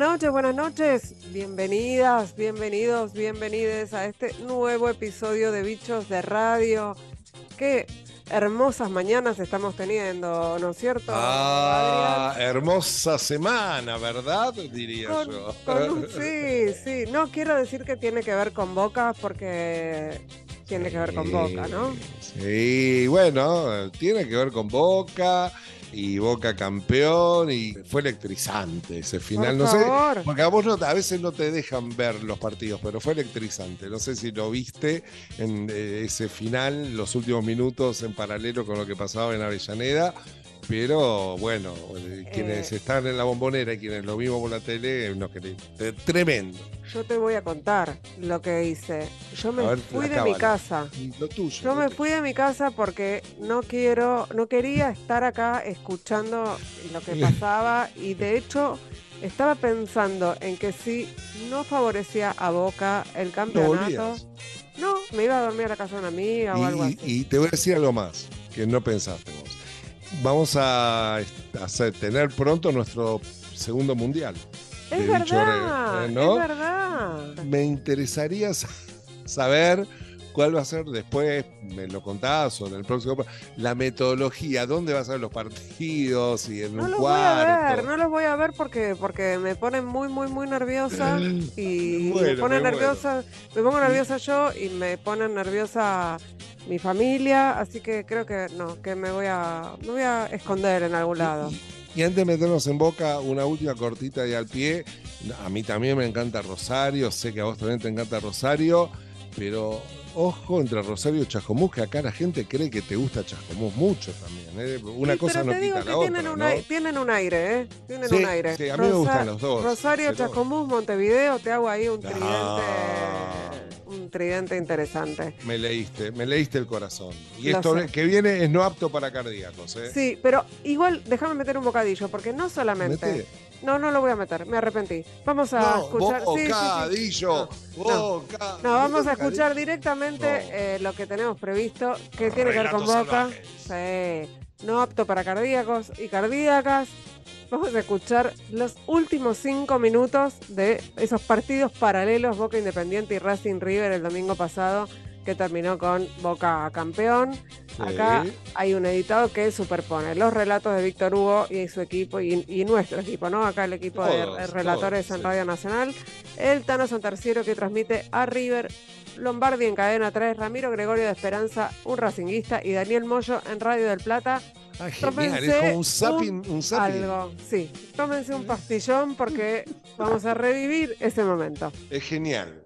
noches, 0.00 0.30
buenas 0.30 0.54
noches. 0.54 1.14
Bienvenidas, 1.30 2.34
bienvenidos, 2.34 3.12
bienvenides 3.12 3.92
a 3.92 4.06
este 4.06 4.32
nuevo 4.46 4.88
episodio 4.88 5.52
de 5.52 5.62
Bichos 5.62 6.08
de 6.08 6.22
Radio. 6.22 6.96
Qué 7.58 7.86
hermosas 8.30 8.88
mañanas 8.88 9.38
estamos 9.38 9.76
teniendo, 9.76 10.58
¿no 10.58 10.70
es 10.70 10.78
cierto? 10.78 11.12
Ah, 11.14 12.34
hermosa 12.38 13.18
semana, 13.18 13.98
¿verdad? 13.98 14.54
Diría 14.54 15.10
Con- 15.10 15.30
yo. 15.30 15.54
con 15.66 15.90
un- 15.90 16.06
sí, 16.08 16.72
sí. 16.82 17.04
No 17.12 17.30
quiero 17.30 17.54
decir 17.56 17.84
que 17.84 17.96
tiene 17.98 18.22
que 18.22 18.34
ver 18.34 18.54
con 18.54 18.74
Boca 18.74 19.14
porque 19.20 20.18
tiene 20.66 20.90
que 20.90 20.98
ver 20.98 21.14
con 21.14 21.30
Boca, 21.30 21.68
¿no? 21.68 21.94
Sí, 22.22 23.06
bueno, 23.06 23.90
tiene 23.90 24.26
que 24.26 24.34
ver 24.34 24.50
con 24.50 24.66
Boca 24.68 25.52
y 25.92 26.18
Boca 26.18 26.54
campeón 26.56 27.50
y 27.50 27.72
fue 27.88 28.00
electrizante 28.00 28.98
ese 29.00 29.20
final. 29.20 29.56
Por 29.56 29.66
no 29.66 29.70
sé, 29.72 29.80
favor. 29.84 30.22
porque 30.24 30.42
a 30.42 30.48
vos 30.48 30.64
no- 30.64 30.74
a 30.86 30.94
veces 30.94 31.20
no 31.20 31.32
te 31.32 31.50
dejan 31.50 31.94
ver 31.96 32.22
los 32.22 32.38
partidos, 32.38 32.80
pero 32.82 33.00
fue 33.00 33.12
electrizante. 33.14 33.88
No 33.88 33.98
sé 33.98 34.14
si 34.16 34.30
lo 34.30 34.50
viste 34.50 35.02
en 35.38 35.68
eh, 35.70 36.02
ese 36.04 36.28
final, 36.28 36.96
los 36.96 37.14
últimos 37.14 37.44
minutos 37.44 38.02
en 38.02 38.12
paralelo 38.14 38.64
con 38.66 38.78
lo 38.78 38.86
que 38.86 38.96
pasaba 38.96 39.34
en 39.34 39.42
Avellaneda. 39.42 40.14
Pero 40.70 41.36
bueno, 41.38 41.74
eh, 41.96 42.24
quienes 42.32 42.70
Eh. 42.70 42.76
están 42.76 43.04
en 43.08 43.16
la 43.16 43.24
bombonera 43.24 43.72
y 43.72 43.78
quienes 43.78 44.04
lo 44.04 44.16
vimos 44.16 44.40
por 44.40 44.50
la 44.50 44.60
tele, 44.60 45.12
no 45.16 45.28
eh, 45.34 45.92
tremendo. 46.04 46.56
Yo 46.94 47.02
te 47.04 47.18
voy 47.18 47.34
a 47.34 47.42
contar 47.42 47.98
lo 48.20 48.40
que 48.40 48.64
hice. 48.64 49.08
Yo 49.36 49.52
me 49.52 49.66
ver, 49.66 49.78
fui 49.78 50.08
de 50.08 50.22
mi 50.22 50.34
casa. 50.34 50.88
Lo 51.18 51.28
tuyo. 51.28 51.62
Yo 51.62 51.74
me 51.74 51.88
fui 51.90 52.10
de 52.10 52.20
mi 52.20 52.34
casa 52.34 52.70
porque 52.70 53.20
no 53.40 53.62
quiero, 53.62 54.28
no 54.34 54.46
quería 54.46 54.90
estar 54.90 55.24
acá 55.24 55.58
escuchando 55.66 56.56
lo 56.92 57.00
que 57.00 57.16
pasaba 57.20 57.90
y 57.96 58.14
de 58.14 58.38
hecho 58.38 58.78
estaba 59.22 59.56
pensando 59.56 60.36
en 60.40 60.56
que 60.56 60.72
si 60.72 61.08
no 61.50 61.64
favorecía 61.64 62.30
a 62.38 62.50
Boca 62.50 63.04
el 63.16 63.32
campeonato, 63.32 64.16
no, 64.78 64.94
me 65.16 65.24
iba 65.24 65.38
a 65.38 65.42
dormir 65.42 65.66
a 65.66 65.70
la 65.70 65.76
casa 65.76 65.94
de 65.94 65.98
una 65.98 66.08
amiga 66.08 66.56
o 66.56 66.64
algo 66.64 66.84
así. 66.84 66.96
y 67.04 67.24
te 67.24 67.38
voy 67.38 67.48
a 67.48 67.50
decir 67.50 67.74
algo 67.74 67.92
más 67.92 68.28
que 68.54 68.66
no 68.68 68.80
pensaste 68.80 69.30
vos. 69.32 69.59
Vamos 70.22 70.56
a 70.56 71.18
est- 71.20 71.56
hacer, 71.62 71.92
tener 71.92 72.28
pronto 72.30 72.72
nuestro 72.72 73.20
segundo 73.54 73.94
mundial. 73.94 74.34
es 74.90 75.06
verdad, 75.08 76.06
es 76.06 76.14
verdad. 76.14 77.34
Me 77.44 77.62
interesaría 77.64 78.52
sa- 78.52 78.68
saber 79.24 79.86
cuál 80.32 80.54
va 80.56 80.60
a 80.60 80.64
ser 80.64 80.84
después, 80.84 81.44
me 81.62 81.86
lo 81.88 82.02
contás 82.02 82.60
o 82.60 82.66
en 82.66 82.74
el 82.74 82.84
próximo, 82.84 83.16
la 83.56 83.74
metodología, 83.74 84.66
dónde 84.66 84.92
vas 84.92 85.08
a 85.08 85.12
ver 85.12 85.20
los 85.20 85.32
partidos 85.32 86.48
y 86.48 86.62
en 86.62 86.76
No 86.76 86.84
un 86.84 86.90
los 86.92 87.00
voy 87.00 87.12
a 87.12 87.74
ver, 87.74 87.84
no 87.84 87.96
los 87.96 88.10
voy 88.10 88.24
a 88.24 88.36
ver 88.36 88.52
porque, 88.56 88.96
porque 88.98 89.38
me 89.38 89.54
ponen 89.56 89.84
muy, 89.84 90.08
muy, 90.08 90.28
muy 90.28 90.48
nerviosa 90.48 91.18
y 91.56 92.10
Me 92.14 92.14
muero, 92.14 92.48
me 92.48 92.60
nerviosa, 92.60 93.24
me 93.54 93.62
pongo 93.62 93.80
nerviosa 93.80 94.16
yo 94.18 94.50
y 94.54 94.68
me 94.70 94.98
pone 94.98 95.28
nerviosa 95.28 96.16
mi 96.68 96.78
familia, 96.78 97.58
así 97.58 97.80
que 97.80 98.04
creo 98.04 98.26
que 98.26 98.46
no, 98.56 98.80
que 98.82 98.94
me 98.94 99.10
voy 99.10 99.26
a, 99.28 99.72
me 99.82 99.92
voy 99.92 100.02
a 100.02 100.26
esconder 100.26 100.82
en 100.84 100.94
algún 100.94 101.18
lado. 101.18 101.50
Y 101.94 102.02
antes 102.02 102.16
de 102.16 102.24
meternos 102.24 102.66
en 102.68 102.78
boca, 102.78 103.18
una 103.18 103.44
última 103.46 103.74
cortita 103.74 104.26
y 104.26 104.34
al 104.34 104.46
pie. 104.46 104.84
A 105.44 105.48
mí 105.48 105.62
también 105.62 105.98
me 105.98 106.06
encanta 106.06 106.40
Rosario, 106.40 107.10
sé 107.10 107.32
que 107.34 107.40
a 107.40 107.44
vos 107.44 107.58
también 107.58 107.80
te 107.80 107.88
encanta 107.88 108.20
Rosario, 108.20 108.88
pero 109.36 109.82
ojo 110.14 110.60
entre 110.60 110.80
Rosario 110.82 111.22
y 111.22 111.26
Chascomús, 111.26 111.72
que 111.72 111.82
acá 111.82 112.00
la 112.00 112.12
gente 112.12 112.46
cree 112.46 112.70
que 112.70 112.80
te 112.82 112.94
gusta 112.96 113.24
Chascomús 113.26 113.74
mucho 113.74 114.12
también. 114.12 114.48
¿eh? 114.58 114.80
Una 114.96 115.14
Sí, 115.14 115.18
cosa 115.18 115.42
no 115.42 115.52
quita 115.58 115.80
la 115.84 115.98
tienen, 115.98 116.16
otra. 116.26 116.32
un 116.32 116.38
¿no? 116.38 116.44
aire, 116.46 116.62
tienen 116.62 116.96
un 116.98 117.10
aire, 117.10 117.60
¿eh? 117.62 117.68
Tienen 117.88 118.08
Sí, 118.08 118.14
un 118.16 118.24
aire. 118.26 118.56
sí, 118.56 118.68
a 118.70 118.76
mí 118.76 118.86
me 118.86 118.92
gustan 118.92 119.26
los 119.26 119.40
dos, 119.40 119.64
Rosario, 119.64 120.14
Chascomús, 120.14 120.68
Montevideo, 120.68 121.38
te 121.40 121.50
hago 121.50 121.68
ahí 121.68 121.88
un 121.88 122.00
tridente, 122.00 122.24
Ah. 122.24 123.50
Un 123.90 124.10
tridente 124.10 124.56
interesante. 124.56 125.34
Me 125.44 125.58
leíste, 125.58 126.12
me 126.12 126.24
leíste 126.26 126.58
el 126.58 126.66
corazón. 126.66 127.12
Y 127.38 127.50
Lo 127.50 127.56
esto 127.58 127.78
sé. 127.78 127.86
que 127.86 128.04
viene 128.04 128.44
es 128.44 128.50
no 128.50 128.62
apto 128.62 128.88
para 128.90 129.10
cardíacos. 129.12 129.76
¿eh? 129.76 129.90
Sí, 129.92 130.18
pero 130.22 130.44
igual 130.64 131.02
déjame 131.06 131.34
meter 131.34 131.58
un 131.58 131.64
bocadillo, 131.64 132.08
porque 132.08 132.32
no 132.32 132.48
solamente... 132.48 133.06
Mete. 133.06 133.26
No, 133.62 133.78
no 133.78 133.90
lo 133.90 134.00
voy 134.00 134.10
a 134.10 134.16
meter, 134.16 134.46
me 134.46 134.56
arrepentí. 134.56 135.04
Vamos 135.22 135.52
a 135.52 135.60
No, 135.60 135.82
escuchar. 135.84 136.22
sí, 136.22 136.26
sí, 136.38 136.46
sí. 136.46 137.24
bocadillo, 137.26 137.48
boca- 137.76 138.58
No, 138.62 138.72
vamos 138.72 139.06
a 139.06 139.12
escuchar 139.12 139.54
directamente 139.54 140.26
eh, 140.50 140.78
lo 140.80 140.94
que 140.94 141.06
tenemos 141.06 141.38
previsto, 141.38 141.94
que 142.16 142.30
tiene 142.30 142.52
que 142.52 142.58
ver 142.58 142.70
con 142.70 142.86
Boca. 142.86 143.28
Sí, 143.58 144.30
no 144.64 144.80
apto 144.80 145.04
para 145.04 145.24
cardíacos 145.24 145.92
y 145.98 146.08
cardíacas. 146.08 146.88
Vamos 147.50 147.74
a 147.74 147.80
escuchar 147.80 148.32
los 148.52 148.76
últimos 148.86 149.38
cinco 149.38 149.80
minutos 149.80 150.34
de 150.48 150.80
esos 150.96 151.20
partidos 151.20 151.72
paralelos 151.72 152.38
Boca 152.38 152.56
Independiente 152.56 153.16
y 153.16 153.18
Racing 153.18 153.58
River 153.58 153.90
el 153.90 154.04
domingo 154.04 154.36
pasado, 154.36 154.88
que 155.24 155.34
terminó 155.34 155.76
con 155.76 156.06
Boca 156.22 156.70
campeón. 156.72 157.32
Acá 157.80 158.24
hay 158.54 158.74
un 158.74 158.86
editado 158.86 159.32
que 159.32 159.50
superpone 159.50 160.14
los 160.14 160.32
relatos 160.32 160.76
de 160.76 160.82
Víctor 160.84 161.14
Hugo 161.14 161.46
y 161.50 161.66
su 161.66 161.80
equipo 161.80 162.20
y, 162.20 162.44
y 162.46 162.64
nuestro 162.64 163.00
equipo, 163.00 163.28
¿no? 163.30 163.44
Acá 163.44 163.64
el 163.64 163.72
equipo 163.72 164.04
de 164.04 164.22
Todos, 164.22 164.50
relatores 164.50 165.06
todos, 165.06 165.18
en 165.18 165.22
sí. 165.22 165.22
Radio 165.24 165.44
Nacional. 165.44 165.94
El 166.36 166.62
Tano 166.62 166.86
Santarciero 166.86 167.42
que 167.42 167.56
transmite 167.56 168.04
a 168.12 168.26
River, 168.26 168.68
Lombardi 169.16 169.64
en 169.64 169.74
cadena 169.74 170.12
3, 170.12 170.36
Ramiro 170.36 170.70
Gregorio 170.70 171.04
de 171.04 171.10
Esperanza, 171.10 171.72
un 171.84 171.96
racinguista, 171.96 172.60
y 172.62 172.72
Daniel 172.72 173.06
Moyo 173.06 173.40
en 173.50 173.58
Radio 173.58 173.88
del 173.88 173.98
Plata. 173.98 174.40
Ah, 174.82 174.90
genial, 174.90 175.14
Tómense 175.14 175.46
es 175.46 175.56
como 175.56 175.76
un 175.76 175.84
zapping. 175.84 176.42
Un, 176.48 176.62
zapping. 176.62 177.02
Algo, 177.02 177.32
sí. 177.50 177.70
Tómense 177.94 178.34
un 178.34 178.46
pastillón 178.46 179.14
porque 179.14 179.64
vamos 179.98 180.24
a 180.24 180.32
revivir 180.32 180.96
ese 181.00 181.22
momento. 181.22 181.70
Es 181.90 182.02
genial. 182.02 182.64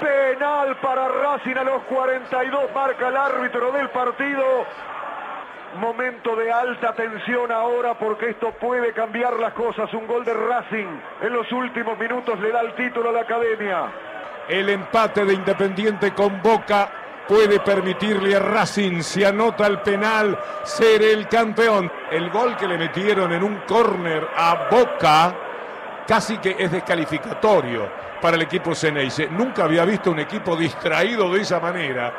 Penal 0.00 0.80
para 0.80 1.08
Racing 1.08 1.56
a 1.56 1.64
los 1.64 1.82
42, 1.84 2.70
marca 2.72 3.08
el 3.08 3.16
árbitro 3.16 3.72
del 3.72 3.90
partido. 3.90 4.64
Momento 5.76 6.34
de 6.34 6.50
alta 6.50 6.94
tensión 6.94 7.52
ahora 7.52 7.98
porque 7.98 8.30
esto 8.30 8.52
puede 8.52 8.92
cambiar 8.92 9.38
las 9.38 9.52
cosas. 9.52 9.92
Un 9.92 10.06
gol 10.06 10.24
de 10.24 10.32
Racing 10.32 10.86
en 11.20 11.32
los 11.32 11.50
últimos 11.52 11.98
minutos 11.98 12.40
le 12.40 12.50
da 12.50 12.62
el 12.62 12.74
título 12.74 13.10
a 13.10 13.12
la 13.12 13.20
academia. 13.20 13.92
El 14.48 14.70
empate 14.70 15.24
de 15.26 15.34
Independiente 15.34 16.14
con 16.14 16.40
Boca 16.42 16.90
puede 17.28 17.60
permitirle 17.60 18.34
a 18.34 18.38
Racing, 18.38 19.02
si 19.02 19.22
anota 19.22 19.66
el 19.66 19.80
penal, 19.80 20.38
ser 20.64 21.02
el 21.02 21.28
campeón. 21.28 21.92
El 22.10 22.30
gol 22.30 22.56
que 22.56 22.66
le 22.66 22.78
metieron 22.78 23.30
en 23.32 23.42
un 23.42 23.58
córner 23.68 24.26
a 24.34 24.68
Boca 24.70 25.34
casi 26.06 26.38
que 26.38 26.56
es 26.58 26.72
descalificatorio 26.72 27.86
para 28.22 28.36
el 28.36 28.42
equipo 28.42 28.74
Ceneice. 28.74 29.28
Nunca 29.28 29.64
había 29.64 29.84
visto 29.84 30.10
un 30.10 30.18
equipo 30.18 30.56
distraído 30.56 31.32
de 31.32 31.42
esa 31.42 31.60
manera. 31.60 32.12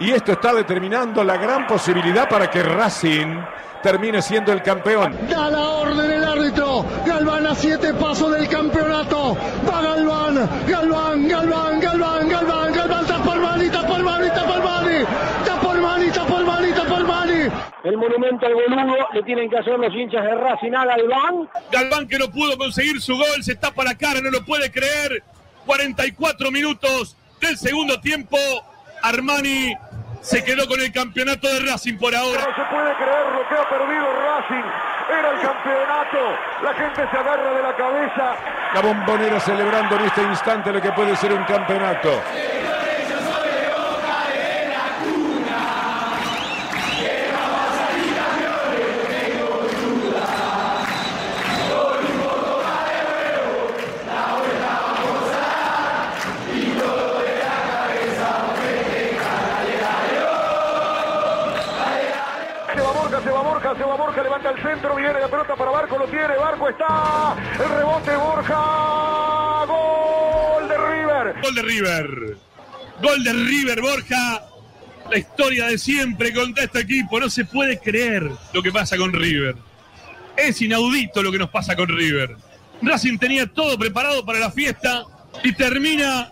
Y 0.00 0.12
esto 0.12 0.32
está 0.32 0.54
determinando 0.54 1.22
la 1.22 1.36
gran 1.36 1.66
posibilidad 1.66 2.26
para 2.26 2.50
que 2.50 2.62
Racing 2.62 3.36
termine 3.82 4.22
siendo 4.22 4.50
el 4.50 4.62
campeón. 4.62 5.14
Da 5.28 5.50
la 5.50 5.60
orden 5.60 6.10
el 6.10 6.24
árbitro. 6.24 6.86
Galván 7.04 7.46
a 7.46 7.54
siete 7.54 7.92
pasos 7.92 8.32
del 8.32 8.48
campeonato. 8.48 9.36
Va 9.68 9.82
Galván. 9.82 10.48
Galván, 10.66 11.28
Galván, 11.28 11.80
Galván, 11.80 12.28
Galván, 12.30 12.72
Galván. 12.72 13.06
Tapolmani, 13.06 13.68
Tapolmani, 13.68 14.28
Tapolmani. 14.30 15.04
Tapolmani, 15.44 16.10
Tapolmani, 16.10 16.72
Tapolmani. 16.72 17.40
El 17.84 17.96
monumento 17.98 18.46
al 18.46 18.54
boludo 18.54 18.96
le 19.12 19.22
tienen 19.22 19.50
que 19.50 19.58
hacer 19.58 19.78
los 19.78 19.94
hinchas 19.94 20.24
de 20.24 20.34
Racing 20.34 20.72
a 20.72 20.86
Galván. 20.86 21.48
Galván 21.70 22.08
que 22.08 22.18
no 22.18 22.30
pudo 22.30 22.56
conseguir 22.56 23.02
su 23.02 23.14
gol, 23.14 23.42
se 23.42 23.54
tapa 23.54 23.84
la 23.84 23.94
cara, 23.96 24.22
no 24.22 24.30
lo 24.30 24.42
puede 24.46 24.70
creer. 24.70 25.22
44 25.66 26.50
minutos 26.50 27.18
del 27.38 27.58
segundo 27.58 28.00
tiempo. 28.00 28.38
Armani 29.02 29.74
se 30.20 30.44
quedó 30.44 30.66
con 30.68 30.80
el 30.80 30.92
campeonato 30.92 31.48
de 31.48 31.60
Racing 31.60 31.96
por 31.96 32.14
ahora. 32.14 32.40
No 32.40 32.54
se 32.54 32.70
puede 32.70 32.94
creer 32.94 33.26
lo 33.32 33.48
que 33.48 33.54
ha 33.54 33.68
perdido 33.68 34.06
Racing. 34.12 34.66
Era 35.10 35.30
el 35.32 35.40
campeonato. 35.40 36.18
La 36.62 36.74
gente 36.74 37.08
se 37.10 37.16
agarra 37.16 37.52
de 37.52 37.62
la 37.62 37.76
cabeza. 37.76 38.36
La 38.74 38.80
bombonera 38.80 39.40
celebrando 39.40 39.96
en 39.96 40.04
este 40.04 40.22
instante 40.22 40.72
lo 40.72 40.80
que 40.80 40.92
puede 40.92 41.16
ser 41.16 41.32
un 41.32 41.44
campeonato. 41.44 42.22
Borja, 63.70 63.84
se 63.84 63.84
va 63.84 63.84
Borja, 63.84 63.84
se 63.84 63.84
va 63.84 63.96
Borja, 63.96 64.22
levanta 64.22 64.50
el 64.50 64.62
centro, 64.62 64.96
viene 64.96 65.20
la 65.20 65.28
pelota 65.28 65.54
para 65.54 65.70
Barco, 65.70 65.98
lo 65.98 66.06
tiene, 66.06 66.36
Barco 66.36 66.68
está, 66.68 67.36
el 67.52 67.68
rebote 67.68 68.16
Borja, 68.16 69.64
gol 69.66 70.68
de 70.68 70.78
River. 70.78 71.34
Gol 71.42 71.54
de 71.54 71.62
River. 71.62 72.36
Gol 73.02 73.24
de 73.24 73.32
River, 73.32 73.80
Borja. 73.80 74.42
La 75.10 75.18
historia 75.18 75.66
de 75.66 75.78
siempre 75.78 76.32
contra 76.32 76.64
este 76.64 76.80
equipo. 76.80 77.18
No 77.18 77.28
se 77.30 77.44
puede 77.44 77.78
creer 77.78 78.30
lo 78.52 78.62
que 78.62 78.70
pasa 78.70 78.96
con 78.96 79.12
River. 79.12 79.56
Es 80.36 80.60
inaudito 80.62 81.22
lo 81.22 81.32
que 81.32 81.38
nos 81.38 81.50
pasa 81.50 81.74
con 81.74 81.88
River. 81.88 82.36
Racing 82.82 83.18
tenía 83.18 83.46
todo 83.46 83.78
preparado 83.78 84.24
para 84.24 84.38
la 84.38 84.50
fiesta 84.50 85.04
y 85.42 85.52
termina 85.52 86.30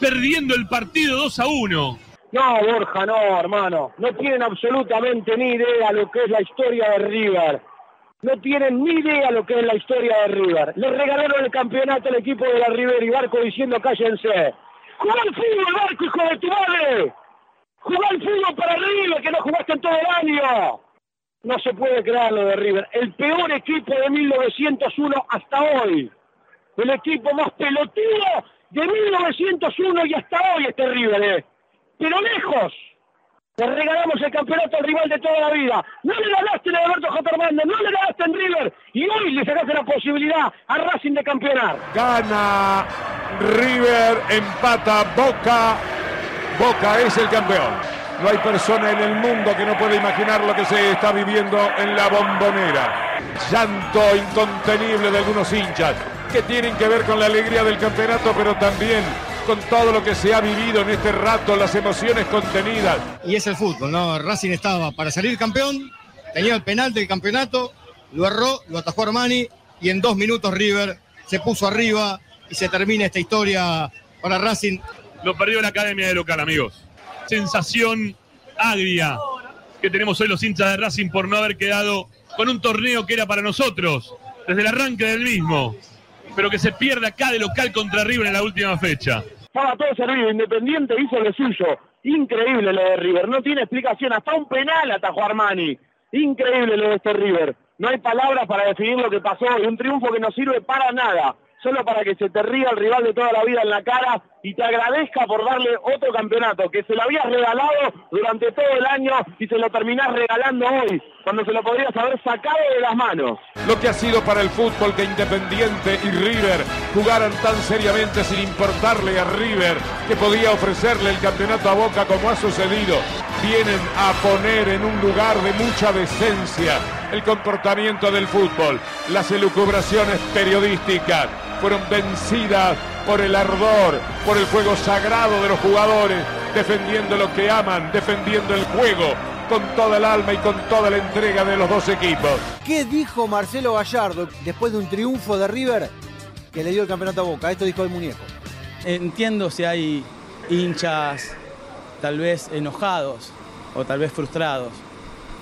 perdiendo 0.00 0.54
el 0.54 0.68
partido 0.68 1.16
2 1.16 1.38
a 1.38 1.46
1. 1.46 1.98
No, 2.30 2.60
Borja, 2.62 3.06
no, 3.06 3.40
hermano. 3.40 3.92
No 3.96 4.14
tienen 4.14 4.42
absolutamente 4.42 5.36
ni 5.36 5.52
idea 5.52 5.92
lo 5.92 6.10
que 6.10 6.24
es 6.24 6.30
la 6.30 6.42
historia 6.42 6.90
de 6.90 6.98
River. 6.98 7.62
No 8.20 8.38
tienen 8.40 8.84
ni 8.84 9.00
idea 9.00 9.30
lo 9.30 9.46
que 9.46 9.58
es 9.58 9.64
la 9.64 9.76
historia 9.76 10.16
de 10.22 10.28
River. 10.28 10.72
Le 10.76 10.90
regalaron 10.90 11.44
el 11.44 11.50
campeonato 11.50 12.08
al 12.08 12.16
equipo 12.16 12.44
de 12.44 12.58
la 12.58 12.66
River 12.66 13.02
y 13.02 13.10
Barco 13.10 13.38
diciendo 13.40 13.80
cállense. 13.80 14.54
¡Jugá 14.98 15.14
al 15.22 15.34
fútbol, 15.34 15.74
Barco, 15.74 16.04
hijo 16.04 16.22
de 16.28 16.38
tu 16.38 16.48
madre! 16.48 17.14
¡Jugá 17.78 18.08
al 18.10 18.20
fútbol 18.20 18.56
para 18.56 18.74
River, 18.74 19.22
que 19.22 19.30
no 19.30 19.38
jugaste 19.38 19.72
en 19.72 19.80
todo 19.80 19.92
el 19.92 20.06
año! 20.28 20.80
No 21.44 21.58
se 21.60 21.72
puede 21.72 22.02
creer 22.02 22.32
lo 22.32 22.44
de 22.44 22.56
River. 22.56 22.88
El 22.92 23.14
peor 23.14 23.52
equipo 23.52 23.94
de 23.94 24.10
1901 24.10 25.26
hasta 25.30 25.62
hoy. 25.62 26.10
El 26.76 26.90
equipo 26.90 27.32
más 27.32 27.50
pelotudo 27.52 28.44
de 28.70 28.86
1901 28.86 30.06
y 30.06 30.14
hasta 30.14 30.40
hoy 30.54 30.66
este 30.66 30.88
River, 30.88 31.22
¿eh? 31.22 31.44
Pero 31.98 32.20
lejos. 32.20 32.72
Le 33.58 33.66
regalamos 33.66 34.22
el 34.22 34.30
campeonato 34.30 34.76
al 34.76 34.84
rival 34.84 35.08
de 35.08 35.18
toda 35.18 35.40
la 35.40 35.50
vida. 35.50 35.84
No 36.04 36.14
le 36.14 36.30
ganaste 36.30 36.70
en 36.70 36.76
Alberto 36.76 37.08
J. 37.10 37.30
No 37.50 37.76
le 37.76 37.90
ganaste 37.90 38.24
en 38.24 38.34
River. 38.34 38.74
Y 38.92 39.08
hoy 39.08 39.32
le 39.32 39.44
sacaste 39.44 39.74
la 39.74 39.82
posibilidad 39.82 40.52
a 40.68 40.78
Racing 40.78 41.14
de 41.14 41.24
campeonar. 41.24 41.76
Gana 41.92 42.86
River, 43.40 44.22
empata 44.30 45.04
Boca. 45.16 45.76
Boca 46.56 47.00
es 47.00 47.18
el 47.18 47.28
campeón. 47.30 47.74
No 48.22 48.28
hay 48.28 48.38
persona 48.38 48.92
en 48.92 48.98
el 48.98 49.14
mundo 49.16 49.56
que 49.56 49.64
no 49.64 49.76
pueda 49.76 49.96
imaginar 49.96 50.40
lo 50.44 50.54
que 50.54 50.64
se 50.64 50.92
está 50.92 51.10
viviendo 51.10 51.58
en 51.78 51.96
la 51.96 52.08
bombonera. 52.08 53.18
Llanto 53.50 54.00
incontenible 54.16 55.10
de 55.10 55.18
algunos 55.18 55.52
hinchas 55.52 55.96
que 56.32 56.42
tienen 56.42 56.76
que 56.76 56.86
ver 56.86 57.02
con 57.02 57.18
la 57.18 57.26
alegría 57.26 57.64
del 57.64 57.78
campeonato, 57.78 58.32
pero 58.36 58.54
también 58.56 59.02
con 59.48 59.60
todo 59.60 59.92
lo 59.92 60.04
que 60.04 60.14
se 60.14 60.34
ha 60.34 60.42
vivido 60.42 60.82
en 60.82 60.90
este 60.90 61.10
rato, 61.10 61.56
las 61.56 61.74
emociones 61.74 62.26
contenidas. 62.26 62.98
Y 63.24 63.34
es 63.34 63.46
el 63.46 63.56
fútbol, 63.56 63.90
¿no? 63.90 64.18
Racing 64.18 64.50
estaba 64.50 64.92
para 64.92 65.10
salir 65.10 65.38
campeón, 65.38 65.90
tenía 66.34 66.54
el 66.54 66.62
penal 66.62 66.92
del 66.92 67.08
campeonato, 67.08 67.72
lo 68.12 68.26
erró, 68.26 68.60
lo 68.68 68.76
atajó 68.76 69.04
Armani 69.04 69.48
y 69.80 69.88
en 69.88 70.02
dos 70.02 70.16
minutos 70.16 70.52
River 70.52 70.98
se 71.26 71.40
puso 71.40 71.66
arriba 71.66 72.20
y 72.50 72.56
se 72.56 72.68
termina 72.68 73.06
esta 73.06 73.20
historia 73.20 73.90
para 74.20 74.36
Racing. 74.36 74.80
Lo 75.24 75.34
perdió 75.34 75.62
la 75.62 75.68
academia 75.68 76.08
de 76.08 76.14
local, 76.14 76.40
amigos. 76.40 76.84
Sensación 77.26 78.14
agria 78.58 79.18
que 79.80 79.88
tenemos 79.88 80.20
hoy 80.20 80.28
los 80.28 80.42
hinchas 80.42 80.72
de 80.72 80.76
Racing 80.76 81.08
por 81.08 81.26
no 81.26 81.38
haber 81.38 81.56
quedado 81.56 82.10
con 82.36 82.50
un 82.50 82.60
torneo 82.60 83.06
que 83.06 83.14
era 83.14 83.24
para 83.24 83.40
nosotros, 83.40 84.12
desde 84.46 84.60
el 84.60 84.66
arranque 84.66 85.06
del 85.06 85.22
mismo, 85.22 85.74
pero 86.36 86.50
que 86.50 86.58
se 86.58 86.70
pierde 86.72 87.06
acá 87.06 87.32
de 87.32 87.38
local 87.38 87.72
contra 87.72 88.04
River 88.04 88.26
en 88.26 88.34
la 88.34 88.42
última 88.42 88.76
fecha. 88.76 89.24
Estaba 89.58 89.76
todo 89.76 89.94
servido, 89.96 90.30
Independiente 90.30 90.94
hizo 91.00 91.18
lo 91.18 91.32
suyo. 91.32 91.66
Increíble 92.04 92.72
lo 92.72 92.80
de 92.80 92.96
River, 92.96 93.28
no 93.28 93.42
tiene 93.42 93.62
explicación. 93.62 94.12
Hasta 94.12 94.32
un 94.36 94.46
penal 94.46 94.88
atajó 94.92 95.24
Armani. 95.24 95.76
Increíble 96.12 96.76
lo 96.76 96.90
de 96.90 96.94
este 96.94 97.12
River. 97.12 97.56
No 97.78 97.88
hay 97.88 97.98
palabras 97.98 98.46
para 98.46 98.68
definir 98.68 98.98
lo 98.98 99.10
que 99.10 99.20
pasó 99.20 99.46
y 99.60 99.66
un 99.66 99.76
triunfo 99.76 100.12
que 100.12 100.20
no 100.20 100.30
sirve 100.30 100.60
para 100.60 100.92
nada. 100.92 101.34
Solo 101.60 101.84
para 101.84 102.04
que 102.04 102.14
se 102.14 102.30
te 102.30 102.40
ría 102.40 102.68
el 102.70 102.76
rival 102.76 103.02
de 103.02 103.14
toda 103.14 103.32
la 103.32 103.42
vida 103.42 103.62
en 103.62 103.70
la 103.70 103.82
cara 103.82 104.22
y 104.42 104.54
te 104.54 104.62
agradezca 104.62 105.26
por 105.26 105.44
darle 105.44 105.70
otro 105.82 106.12
campeonato 106.12 106.70
que 106.70 106.82
se 106.84 106.94
lo 106.94 107.02
habías 107.02 107.24
regalado 107.26 107.70
durante 108.10 108.52
todo 108.52 108.66
el 108.78 108.86
año 108.86 109.12
y 109.38 109.46
se 109.46 109.58
lo 109.58 109.68
terminás 109.70 110.12
regalando 110.12 110.66
hoy, 110.66 111.02
cuando 111.24 111.44
se 111.44 111.52
lo 111.52 111.62
podrías 111.62 111.96
haber 111.96 112.22
sacado 112.22 112.56
de 112.74 112.80
las 112.80 112.94
manos. 112.94 113.38
Lo 113.66 113.78
que 113.80 113.88
ha 113.88 113.92
sido 113.92 114.22
para 114.22 114.40
el 114.40 114.50
fútbol 114.50 114.94
que 114.94 115.04
Independiente 115.04 115.98
y 116.04 116.10
River 116.10 116.60
jugaran 116.94 117.32
tan 117.42 117.56
seriamente 117.56 118.22
sin 118.24 118.40
importarle 118.40 119.18
a 119.18 119.24
River 119.24 119.76
que 120.06 120.16
podía 120.16 120.52
ofrecerle 120.52 121.10
el 121.10 121.18
campeonato 121.20 121.68
a 121.68 121.74
Boca 121.74 122.04
como 122.04 122.30
ha 122.30 122.36
sucedido. 122.36 122.96
Vienen 123.42 123.80
a 123.96 124.12
poner 124.22 124.68
en 124.68 124.84
un 124.84 125.00
lugar 125.00 125.36
de 125.38 125.52
mucha 125.52 125.92
decencia 125.92 126.78
el 127.12 127.22
comportamiento 127.22 128.10
del 128.10 128.26
fútbol, 128.26 128.78
las 129.10 129.30
elucubraciones 129.30 130.18
periodísticas 130.34 131.28
fueron 131.60 131.80
vencidas 131.90 132.76
por 133.08 133.22
el 133.22 133.34
ardor, 133.34 133.98
por 134.26 134.36
el 134.36 134.44
juego 134.44 134.76
sagrado 134.76 135.42
de 135.42 135.48
los 135.48 135.58
jugadores, 135.60 136.22
defendiendo 136.54 137.16
lo 137.16 137.32
que 137.32 137.50
aman, 137.50 137.90
defendiendo 137.90 138.54
el 138.54 138.62
juego 138.64 139.14
con 139.48 139.62
toda 139.74 139.96
el 139.96 140.04
alma 140.04 140.34
y 140.34 140.36
con 140.36 140.54
toda 140.68 140.90
la 140.90 140.98
entrega 140.98 141.42
de 141.42 141.56
los 141.56 141.70
dos 141.70 141.88
equipos. 141.88 142.38
¿Qué 142.66 142.84
dijo 142.84 143.26
Marcelo 143.26 143.72
Gallardo 143.72 144.28
después 144.44 144.72
de 144.72 144.78
un 144.78 144.90
triunfo 144.90 145.38
de 145.38 145.48
River 145.48 145.90
que 146.52 146.62
le 146.62 146.70
dio 146.70 146.82
el 146.82 146.88
campeonato 146.88 147.22
a 147.22 147.24
Boca? 147.24 147.50
Esto 147.50 147.64
dijo 147.64 147.82
el 147.82 147.88
muñeco. 147.88 148.18
Entiendo 148.84 149.50
si 149.50 149.64
hay 149.64 150.04
hinchas 150.50 151.32
tal 152.02 152.18
vez 152.18 152.50
enojados 152.52 153.30
o 153.74 153.86
tal 153.86 154.00
vez 154.00 154.12
frustrados, 154.12 154.68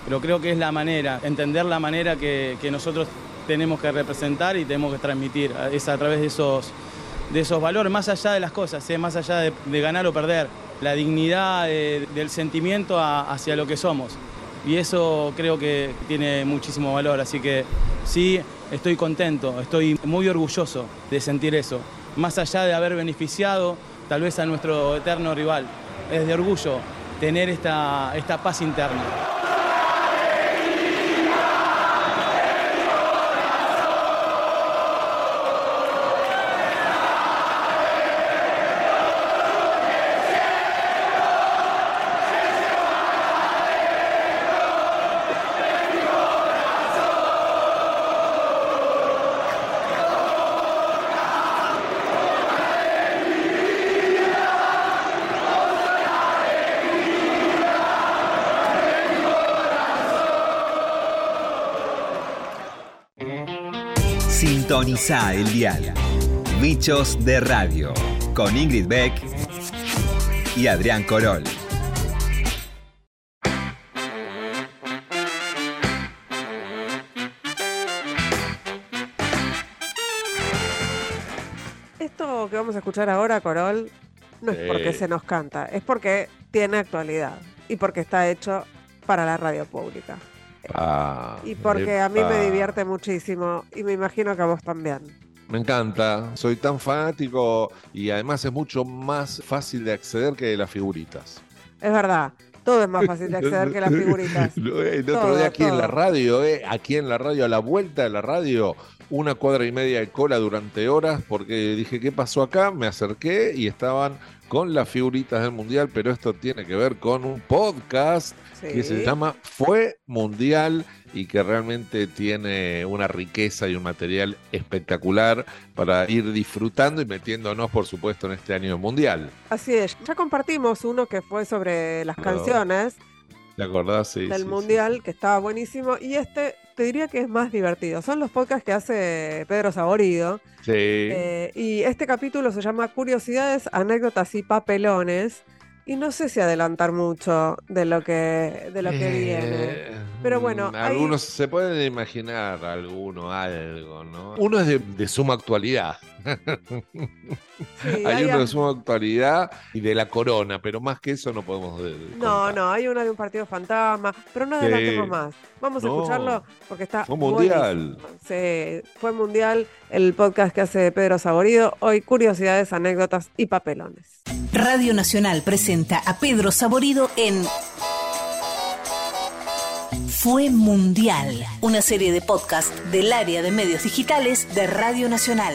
pero 0.05 0.21
creo 0.21 0.41
que 0.41 0.53
es 0.53 0.59
la 0.59 0.71
manera, 0.71 1.19
entender 1.25 1.65
la 1.65 1.81
manera 1.81 2.15
que, 2.15 2.59
que 2.63 2.71
nosotros 2.71 3.09
tenemos 3.49 3.81
que 3.81 3.91
representar 3.91 4.57
y 4.57 4.65
tenemos 4.65 4.93
que 4.93 4.99
transmitir, 4.99 5.53
es 5.73 5.89
a 5.89 5.99
través 5.99 6.21
de 6.21 6.27
esos, 6.27 6.71
de 7.31 7.41
esos 7.41 7.61
valores, 7.61 7.91
más 7.91 8.09
allá 8.09 8.33
de 8.33 8.41
las 8.41 8.53
cosas, 8.53 8.89
¿eh? 8.91 8.99
más 8.99 9.17
allá 9.17 9.39
de, 9.39 9.81
ganar 9.81 10.07
o 10.07 10.13
perder, 10.13 10.49
la 10.81 10.93
dignidad 10.93 11.67
de, 11.67 12.07
del 12.15 12.31
sentimiento 12.31 13.01
hacia 13.01 13.57
lo 13.57 13.67
que 13.67 13.77
somos. 13.77 14.13
Y 14.67 14.77
eso 14.77 15.33
creo 15.37 15.59
que 15.59 15.91
tiene 16.09 16.45
muchísimo 16.45 16.95
valor, 16.95 17.21
así 17.21 17.41
que 17.41 17.65
sí, 18.05 18.41
estoy 18.71 18.97
contento, 18.97 19.61
estoy 19.61 19.99
muy 20.05 20.29
orgulloso 20.29 20.87
de 21.11 21.21
sentir 21.21 21.55
eso, 21.55 21.81
más 22.17 22.39
allá 22.39 22.65
de 22.65 22.75
haber 22.75 22.97
beneficiado 22.97 23.77
tal 24.09 24.23
vez 24.23 24.39
a 24.39 24.47
nuestro 24.47 24.97
eterno 24.97 25.35
rival. 25.35 25.67
Es 26.11 26.27
de 26.27 26.35
orgullo 26.35 26.79
tener 27.21 27.49
esta, 27.49 28.13
esta 28.17 28.43
paz 28.43 28.63
interna. 28.63 29.03
Sintoniza 64.77 65.33
el 65.33 65.51
dial. 65.55 65.95
Bichos 66.61 67.25
de 67.25 67.41
Radio. 67.41 67.95
Con 68.35 68.55
Ingrid 68.55 68.87
Beck 68.87 69.15
y 70.55 70.67
Adrián 70.67 71.03
Corol. 71.05 71.43
Esto 81.99 82.49
que 82.51 82.57
vamos 82.57 82.75
a 82.75 82.79
escuchar 82.81 83.09
ahora, 83.09 83.41
Corol, 83.41 83.91
no 84.43 84.53
es 84.53 84.59
porque 84.69 84.93
se 84.93 85.09
nos 85.09 85.23
canta, 85.23 85.65
es 85.65 85.83
porque 85.83 86.29
tiene 86.51 86.77
actualidad 86.77 87.39
y 87.69 87.77
porque 87.77 88.01
está 88.01 88.29
hecho 88.29 88.67
para 89.07 89.25
la 89.25 89.39
radio 89.39 89.65
pública. 89.65 90.19
Ah, 90.73 91.39
Y 91.43 91.55
porque 91.57 92.01
a 92.01 92.09
mí 92.09 92.25
me 92.25 92.39
divierte 92.39 92.85
muchísimo 92.85 93.67
y 93.75 93.85
me 93.85 93.93
imagino 93.93 94.37
que 94.37 94.43
a 94.43 94.47
vos 94.47 94.63
también. 94.63 95.17
Me 95.49 95.59
encanta, 95.59 96.33
soy 96.37 96.57
tan 96.57 96.81
fanático 96.81 97.73
y 97.93 98.11
además 98.11 98.45
es 98.45 98.53
mucho 98.53 98.85
más 98.85 99.43
fácil 99.45 99.85
de 99.85 99.93
acceder 99.93 100.35
que 100.35 100.57
las 100.57 100.71
figuritas. 100.71 101.45
Es 101.81 101.93
verdad, 101.93 102.35
todo 102.65 102.83
es 102.83 102.89
más 102.89 103.05
fácil 103.07 103.31
de 103.31 103.39
acceder 103.39 103.71
que 103.71 103.81
las 103.81 103.95
figuritas. 103.95 104.53
El 104.57 105.09
otro 105.11 105.31
Todo, 105.31 105.37
día 105.37 105.47
aquí 105.47 105.65
en 105.65 105.79
la 105.79 105.87
radio, 105.87 106.45
eh, 106.45 106.63
aquí 106.69 106.97
en 106.97 107.09
la 107.09 107.19
radio, 107.19 107.45
a 107.45 107.49
la 107.49 107.59
vuelta 107.59 108.03
de 108.05 108.11
la 108.11 108.23
radio, 108.23 108.77
una 109.11 109.35
cuadra 109.35 109.67
y 109.67 109.73
media 109.73 110.01
de 110.01 110.09
cola 110.09 110.37
durante 110.37 110.89
horas, 110.89 111.23
porque 111.29 111.75
dije, 111.75 112.01
¿qué 112.01 112.13
pasó 112.13 112.43
acá? 112.43 112.71
Me 112.71 112.87
acerqué 112.87 113.53
y 113.55 113.67
estaban 113.67 114.19
con 114.49 114.75
las 114.75 114.89
figuritas 114.89 115.43
del 115.43 115.53
Mundial, 115.53 115.89
pero 115.93 116.11
esto 116.11 116.33
tiene 116.33 116.65
que 116.65 116.77
ver 116.77 116.97
con 116.97 117.25
un 117.25 117.41
podcast 117.41 118.37
que 118.61 118.83
se 118.83 119.05
llama 119.05 119.35
Fue 119.43 119.99
Mundial 120.07 120.85
y 121.13 121.27
que 121.27 121.43
realmente 121.43 122.07
tiene 122.07 122.85
una 122.85 123.09
riqueza 123.09 123.69
y 123.69 123.75
un 123.75 123.83
material 123.83 124.37
espectacular 124.53 125.45
para 125.75 126.09
ir 126.11 126.33
disfrutando 126.33 127.03
y 127.03 127.07
metiéndonos, 127.07 127.71
por 127.71 127.87
supuesto, 127.87 128.27
en 128.27 128.35
este 128.35 128.55
año 128.55 128.79
mundial. 128.79 129.31
Así 129.51 129.75
es. 129.75 129.97
Ya 130.05 130.15
compartimos 130.15 130.85
uno 130.85 131.07
que 131.07 131.23
fue 131.23 131.45
sobre 131.45 132.05
las 132.05 132.17
canciones 132.17 132.97
¿Te 133.57 133.63
acordás? 133.63 134.09
Sí, 134.09 134.27
del 134.27 134.37
sí, 134.37 134.43
sí. 134.43 134.49
Mundial, 134.49 135.03
que 135.03 135.11
estaba 135.11 135.39
buenísimo. 135.39 135.97
Y 135.99 136.15
este 136.15 136.57
te 136.77 136.85
diría 136.85 137.09
que 137.09 137.21
es 137.21 137.29
más 137.29 137.51
divertido. 137.51 138.03
Son 138.03 138.21
los 138.21 138.31
podcasts 138.31 138.65
que 138.65 138.73
hace 138.73 139.45
Pedro 139.49 139.73
Saborido. 139.73 140.41
Sí. 140.63 140.73
Eh, 140.75 141.51
y 141.55 141.83
este 141.83 142.07
capítulo 142.07 142.53
se 142.53 142.61
llama 142.61 142.89
Curiosidades, 142.89 143.69
anécdotas 143.73 144.35
y 144.35 144.43
papelones. 144.43 145.43
Y 145.89 145.95
no 145.97 146.11
sé 146.11 146.29
si 146.29 146.41
adelantar 146.41 146.91
mucho 146.93 147.57
de 147.69 147.85
lo 147.85 148.03
que, 148.03 148.71
de 148.75 148.83
lo 148.83 148.91
que 148.91 149.11
viene. 149.11 149.39
Eh, 149.53 149.93
Pero 150.23 150.41
bueno, 150.41 150.73
mm, 150.73 150.75
hay- 150.75 150.83
algunos 150.97 151.23
se 151.23 151.47
pueden 151.47 151.81
imaginar 151.87 152.65
alguno, 152.65 153.33
algo, 153.33 154.03
¿no? 154.03 154.35
Uno 154.39 154.59
es 154.59 154.67
de, 154.67 154.79
de 154.81 155.07
suma 155.09 155.35
actualidad. 155.35 155.97
Sí, 157.83 157.89
hay 157.89 158.05
hay 158.07 158.25
uno 158.25 158.39
de 158.41 158.47
suma 158.47 158.71
actualidad 158.71 159.51
y 159.73 159.81
de 159.81 159.95
la 159.95 160.09
corona, 160.09 160.61
pero 160.61 160.81
más 160.81 161.01
que 161.01 161.13
eso 161.13 161.33
no 161.33 161.43
podemos. 161.43 161.83
de- 161.83 161.91
de 161.97 162.17
No, 162.17 162.47
contar. 162.47 162.55
no, 162.55 162.71
hay 162.73 162.89
una 162.89 163.05
de 163.05 163.11
un 163.11 163.17
partido 163.17 163.47
fantasma, 163.47 164.15
pero 164.35 164.47
no 164.47 164.59
Sí. 164.61 164.67
adelantemos 164.67 165.09
más. 165.09 165.35
Vamos 165.61 165.85
a 165.85 165.87
escucharlo 165.87 166.43
porque 166.69 166.85
está 166.85 167.05
Fue 167.05 167.17
mundial. 167.17 167.99
Sí, 168.27 168.83
fue 169.01 169.13
mundial 169.13 169.67
el 169.91 170.13
podcast 170.15 170.55
que 170.55 170.61
hace 170.63 170.93
Pedro 170.93 171.19
Saborido. 171.19 171.77
Hoy 171.81 172.01
curiosidades, 172.03 172.73
anécdotas 172.73 173.31
y 173.37 173.47
papelones. 173.47 174.23
Radio 174.53 174.95
Nacional 174.95 175.43
presenta 175.43 175.99
a 176.07 176.19
Pedro 176.19 176.51
Saborido 176.51 177.11
en 177.17 177.45
Fue 180.09 180.51
Mundial, 180.51 181.45
una 181.61 181.83
serie 181.83 182.11
de 182.13 182.21
podcast 182.21 182.73
del 182.87 183.13
área 183.13 183.43
de 183.43 183.51
medios 183.51 183.83
digitales 183.85 184.55
de 184.55 184.67
Radio 184.67 185.09
Nacional. 185.09 185.55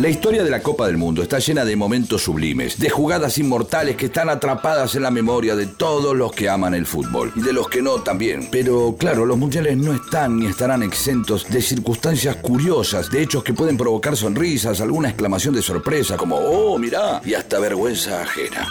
La 0.00 0.08
historia 0.08 0.42
de 0.42 0.48
la 0.48 0.62
Copa 0.62 0.86
del 0.86 0.96
Mundo 0.96 1.22
está 1.22 1.40
llena 1.40 1.62
de 1.62 1.76
momentos 1.76 2.22
sublimes, 2.22 2.78
de 2.78 2.88
jugadas 2.88 3.36
inmortales 3.36 3.96
que 3.96 4.06
están 4.06 4.30
atrapadas 4.30 4.94
en 4.94 5.02
la 5.02 5.10
memoria 5.10 5.54
de 5.54 5.66
todos 5.66 6.16
los 6.16 6.32
que 6.32 6.48
aman 6.48 6.72
el 6.72 6.86
fútbol 6.86 7.30
y 7.36 7.42
de 7.42 7.52
los 7.52 7.68
que 7.68 7.82
no 7.82 8.00
también. 8.00 8.48
Pero 8.50 8.96
claro, 8.98 9.26
los 9.26 9.36
mundiales 9.36 9.76
no 9.76 9.92
están 9.92 10.38
ni 10.38 10.46
estarán 10.46 10.82
exentos 10.82 11.46
de 11.50 11.60
circunstancias 11.60 12.36
curiosas, 12.36 13.10
de 13.10 13.20
hechos 13.20 13.44
que 13.44 13.52
pueden 13.52 13.76
provocar 13.76 14.16
sonrisas, 14.16 14.80
alguna 14.80 15.10
exclamación 15.10 15.54
de 15.54 15.60
sorpresa 15.60 16.16
como 16.16 16.36
¡Oh, 16.36 16.78
mirá! 16.78 17.20
y 17.22 17.34
hasta 17.34 17.58
vergüenza 17.58 18.22
ajena. 18.22 18.66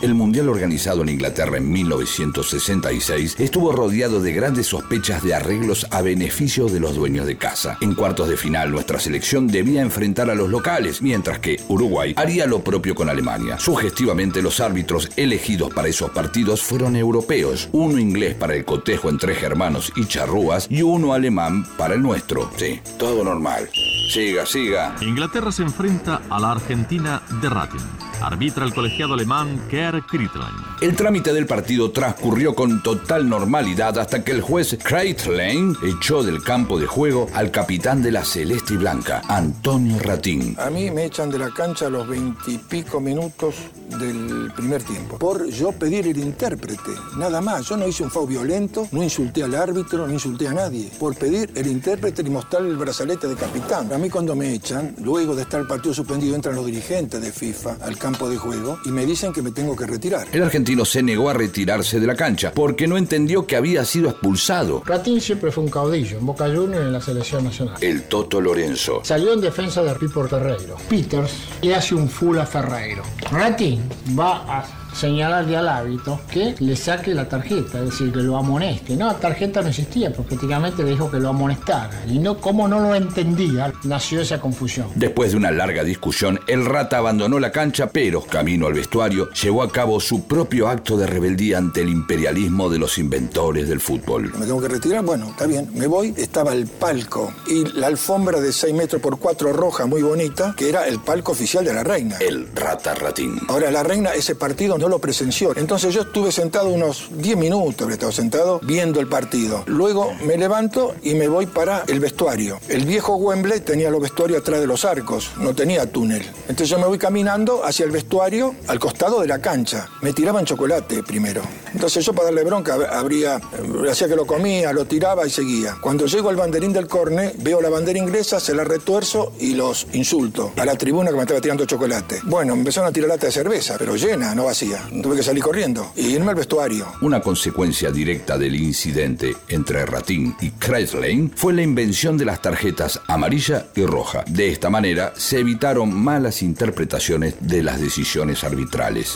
El 0.00 0.14
mundial 0.14 0.48
organizado 0.48 1.02
en 1.02 1.08
Inglaterra 1.08 1.58
en 1.58 1.72
1966 1.72 3.34
estuvo 3.40 3.72
rodeado 3.72 4.20
de 4.20 4.32
grandes 4.32 4.68
sospechas 4.68 5.24
de 5.24 5.34
arreglos 5.34 5.88
a 5.90 6.02
beneficio 6.02 6.68
de 6.68 6.78
los 6.78 6.94
dueños 6.94 7.26
de 7.26 7.36
casa. 7.36 7.78
En 7.80 7.96
cuartos 7.96 8.28
de 8.28 8.36
final, 8.36 8.70
nuestra 8.70 9.00
selección 9.00 9.48
debía 9.48 9.82
enfrentar 9.82 10.30
a 10.30 10.36
los 10.36 10.50
locales, 10.50 11.02
mientras 11.02 11.40
que 11.40 11.60
Uruguay 11.66 12.14
haría 12.16 12.46
lo 12.46 12.62
propio 12.62 12.94
con 12.94 13.08
Alemania. 13.08 13.58
Sugestivamente, 13.58 14.40
los 14.40 14.60
árbitros 14.60 15.10
elegidos 15.16 15.74
para 15.74 15.88
esos 15.88 16.10
partidos 16.10 16.62
fueron 16.62 16.94
europeos, 16.94 17.68
uno 17.72 17.98
inglés 17.98 18.36
para 18.36 18.54
el 18.54 18.64
cotejo 18.64 19.08
entre 19.08 19.34
germanos 19.34 19.92
y 19.96 20.06
charrúas 20.06 20.68
y 20.70 20.82
uno 20.82 21.12
alemán 21.12 21.66
para 21.76 21.94
el 21.94 22.02
nuestro. 22.02 22.48
Sí, 22.56 22.80
todo 22.98 23.24
normal. 23.24 23.68
Siga, 24.08 24.46
siga. 24.46 24.96
Inglaterra 25.02 25.52
se 25.52 25.62
enfrenta 25.62 26.22
a 26.30 26.40
la 26.40 26.52
Argentina 26.52 27.20
de 27.42 27.50
Rating. 27.50 27.84
Arbitra 28.22 28.64
el 28.64 28.74
colegiado 28.74 29.14
alemán 29.14 29.60
Kerr 29.68 30.04
Krittlein. 30.06 30.56
El 30.80 30.96
trámite 30.96 31.32
del 31.32 31.46
partido 31.46 31.92
transcurrió 31.92 32.54
con 32.54 32.82
total 32.82 33.28
normalidad 33.28 33.96
hasta 33.98 34.24
que 34.24 34.32
el 34.32 34.40
juez 34.40 34.76
Kreitlein 34.82 35.76
echó 35.84 36.24
del 36.24 36.42
campo 36.42 36.80
de 36.80 36.86
juego 36.86 37.28
al 37.34 37.52
capitán 37.52 38.02
de 38.02 38.10
la 38.10 38.24
Celeste 38.24 38.74
y 38.74 38.76
Blanca, 38.78 39.22
Antonio 39.28 39.98
Ratín. 40.00 40.56
A 40.58 40.68
mí 40.68 40.90
me 40.90 41.04
echan 41.04 41.30
de 41.30 41.38
la 41.38 41.50
cancha 41.50 41.86
a 41.86 41.90
los 41.90 42.08
veintipico 42.08 42.98
minutos 42.98 43.54
del 44.00 44.50
primer 44.56 44.82
tiempo. 44.82 45.18
Por 45.18 45.46
yo 45.46 45.70
pedir 45.70 46.08
el 46.08 46.18
intérprete, 46.18 46.90
nada 47.16 47.40
más. 47.40 47.68
Yo 47.68 47.76
no 47.76 47.86
hice 47.86 48.02
un 48.02 48.10
foul 48.10 48.28
violento, 48.28 48.88
no 48.90 49.02
insulté 49.02 49.44
al 49.44 49.54
árbitro, 49.54 50.06
no 50.08 50.12
insulté 50.12 50.48
a 50.48 50.54
nadie. 50.54 50.90
Por 50.98 51.14
pedir 51.14 51.52
el 51.54 51.68
intérprete 51.68 52.22
y 52.22 52.30
mostrarle 52.30 52.70
el 52.70 52.76
brazalete 52.76 53.28
de 53.28 53.36
capitán. 53.36 53.88
A 53.98 54.00
mí 54.00 54.08
cuando 54.10 54.36
me 54.36 54.54
echan, 54.54 54.94
luego 55.02 55.34
de 55.34 55.42
estar 55.42 55.60
el 55.60 55.66
partido 55.66 55.92
suspendido, 55.92 56.36
entran 56.36 56.54
los 56.54 56.64
dirigentes 56.64 57.20
de 57.20 57.32
FIFA 57.32 57.78
al 57.80 57.98
campo 57.98 58.30
de 58.30 58.36
juego 58.36 58.78
y 58.84 58.90
me 58.90 59.04
dicen 59.04 59.32
que 59.32 59.42
me 59.42 59.50
tengo 59.50 59.74
que 59.74 59.86
retirar. 59.86 60.28
El 60.30 60.44
argentino 60.44 60.84
se 60.84 61.02
negó 61.02 61.28
a 61.28 61.32
retirarse 61.32 61.98
de 61.98 62.06
la 62.06 62.14
cancha 62.14 62.52
porque 62.54 62.86
no 62.86 62.96
entendió 62.96 63.44
que 63.44 63.56
había 63.56 63.84
sido 63.84 64.08
expulsado. 64.08 64.84
Ratín 64.86 65.20
siempre 65.20 65.50
fue 65.50 65.64
un 65.64 65.70
caudillo 65.70 66.18
en 66.18 66.26
Boca 66.26 66.44
Juniors 66.44 66.84
y 66.84 66.86
en 66.86 66.92
la 66.92 67.00
selección 67.00 67.42
nacional. 67.42 67.74
El 67.80 68.04
Toto 68.04 68.40
Lorenzo. 68.40 69.00
Salió 69.02 69.32
en 69.32 69.40
defensa 69.40 69.82
de 69.82 69.92
Pipo 69.96 70.24
Terreiro. 70.28 70.76
Peters 70.88 71.32
le 71.62 71.74
hace 71.74 71.96
un 71.96 72.08
full 72.08 72.38
a 72.38 72.46
Ferreiro. 72.46 73.02
Ratín 73.32 73.82
va 74.16 74.60
a 74.60 74.87
señalarle 74.92 75.56
al 75.56 75.68
hábito 75.68 76.20
que 76.30 76.54
le 76.58 76.76
saque 76.76 77.14
la 77.14 77.28
tarjeta, 77.28 77.78
es 77.78 77.90
decir, 77.90 78.12
que 78.12 78.20
lo 78.20 78.36
amoneste. 78.36 78.96
No, 78.96 79.14
tarjeta 79.16 79.62
no 79.62 79.68
existía, 79.68 80.12
porque 80.12 80.30
prácticamente 80.30 80.82
le 80.82 80.90
dijo 80.90 81.10
que 81.10 81.18
lo 81.18 81.28
amonestara. 81.28 82.04
Y 82.06 82.18
no, 82.18 82.38
como 82.38 82.68
no 82.68 82.80
lo 82.80 82.94
entendía, 82.94 83.72
nació 83.84 84.20
esa 84.20 84.40
confusión. 84.40 84.88
Después 84.94 85.32
de 85.32 85.36
una 85.36 85.50
larga 85.50 85.84
discusión, 85.84 86.40
el 86.46 86.64
Rata 86.64 86.98
abandonó 86.98 87.38
la 87.38 87.52
cancha, 87.52 87.88
pero, 87.90 88.22
camino 88.22 88.66
al 88.66 88.74
vestuario, 88.74 89.30
llevó 89.32 89.62
a 89.62 89.70
cabo 89.70 90.00
su 90.00 90.26
propio 90.26 90.68
acto 90.68 90.96
de 90.96 91.06
rebeldía 91.06 91.58
ante 91.58 91.82
el 91.82 91.88
imperialismo 91.88 92.70
de 92.70 92.78
los 92.78 92.98
inventores 92.98 93.68
del 93.68 93.80
fútbol. 93.80 94.32
Me 94.38 94.46
tengo 94.46 94.60
que 94.60 94.68
retirar, 94.68 95.04
bueno, 95.04 95.28
está 95.30 95.46
bien, 95.46 95.68
me 95.74 95.86
voy. 95.86 96.14
Estaba 96.16 96.52
el 96.52 96.66
palco 96.66 97.32
y 97.46 97.64
la 97.78 97.88
alfombra 97.88 98.40
de 98.40 98.52
6 98.52 98.74
metros 98.74 99.02
por 99.02 99.18
4 99.18 99.52
roja, 99.52 99.86
muy 99.86 100.02
bonita, 100.02 100.54
que 100.56 100.68
era 100.68 100.86
el 100.86 101.00
palco 101.00 101.32
oficial 101.32 101.64
de 101.64 101.74
la 101.74 101.84
reina. 101.84 102.16
El 102.20 102.48
Rata 102.54 102.94
Ratín. 102.94 103.38
Ahora, 103.48 103.70
la 103.70 103.82
reina 103.82 104.10
ese 104.14 104.34
partido 104.34 104.77
no 104.78 104.88
lo 104.88 104.98
presenció. 104.98 105.56
Entonces 105.56 105.94
yo 105.94 106.02
estuve 106.02 106.32
sentado 106.32 106.68
unos 106.68 107.08
10 107.12 107.36
minutos, 107.36 107.82
habría 107.82 107.94
estado 107.94 108.12
sentado, 108.12 108.60
viendo 108.62 109.00
el 109.00 109.08
partido. 109.08 109.64
Luego 109.66 110.12
me 110.24 110.36
levanto 110.36 110.94
y 111.02 111.14
me 111.14 111.28
voy 111.28 111.46
para 111.46 111.84
el 111.86 112.00
vestuario. 112.00 112.60
El 112.68 112.84
viejo 112.86 113.16
Wembley 113.16 113.60
tenía 113.60 113.90
los 113.90 114.00
vestuarios 114.00 114.40
atrás 114.40 114.60
de 114.60 114.66
los 114.66 114.84
arcos, 114.84 115.32
no 115.38 115.54
tenía 115.54 115.90
túnel. 115.90 116.22
Entonces 116.42 116.68
yo 116.68 116.78
me 116.78 116.86
voy 116.86 116.98
caminando 116.98 117.64
hacia 117.64 117.84
el 117.84 117.90
vestuario, 117.90 118.54
al 118.66 118.78
costado 118.78 119.20
de 119.20 119.26
la 119.26 119.40
cancha. 119.40 119.88
Me 120.02 120.12
tiraban 120.12 120.44
chocolate 120.44 121.02
primero. 121.02 121.42
Entonces 121.72 122.04
yo 122.04 122.12
para 122.12 122.26
darle 122.26 122.44
bronca 122.44 122.76
habría, 122.90 123.36
eh, 123.36 123.90
hacía 123.90 124.08
que 124.08 124.16
lo 124.16 124.26
comía, 124.26 124.72
lo 124.72 124.84
tiraba 124.84 125.26
y 125.26 125.30
seguía. 125.30 125.76
Cuando 125.80 126.06
llego 126.06 126.28
al 126.28 126.36
banderín 126.36 126.72
del 126.72 126.86
corne, 126.86 127.32
veo 127.38 127.60
la 127.60 127.68
bandera 127.68 127.98
inglesa, 127.98 128.40
se 128.40 128.54
la 128.54 128.64
retuerzo 128.64 129.32
y 129.38 129.54
los 129.54 129.86
insulto 129.92 130.52
a 130.56 130.64
la 130.64 130.76
tribuna 130.76 131.10
que 131.10 131.16
me 131.16 131.22
estaba 131.22 131.40
tirando 131.40 131.64
chocolate. 131.64 132.20
Bueno, 132.24 132.54
me 132.54 132.60
empezaron 132.60 132.88
a 132.88 132.92
tirar 132.92 133.08
lata 133.08 133.26
de 133.26 133.32
cerveza, 133.32 133.76
pero 133.78 133.96
llena, 133.96 134.34
no 134.34 134.44
vacía. 134.44 134.67
Tuve 135.02 135.16
que 135.16 135.22
salir 135.22 135.42
corriendo 135.42 135.92
y 135.96 136.08
irme 136.08 136.30
al 136.30 136.36
vestuario. 136.36 136.86
Una 137.00 137.20
consecuencia 137.20 137.90
directa 137.90 138.36
del 138.36 138.56
incidente 138.56 139.34
entre 139.48 139.86
Ratín 139.86 140.36
y 140.40 140.50
Kreislein 140.50 141.30
fue 141.34 141.54
la 141.54 141.62
invención 141.62 142.16
de 142.18 142.24
las 142.24 142.42
tarjetas 142.42 143.00
amarilla 143.06 143.66
y 143.74 143.84
roja. 143.84 144.24
De 144.26 144.48
esta 144.48 144.70
manera 144.70 145.12
se 145.16 145.40
evitaron 145.40 145.94
malas 145.94 146.42
interpretaciones 146.42 147.34
de 147.40 147.62
las 147.62 147.80
decisiones 147.80 148.44
arbitrales. 148.44 149.14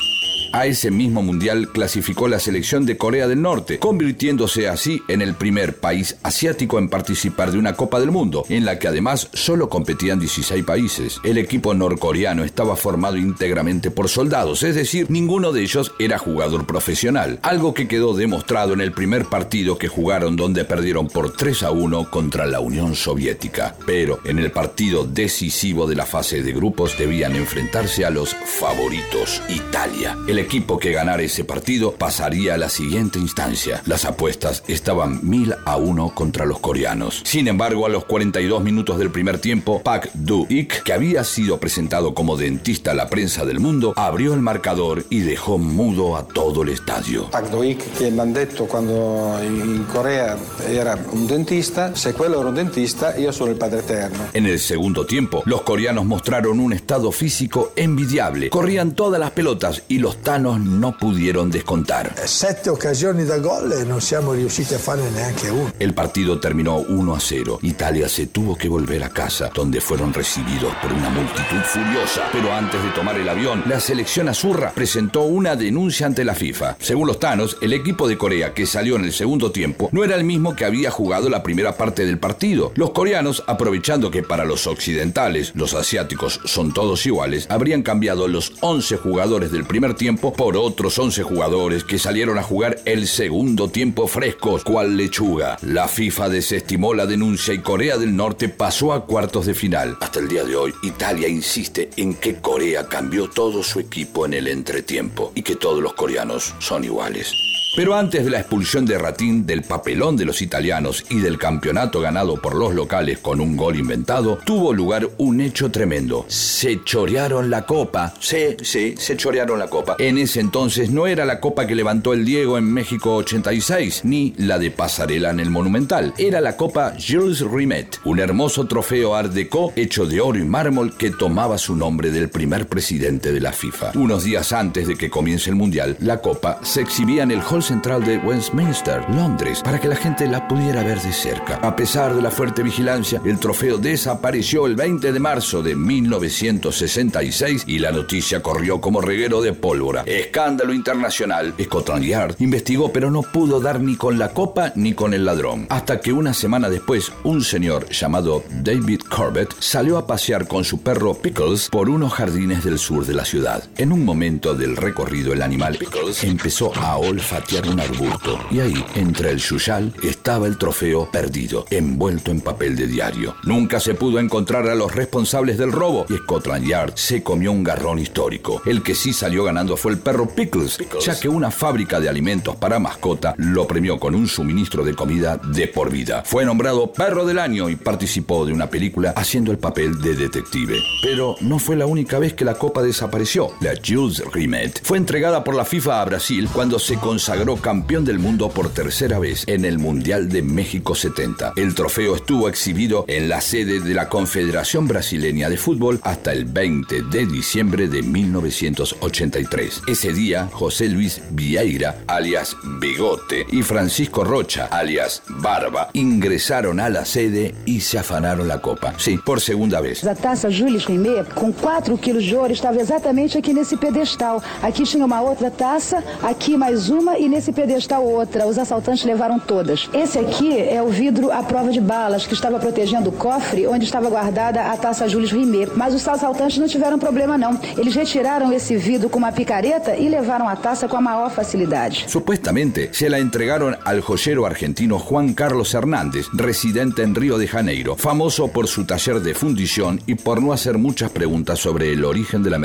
A 0.55 0.67
ese 0.67 0.91
mismo 0.91 1.23
mundial 1.23 1.69
clasificó 1.73 2.29
la 2.29 2.39
selección 2.39 2.85
de 2.85 2.99
Corea 2.99 3.27
del 3.27 3.41
Norte, 3.41 3.79
convirtiéndose 3.79 4.69
así 4.69 5.03
en 5.09 5.23
el 5.23 5.35
primer 5.35 5.79
país 5.79 6.17
asiático 6.23 6.79
en 6.79 6.91
participar 6.91 7.53
de 7.53 7.59
una 7.59 7.73
Copa 7.73 7.99
del 8.01 8.11
Mundo, 8.11 8.45
en 8.51 8.67
la 8.67 8.79
que 8.79 8.87
además 8.87 9.31
solo 9.33 9.71
competían 9.71 10.21
16 10.21 10.63
países. 10.63 11.21
El 11.25 11.39
equipo 11.39 11.73
norcoreano 11.73 12.45
estaba 12.45 12.77
formado 12.77 13.17
íntegramente 13.17 13.91
por 13.91 14.11
soldados, 14.11 14.63
es 14.63 14.75
decir, 14.75 15.11
ninguno 15.11 15.53
de 15.53 15.63
ellos 15.63 15.95
era 15.99 16.19
jugador 16.19 16.67
profesional, 16.67 17.39
algo 17.43 17.73
que 17.73 17.89
quedó 17.89 18.15
demostrado 18.15 18.75
en 18.75 18.83
el 18.83 18.93
primer 18.93 19.25
partido 19.25 19.79
que 19.79 19.89
jugaron 19.89 20.37
donde 20.37 20.67
perdieron 20.67 21.09
por 21.09 21.33
3 21.33 21.63
a 21.63 21.71
1 21.71 22.11
contra 22.11 22.45
la 22.45 22.61
Unión 22.61 22.95
Soviética. 22.95 23.75
Pero 23.87 24.21
en 24.27 24.39
el 24.39 24.53
partido 24.53 25.07
decisivo 25.07 25.87
de 25.87 25.97
la 25.97 26.05
fase 26.05 26.43
de 26.43 26.53
grupos 26.53 26.99
debían 26.99 27.37
enfrentarse 27.37 28.05
a 28.05 28.11
los 28.11 28.35
favoritos, 28.35 29.43
Italia. 29.49 30.15
Equipo 30.43 30.79
que 30.79 30.93
ganara 30.93 31.23
ese 31.23 31.45
partido 31.45 31.93
pasaría 31.93 32.55
a 32.55 32.59
la 32.59 32.69
siguiente 32.69 33.19
instancia. 33.19 33.83
Las 33.87 34.05
apuestas 34.05 34.63
estaban 34.69 35.21
mil 35.23 35.55
a 35.65 35.77
uno 35.77 36.15
contra 36.15 36.45
los 36.45 36.59
coreanos. 36.59 37.23
Sin 37.25 37.49
embargo, 37.49 37.87
a 37.87 37.89
los 37.89 38.05
42 38.05 38.63
minutos 38.63 38.99
del 38.99 39.11
primer 39.11 39.39
tiempo, 39.39 39.81
Pak 39.83 40.11
Du-ik, 40.15 40.83
que 40.83 40.93
había 40.93 41.25
sido 41.25 41.59
presentado 41.59 42.15
como 42.15 42.37
dentista 42.37 42.91
a 42.91 42.95
la 42.95 43.09
prensa 43.09 43.45
del 43.45 43.61
mundo, 43.61 43.95
abrió 43.97 44.35
el 44.35 44.41
marcador 44.41 45.05
y 45.09 45.21
dejó 45.21 45.59
mudo 45.59 46.17
a 46.17 46.27
todo 46.27 46.63
el 46.63 46.69
estadio. 46.69 47.31
Pak 47.31 47.51
Do-ik 47.51 47.83
che 47.97 48.11
mi 48.11 48.21
hanno 48.21 48.33
detto 48.33 48.67
quando 48.67 49.39
in 49.43 49.87
Corea 49.93 50.37
era 50.69 50.99
un 51.11 51.27
dentista, 51.27 51.93
quello 52.17 52.41
era 52.41 52.49
un 52.49 52.55
dentista 52.55 53.17
io 53.17 53.33
sono 53.33 53.51
il 53.51 53.57
padre 53.57 53.81
eterno. 53.81 54.29
En 54.33 54.47
el 54.47 54.59
segundo 54.59 55.07
tiempo, 55.07 55.43
los 55.47 55.63
coreanos 55.63 56.05
mostraron 56.05 56.59
un 56.61 56.73
estado 56.73 57.13
físico 57.13 57.73
envidiable. 57.77 58.51
Corrían 58.51 58.93
todas 58.93 59.21
las 59.21 59.31
pelotas 59.31 59.83
y 59.89 59.99
los 59.99 60.19
no 60.39 60.97
pudieron 60.97 61.51
descontar. 61.51 62.13
Sette 62.27 62.71
occasioni 62.71 63.25
da 63.25 63.39
gol 63.39 63.73
e 63.73 63.85
non 63.85 64.01
siamo 64.01 64.33
riusciti 64.33 64.75
a 64.75 64.79
farne 64.79 65.11
neanche 65.11 65.49
uno. 65.49 65.73
El 65.79 65.95
partido 65.95 66.39
terminó 66.39 66.77
1 66.77 67.15
a 67.15 67.21
0. 67.21 67.59
Italia 67.63 68.09
se 68.09 68.27
tuvo 68.27 68.57
que 68.57 68.69
volver 68.69 69.03
a 69.03 69.11
casa, 69.11 69.51
donde 69.55 69.81
fueron 69.81 70.13
recibidos 70.13 70.73
por 70.81 70.93
una 70.93 71.11
multitud 71.11 71.61
furiosa. 71.65 72.29
Pero 72.33 72.53
antes 72.53 72.83
de 72.83 72.91
tomar 72.91 73.17
el 73.19 73.29
avión, 73.29 73.63
la 73.67 73.81
selección 73.81 74.29
azurra 74.29 74.73
presentó 74.75 75.23
una 75.23 75.57
denuncia 75.57 76.07
ante 76.07 76.25
la 76.25 76.35
FIFA. 76.35 76.77
Según 76.81 77.07
los 77.07 77.19
tanos, 77.19 77.59
el 77.61 77.73
equipo 77.73 78.09
de 78.09 78.19
Corea 78.19 78.55
que 78.55 78.67
salió 78.67 78.97
en 78.97 79.05
el 79.05 79.13
segundo 79.13 79.53
tiempo 79.53 79.89
no 79.93 80.05
era 80.05 80.17
el 80.17 80.25
mismo 80.25 80.57
que 80.57 80.65
había 80.65 80.91
jugado 80.91 81.29
la 81.29 81.43
primera 81.43 81.77
parte 81.77 82.05
del 82.07 82.19
partido. 82.19 82.73
Los 82.75 82.91
coreanos, 82.91 83.45
aprovechando 83.47 84.11
que 84.11 84.23
para 84.23 84.45
los 84.45 84.67
occidentales 84.67 85.53
los 85.55 85.75
asiáticos 85.75 86.41
son 86.45 86.73
todos 86.73 87.05
iguales, 87.07 87.47
habrían 87.51 87.83
cambiado 87.83 88.29
los 88.29 88.53
11 88.61 88.97
jugadores 88.97 89.53
del 89.53 89.65
primer 89.65 89.95
tiempo 89.95 90.22
por 90.31 90.57
otros 90.57 90.97
11 90.99 91.25
jugadores 91.25 91.83
que 91.83 91.99
salieron 91.99 92.39
a 92.39 92.45
jugar 92.45 92.79
el 92.85 93.09
segundo 93.09 93.69
tiempo 93.69 94.07
frescos, 94.07 94.63
cual 94.63 94.97
lechuga. 94.97 95.59
La 95.63 95.89
FIFA 95.89 96.29
desestimó 96.29 96.95
la 96.95 97.07
denuncia 97.07 97.53
y 97.55 97.59
Corea 97.59 97.97
del 97.97 98.15
Norte 98.15 98.49
pasó 98.49 98.93
a 98.93 99.07
cuartos 99.07 99.47
de 99.47 99.55
final. 99.55 99.97
Hasta 100.01 100.21
el 100.21 100.29
día 100.29 100.45
de 100.45 100.55
hoy, 100.55 100.73
Italia 100.83 101.27
insiste 101.27 101.91
en 101.97 102.15
que 102.15 102.37
Corea 102.37 102.87
cambió 102.87 103.29
todo 103.29 103.63
su 103.65 103.81
equipo 103.81 104.25
en 104.27 104.35
el 104.35 104.47
entretiempo 104.47 105.33
y 105.35 105.43
que 105.43 105.57
todos 105.57 105.83
los 105.83 105.95
coreanos 105.95 106.55
son 106.61 106.85
iguales. 106.85 107.33
Pero 107.75 107.95
antes 107.95 108.23
de 108.23 108.31
la 108.31 108.41
expulsión 108.41 108.85
de 108.85 108.99
Ratín 108.99 109.47
del 109.47 109.63
papelón 109.63 110.15
de 110.15 110.27
los 110.27 110.43
italianos 110.43 111.07
y 111.09 111.21
del 111.21 111.39
campeonato 111.39 112.03
ganado 112.03 112.37
por 112.37 112.55
los 112.55 112.75
locales 112.75 113.19
con 113.19 113.41
un 113.41 113.57
gol 113.57 113.77
inventado, 113.77 114.39
tuvo 114.45 114.75
lugar 114.75 115.09
un 115.17 115.41
hecho 115.41 115.71
tremendo. 115.71 116.27
Se 116.29 116.85
chorearon 116.85 117.49
la 117.49 117.65
copa. 117.65 118.13
Sí, 118.21 118.57
sí, 118.63 118.95
se 118.99 119.17
chorearon 119.17 119.59
la 119.59 119.69
copa. 119.69 119.97
En 119.99 120.19
ese 120.19 120.41
entonces 120.41 120.91
no 120.91 121.07
era 121.07 121.25
la 121.25 121.41
copa 121.41 121.67
que 121.67 121.75
levantó 121.75 122.13
el 122.13 122.27
Diego 122.27 122.59
en 122.59 122.65
México 122.65 123.15
86, 123.15 124.03
ni 124.05 124.35
la 124.37 124.59
de 124.59 124.71
Pasarela 124.71 125.31
en 125.31 125.41
el 125.41 125.49
Monumental. 125.49 126.13
Era 126.19 126.43
la 126.43 126.59
copa 126.59 126.93
Jules 126.99 127.41
Rimet, 127.41 128.01
un 128.05 128.21
hermoso 128.21 128.67
trofeo 128.67 129.15
Art 129.15 129.33
Deco 129.33 129.73
hecho 129.77 130.05
de 130.05 130.21
oro 130.21 130.39
y 130.39 130.45
mármol 130.45 130.95
que 130.99 131.11
tomaba 131.11 131.57
su 131.57 131.75
nombre 131.75 132.11
del 132.11 132.29
primer 132.29 132.67
presidente 132.67 133.33
de 133.33 133.41
la 133.41 133.53
FIFA. 133.53 133.93
Unos 133.95 134.25
días 134.25 134.53
antes 134.53 134.87
de 134.89 134.97
que 134.97 135.09
comience 135.09 135.49
el 135.49 135.57
Mundial, 135.57 135.97
la 136.01 136.21
copa 136.21 136.61
se 136.63 136.83
exhibía 136.83 137.23
en 137.23 137.31
el 137.31 137.41
Hall 137.41 137.62
Central 137.63 138.05
de 138.05 138.19
Westminster, 138.19 139.09
Londres, 139.11 139.63
para 139.63 139.81
que 139.81 139.89
la 139.89 139.97
gente 139.97 140.27
la 140.27 140.47
pudiera 140.49 140.83
ver 140.83 141.01
de 141.01 141.13
cerca. 141.13 141.57
A 141.57 141.77
pesar 141.77 142.15
de 142.15 142.23
la 142.23 142.31
fuerte 142.31 142.63
vigilancia, 142.63 143.21
el 143.25 143.39
trofeo 143.39 143.79
desapareció 143.79 144.67
el 144.67 144.75
20 144.75 145.13
de 145.13 145.21
marzo 145.21 145.63
de 145.63 145.77
1966 145.77 147.65
y 147.67 147.79
la 147.79 147.93
noticia 147.93 148.43
corrió 148.43 148.81
como 148.81 149.01
reguero 149.01 149.41
de 149.41 149.53
pólvora. 149.53 150.03
Escándalo 150.07 150.75
internacional. 150.75 151.55
Scotland 151.63 152.05
Yard 152.05 152.37
investigó, 152.41 152.93
pero 152.93 153.11
no 153.11 153.23
pudo 153.23 153.61
dar 153.61 153.81
ni 153.81 153.97
con 153.97 154.19
la 154.19 154.31
copa 154.31 154.73
ni 154.75 154.95
con 154.95 155.15
el 155.15 155.25
ladrón. 155.25 155.67
Hasta 155.71 156.01
que 156.01 156.13
una 156.13 156.35
semana 156.35 156.69
después, 156.69 157.13
un 157.23 157.43
señor 157.43 157.89
llamado 157.91 158.43
David 158.51 159.03
Corbett 159.03 159.55
salió 159.59 159.99
a 159.99 160.07
pasear 160.07 160.49
con 160.49 160.65
su 160.65 160.83
perro 160.83 161.15
Pickles 161.15 161.69
por 161.69 161.89
unos 161.89 162.13
jardines 162.13 162.65
del 162.65 162.79
sur 162.79 163.07
de 163.07 163.15
la 163.15 163.25
ciudad. 163.25 163.63
En 163.77 163.93
un 163.93 164.05
momento 164.05 164.55
del 164.55 164.77
recorrido, 164.77 165.33
el 165.33 165.43
animal 165.43 165.77
Pickles 165.79 166.25
empezó 166.25 166.75
a 166.77 166.97
olfatear 166.97 167.52
un 167.61 167.81
arbusto 167.81 168.39
y 168.51 168.61
ahí, 168.61 168.85
entre 168.95 169.31
el 169.31 169.39
yuyal, 169.39 169.93
estaba 170.03 170.47
el 170.47 170.57
trofeo 170.57 171.11
perdido, 171.11 171.67
envuelto 171.71 172.31
en 172.31 172.41
papel 172.41 172.77
de 172.77 172.87
diario. 172.87 173.37
Nunca 173.45 173.79
se 173.79 173.95
pudo 173.95 174.19
encontrar 174.19 174.69
a 174.69 174.75
los 174.75 174.95
responsables 174.95 175.59
del 175.59 175.71
robo 175.71 176.07
y 176.09 176.15
Scotland 176.15 176.67
Yard 176.67 176.93
se 176.97 177.23
comió 177.23 177.53
un 177.53 177.63
garrón 177.63 177.99
histórico. 177.99 178.63
El 178.65 178.83
que 178.83 178.95
sí 178.95 179.13
salió 179.13 179.45
ganando 179.45 179.77
fue 179.77 179.93
el 179.93 179.99
perro 179.99 180.29
Pickles, 180.29 180.79
ya 181.05 181.19
que 181.19 181.29
una 181.29 181.51
fábrica 181.51 182.01
de 182.01 182.09
alimentos 182.09 182.57
para 182.57 182.79
mascota 182.79 183.35
lo 183.37 183.67
premió 183.67 183.99
con 184.01 184.15
un 184.15 184.29
suministro 184.29 184.83
de 184.83 184.95
comida 184.95 185.37
de 185.37 185.69
por 185.69 185.91
vida. 185.91 186.23
Fue 186.25 186.47
nombrado 186.47 186.93
perro 186.93 187.27
del 187.27 187.39
año 187.39 187.69
y 187.69 187.77
participó 187.77 188.47
de 188.47 188.55
una 188.55 188.71
película 188.71 189.13
haciendo 189.15 189.53
el 189.53 189.59
papel 189.59 190.01
de 190.01 190.15
detective. 190.15 190.79
Pero 191.03 191.37
no 191.43 191.59
fue 191.59 191.77
la 191.77 191.87
única 191.87 192.19
vez 192.19 192.33
que 192.33 192.47
la 192.47 192.55
copa 192.55 192.83
desapareció. 192.83 193.51
La 193.61 193.75
Jules 193.87 194.23
Rimet 194.33 194.81
fue 194.83 194.97
entregada 194.97 195.45
por 195.45 195.55
la 195.55 195.67
FIFA 195.67 196.01
a 196.01 196.05
Brasil 196.07 196.49
cuando 196.51 196.79
se 196.79 196.97
consagró 196.97 197.42
campeón 197.61 198.05
del 198.05 198.21
mundo 198.21 198.51
por 198.51 198.69
tercera 198.69 199.19
vez 199.19 199.43
en 199.49 199.65
el 199.65 199.79
Mundial 199.79 200.29
de 200.29 200.43
México 200.43 200.95
70. 200.95 201.55
El 201.57 201.75
trofeo 201.75 202.15
estuvo 202.15 202.49
exhibido 202.49 203.05
en 203.09 203.29
la 203.29 203.41
sede 203.41 203.81
de 203.81 203.95
la 203.95 204.09
Confederación 204.09 204.87
Brasileña 204.87 205.51
de 205.51 205.57
Fútbol 205.57 206.01
hasta 206.05 206.33
el 206.33 206.45
20 206.45 207.03
de 207.03 207.27
diciembre 207.27 207.89
de 207.89 208.03
1983. 208.03 209.83
Ese 209.89 210.13
día, 210.13 210.49
José 210.53 210.89
Luis 210.89 211.21
Vieira, 211.31 211.97
alias 212.07 212.57
Bigote, 212.81 213.45
y 213.51 213.63
Francisco 213.63 214.23
Rocha, 214.23 214.67
alias 214.67 215.23
Barba, 215.29 215.91
ingresaron 215.95 216.79
a 216.79 216.89
la 216.89 217.05
sede 217.05 217.57
y 217.67 217.81
se 217.81 217.99
afanaron 217.99 218.47
la 218.47 218.61
copa. 218.61 218.95
Sí, 218.99 219.19
por 219.19 219.41
segunda 219.41 219.81
vez. 219.81 220.05
A 220.05 220.15
taça 220.15 220.49
Jules 220.49 220.87
Rimet, 220.87 221.29
com 221.35 221.53
4 221.53 221.99
quilos 221.99 222.23
de 222.23 222.37
ouro, 222.37 222.53
estava 222.53 222.81
exatamente 222.81 223.37
aqui 223.37 223.53
nesse 223.53 223.77
pedestal. 223.77 224.41
Aqui 224.63 224.85
tinha 224.85 225.05
uma 225.05 225.21
outra 225.21 225.51
taça, 225.51 226.05
aqui 226.23 226.57
mais 226.57 226.89
uma 226.89 227.19
e 227.19 227.32
nesse 227.33 227.53
pedestal 227.53 228.05
outra. 228.05 228.47
Os 228.47 228.59
assaltantes 228.59 229.05
levaram 229.05 229.39
todas. 229.39 229.89
Esse 229.93 230.19
aqui 230.19 230.59
é 230.59 230.83
o 230.83 230.89
vidro 230.89 231.33
à 231.33 231.43
prova 231.43 231.71
de 231.71 231.81
balas 231.81 232.27
que 232.27 232.35
estava 232.35 232.59
protegendo 232.59 233.11
o 233.11 233.13
cofre 233.13 233.67
onde 233.67 233.85
estava 233.85 234.09
guardada 234.09 234.71
a 234.71 234.77
taça 234.77 235.09
Jules 235.09 235.33
Rimet. 235.33 235.73
Mas 235.75 235.95
os 235.95 236.07
assaltantes 236.07 236.59
não 236.59 236.69
tiveram 236.69 236.99
problema 236.99 237.37
não. 237.39 237.59
Eles 237.77 237.95
retiraram 237.95 238.53
esse 238.53 238.77
vidro 238.77 239.09
com 239.09 239.19
uma 239.19 239.33
picareta 239.33 239.97
e 239.97 240.09
levaram 240.09 240.49
a 240.49 240.57
taça 240.57 240.87
com 240.87 240.97
a 240.97 241.01
maior 241.01 241.31
facilidade. 241.31 242.05
Supuestamente 242.09 242.91
se 242.93 243.09
la 243.09 243.19
entregaron 243.19 243.75
al 243.85 244.03
joyero 244.03 244.47
argentino 244.47 244.99
Juan 244.99 245.35
Carlos 245.35 245.75
Hernández, 245.75 246.27
residente 246.33 247.03
en 247.03 247.15
Río 247.15 247.39
de 247.39 247.49
Janeiro, 247.49 247.97
famoso 247.97 248.49
por 248.49 248.69
su 248.69 248.85
taller 248.85 249.21
de 249.21 249.35
fundición 249.35 250.01
y 250.07 250.15
por 250.15 250.43
no 250.43 250.53
hacer 250.53 250.79
muchas 250.79 251.11
preguntas 251.11 251.59
sobre 251.59 251.93
el 251.93 252.05
origen 252.05 252.43
de 252.43 252.51
la 252.51 252.59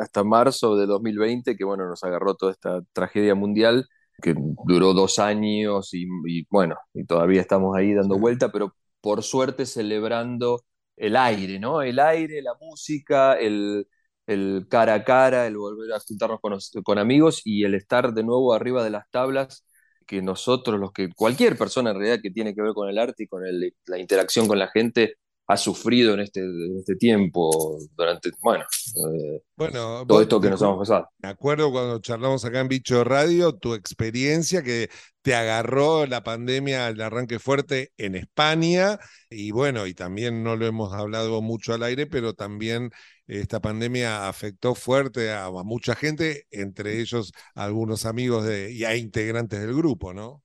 hasta 0.00 0.24
marzo 0.24 0.76
de 0.76 0.86
2020, 0.86 1.56
que 1.56 1.64
bueno, 1.64 1.86
nos 1.88 2.02
agarró 2.04 2.34
toda 2.34 2.52
esta 2.52 2.80
tragedia 2.92 3.34
mundial, 3.34 3.86
que 4.22 4.34
duró 4.66 4.92
dos 4.94 5.18
años 5.18 5.92
y, 5.94 6.06
y, 6.26 6.46
bueno, 6.50 6.76
y 6.94 7.04
todavía 7.04 7.40
estamos 7.40 7.76
ahí 7.76 7.94
dando 7.94 8.18
vuelta, 8.18 8.50
pero 8.50 8.74
por 9.00 9.22
suerte 9.22 9.66
celebrando 9.66 10.64
el 10.96 11.16
aire, 11.16 11.58
¿no? 11.60 11.82
El 11.82 11.98
aire, 12.00 12.42
la 12.42 12.54
música, 12.60 13.34
el, 13.34 13.86
el 14.26 14.66
cara 14.68 14.94
a 14.94 15.04
cara, 15.04 15.46
el 15.46 15.56
volver 15.56 15.92
a 15.92 16.00
juntarnos 16.00 16.40
con, 16.40 16.58
con 16.82 16.98
amigos 16.98 17.42
y 17.44 17.64
el 17.64 17.74
estar 17.74 18.12
de 18.14 18.24
nuevo 18.24 18.52
arriba 18.54 18.82
de 18.82 18.90
las 18.90 19.08
tablas 19.10 19.64
que 20.06 20.22
nosotros, 20.22 20.78
los 20.80 20.92
que 20.92 21.10
cualquier 21.14 21.56
persona 21.58 21.90
en 21.90 21.96
realidad 21.98 22.20
que 22.22 22.30
tiene 22.30 22.54
que 22.54 22.62
ver 22.62 22.72
con 22.74 22.88
el 22.88 22.98
arte 22.98 23.24
y 23.24 23.26
con 23.28 23.44
el- 23.46 23.74
la 23.86 23.98
interacción 23.98 24.46
con 24.48 24.58
la 24.58 24.68
gente, 24.68 25.14
ha 25.46 25.56
sufrido 25.56 26.14
en 26.14 26.20
este, 26.20 26.40
en 26.40 26.78
este 26.78 26.96
tiempo, 26.96 27.78
durante, 27.96 28.30
bueno, 28.42 28.64
eh, 28.64 29.42
Bueno, 29.56 30.04
todo 30.06 30.20
esto 30.20 30.40
que 30.40 30.50
nos 30.50 30.60
hemos 30.62 30.78
pasado. 30.78 31.08
Me 31.18 31.28
acuerdo 31.28 31.70
cuando 31.72 31.98
charlamos 32.00 32.44
acá 32.44 32.60
en 32.60 32.68
Bicho 32.68 33.02
Radio, 33.04 33.54
tu 33.54 33.74
experiencia 33.74 34.62
que 34.62 34.90
te 35.22 35.34
agarró 35.34 36.06
la 36.06 36.22
pandemia 36.22 36.86
al 36.86 37.00
arranque 37.00 37.38
fuerte 37.38 37.90
en 37.96 38.14
España 38.14 38.98
y 39.30 39.50
bueno, 39.50 39.86
y 39.86 39.94
también 39.94 40.42
no 40.44 40.56
lo 40.56 40.66
hemos 40.66 40.92
hablado 40.92 41.40
mucho 41.42 41.74
al 41.74 41.82
aire, 41.82 42.06
pero 42.06 42.34
también 42.34 42.90
esta 43.26 43.60
pandemia 43.60 44.28
afectó 44.28 44.74
fuerte 44.74 45.32
a, 45.32 45.46
a 45.46 45.50
mucha 45.64 45.94
gente, 45.96 46.44
entre 46.50 47.00
ellos 47.00 47.32
algunos 47.54 48.04
amigos 48.06 48.44
de, 48.44 48.72
y 48.72 48.84
a 48.84 48.96
integrantes 48.96 49.60
del 49.60 49.74
grupo, 49.74 50.12
¿no? 50.14 50.42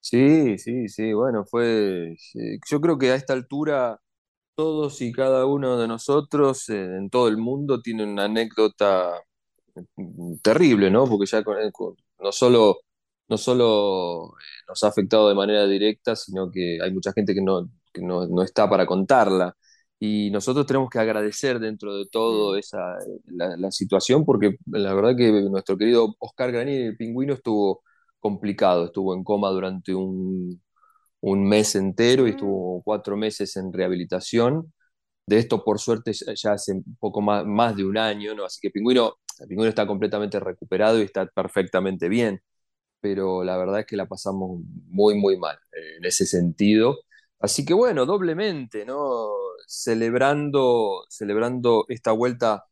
Sí, 0.00 0.56
sí, 0.58 0.88
sí, 0.88 1.12
bueno, 1.12 1.44
fue, 1.44 2.16
yo 2.70 2.80
creo 2.80 2.96
que 2.98 3.10
a 3.10 3.14
esta 3.16 3.34
altura 3.34 4.00
todos 4.60 5.00
y 5.02 5.12
cada 5.12 5.46
uno 5.46 5.78
de 5.78 5.88
nosotros 5.88 6.68
eh, 6.70 6.74
en 6.98 7.10
todo 7.10 7.28
el 7.28 7.38
mundo 7.38 7.80
tiene 7.82 8.04
una 8.04 8.24
anécdota 8.24 9.12
mm, 9.96 10.36
terrible, 10.42 10.90
¿no? 10.90 11.06
Porque 11.06 11.26
ya 11.26 11.42
con- 11.44 11.56
con- 11.72 11.96
no 12.20 12.32
solo, 12.32 12.80
no 13.28 13.38
solo 13.38 14.30
eh, 14.38 14.42
nos 14.68 14.84
ha 14.84 14.88
afectado 14.88 15.28
de 15.28 15.34
manera 15.34 15.66
directa, 15.66 16.16
sino 16.16 16.50
que 16.50 16.78
hay 16.82 16.92
mucha 16.92 17.12
gente 17.12 17.34
que 17.34 17.42
no, 17.42 17.70
que 17.92 18.02
no, 18.02 18.26
no 18.26 18.42
está 18.42 18.68
para 18.68 18.86
contarla. 18.86 19.56
Y 19.98 20.30
nosotros 20.30 20.66
tenemos 20.66 20.88
que 20.90 20.98
agradecer 20.98 21.58
dentro 21.60 21.96
de 21.96 22.06
todo 22.10 22.56
esa, 22.56 22.96
la, 23.26 23.56
la 23.56 23.70
situación, 23.70 24.24
porque 24.24 24.56
la 24.66 24.94
verdad 24.94 25.14
que 25.16 25.30
nuestro 25.32 25.76
querido 25.76 26.14
Oscar 26.18 26.52
Granier, 26.52 26.86
el 26.88 26.96
pingüino, 26.96 27.34
estuvo 27.34 27.82
complicado, 28.18 28.86
estuvo 28.86 29.14
en 29.14 29.24
coma 29.24 29.50
durante 29.50 29.94
un, 29.94 30.62
un 31.20 31.46
mes 31.48 31.74
entero 31.76 32.26
y 32.26 32.30
estuvo 32.30 32.82
cuatro 32.82 33.16
meses 33.16 33.56
en 33.56 33.72
rehabilitación. 33.72 34.72
De 35.26 35.38
esto, 35.38 35.64
por 35.64 35.78
suerte, 35.80 36.12
ya 36.14 36.52
hace 36.52 36.72
un 36.74 36.96
poco 37.00 37.20
más, 37.22 37.46
más 37.46 37.76
de 37.76 37.84
un 37.84 37.98
año, 37.98 38.34
¿no? 38.34 38.44
Así 38.46 38.60
que 38.62 38.70
Pingüino, 38.70 39.16
el 39.40 39.48
Pingüino 39.48 39.68
está 39.70 39.86
completamente 39.86 40.40
recuperado 40.40 40.98
y 41.00 41.02
está 41.04 41.26
perfectamente 41.26 42.08
bien, 42.08 42.40
pero 43.00 43.44
la 43.44 43.56
verdad 43.56 43.80
es 43.80 43.86
que 43.86 43.96
la 43.96 44.06
pasamos 44.06 44.60
muy, 44.88 45.14
muy 45.18 45.38
mal 45.38 45.56
eh, 45.72 45.96
en 45.98 46.04
ese 46.04 46.26
sentido. 46.26 46.98
Así 47.40 47.64
que 47.64 47.74
bueno, 47.74 48.06
doblemente, 48.06 48.84
¿no? 48.84 49.30
Celebrando, 49.66 51.04
celebrando 51.08 51.84
esta 51.88 52.12
vuelta 52.12 52.64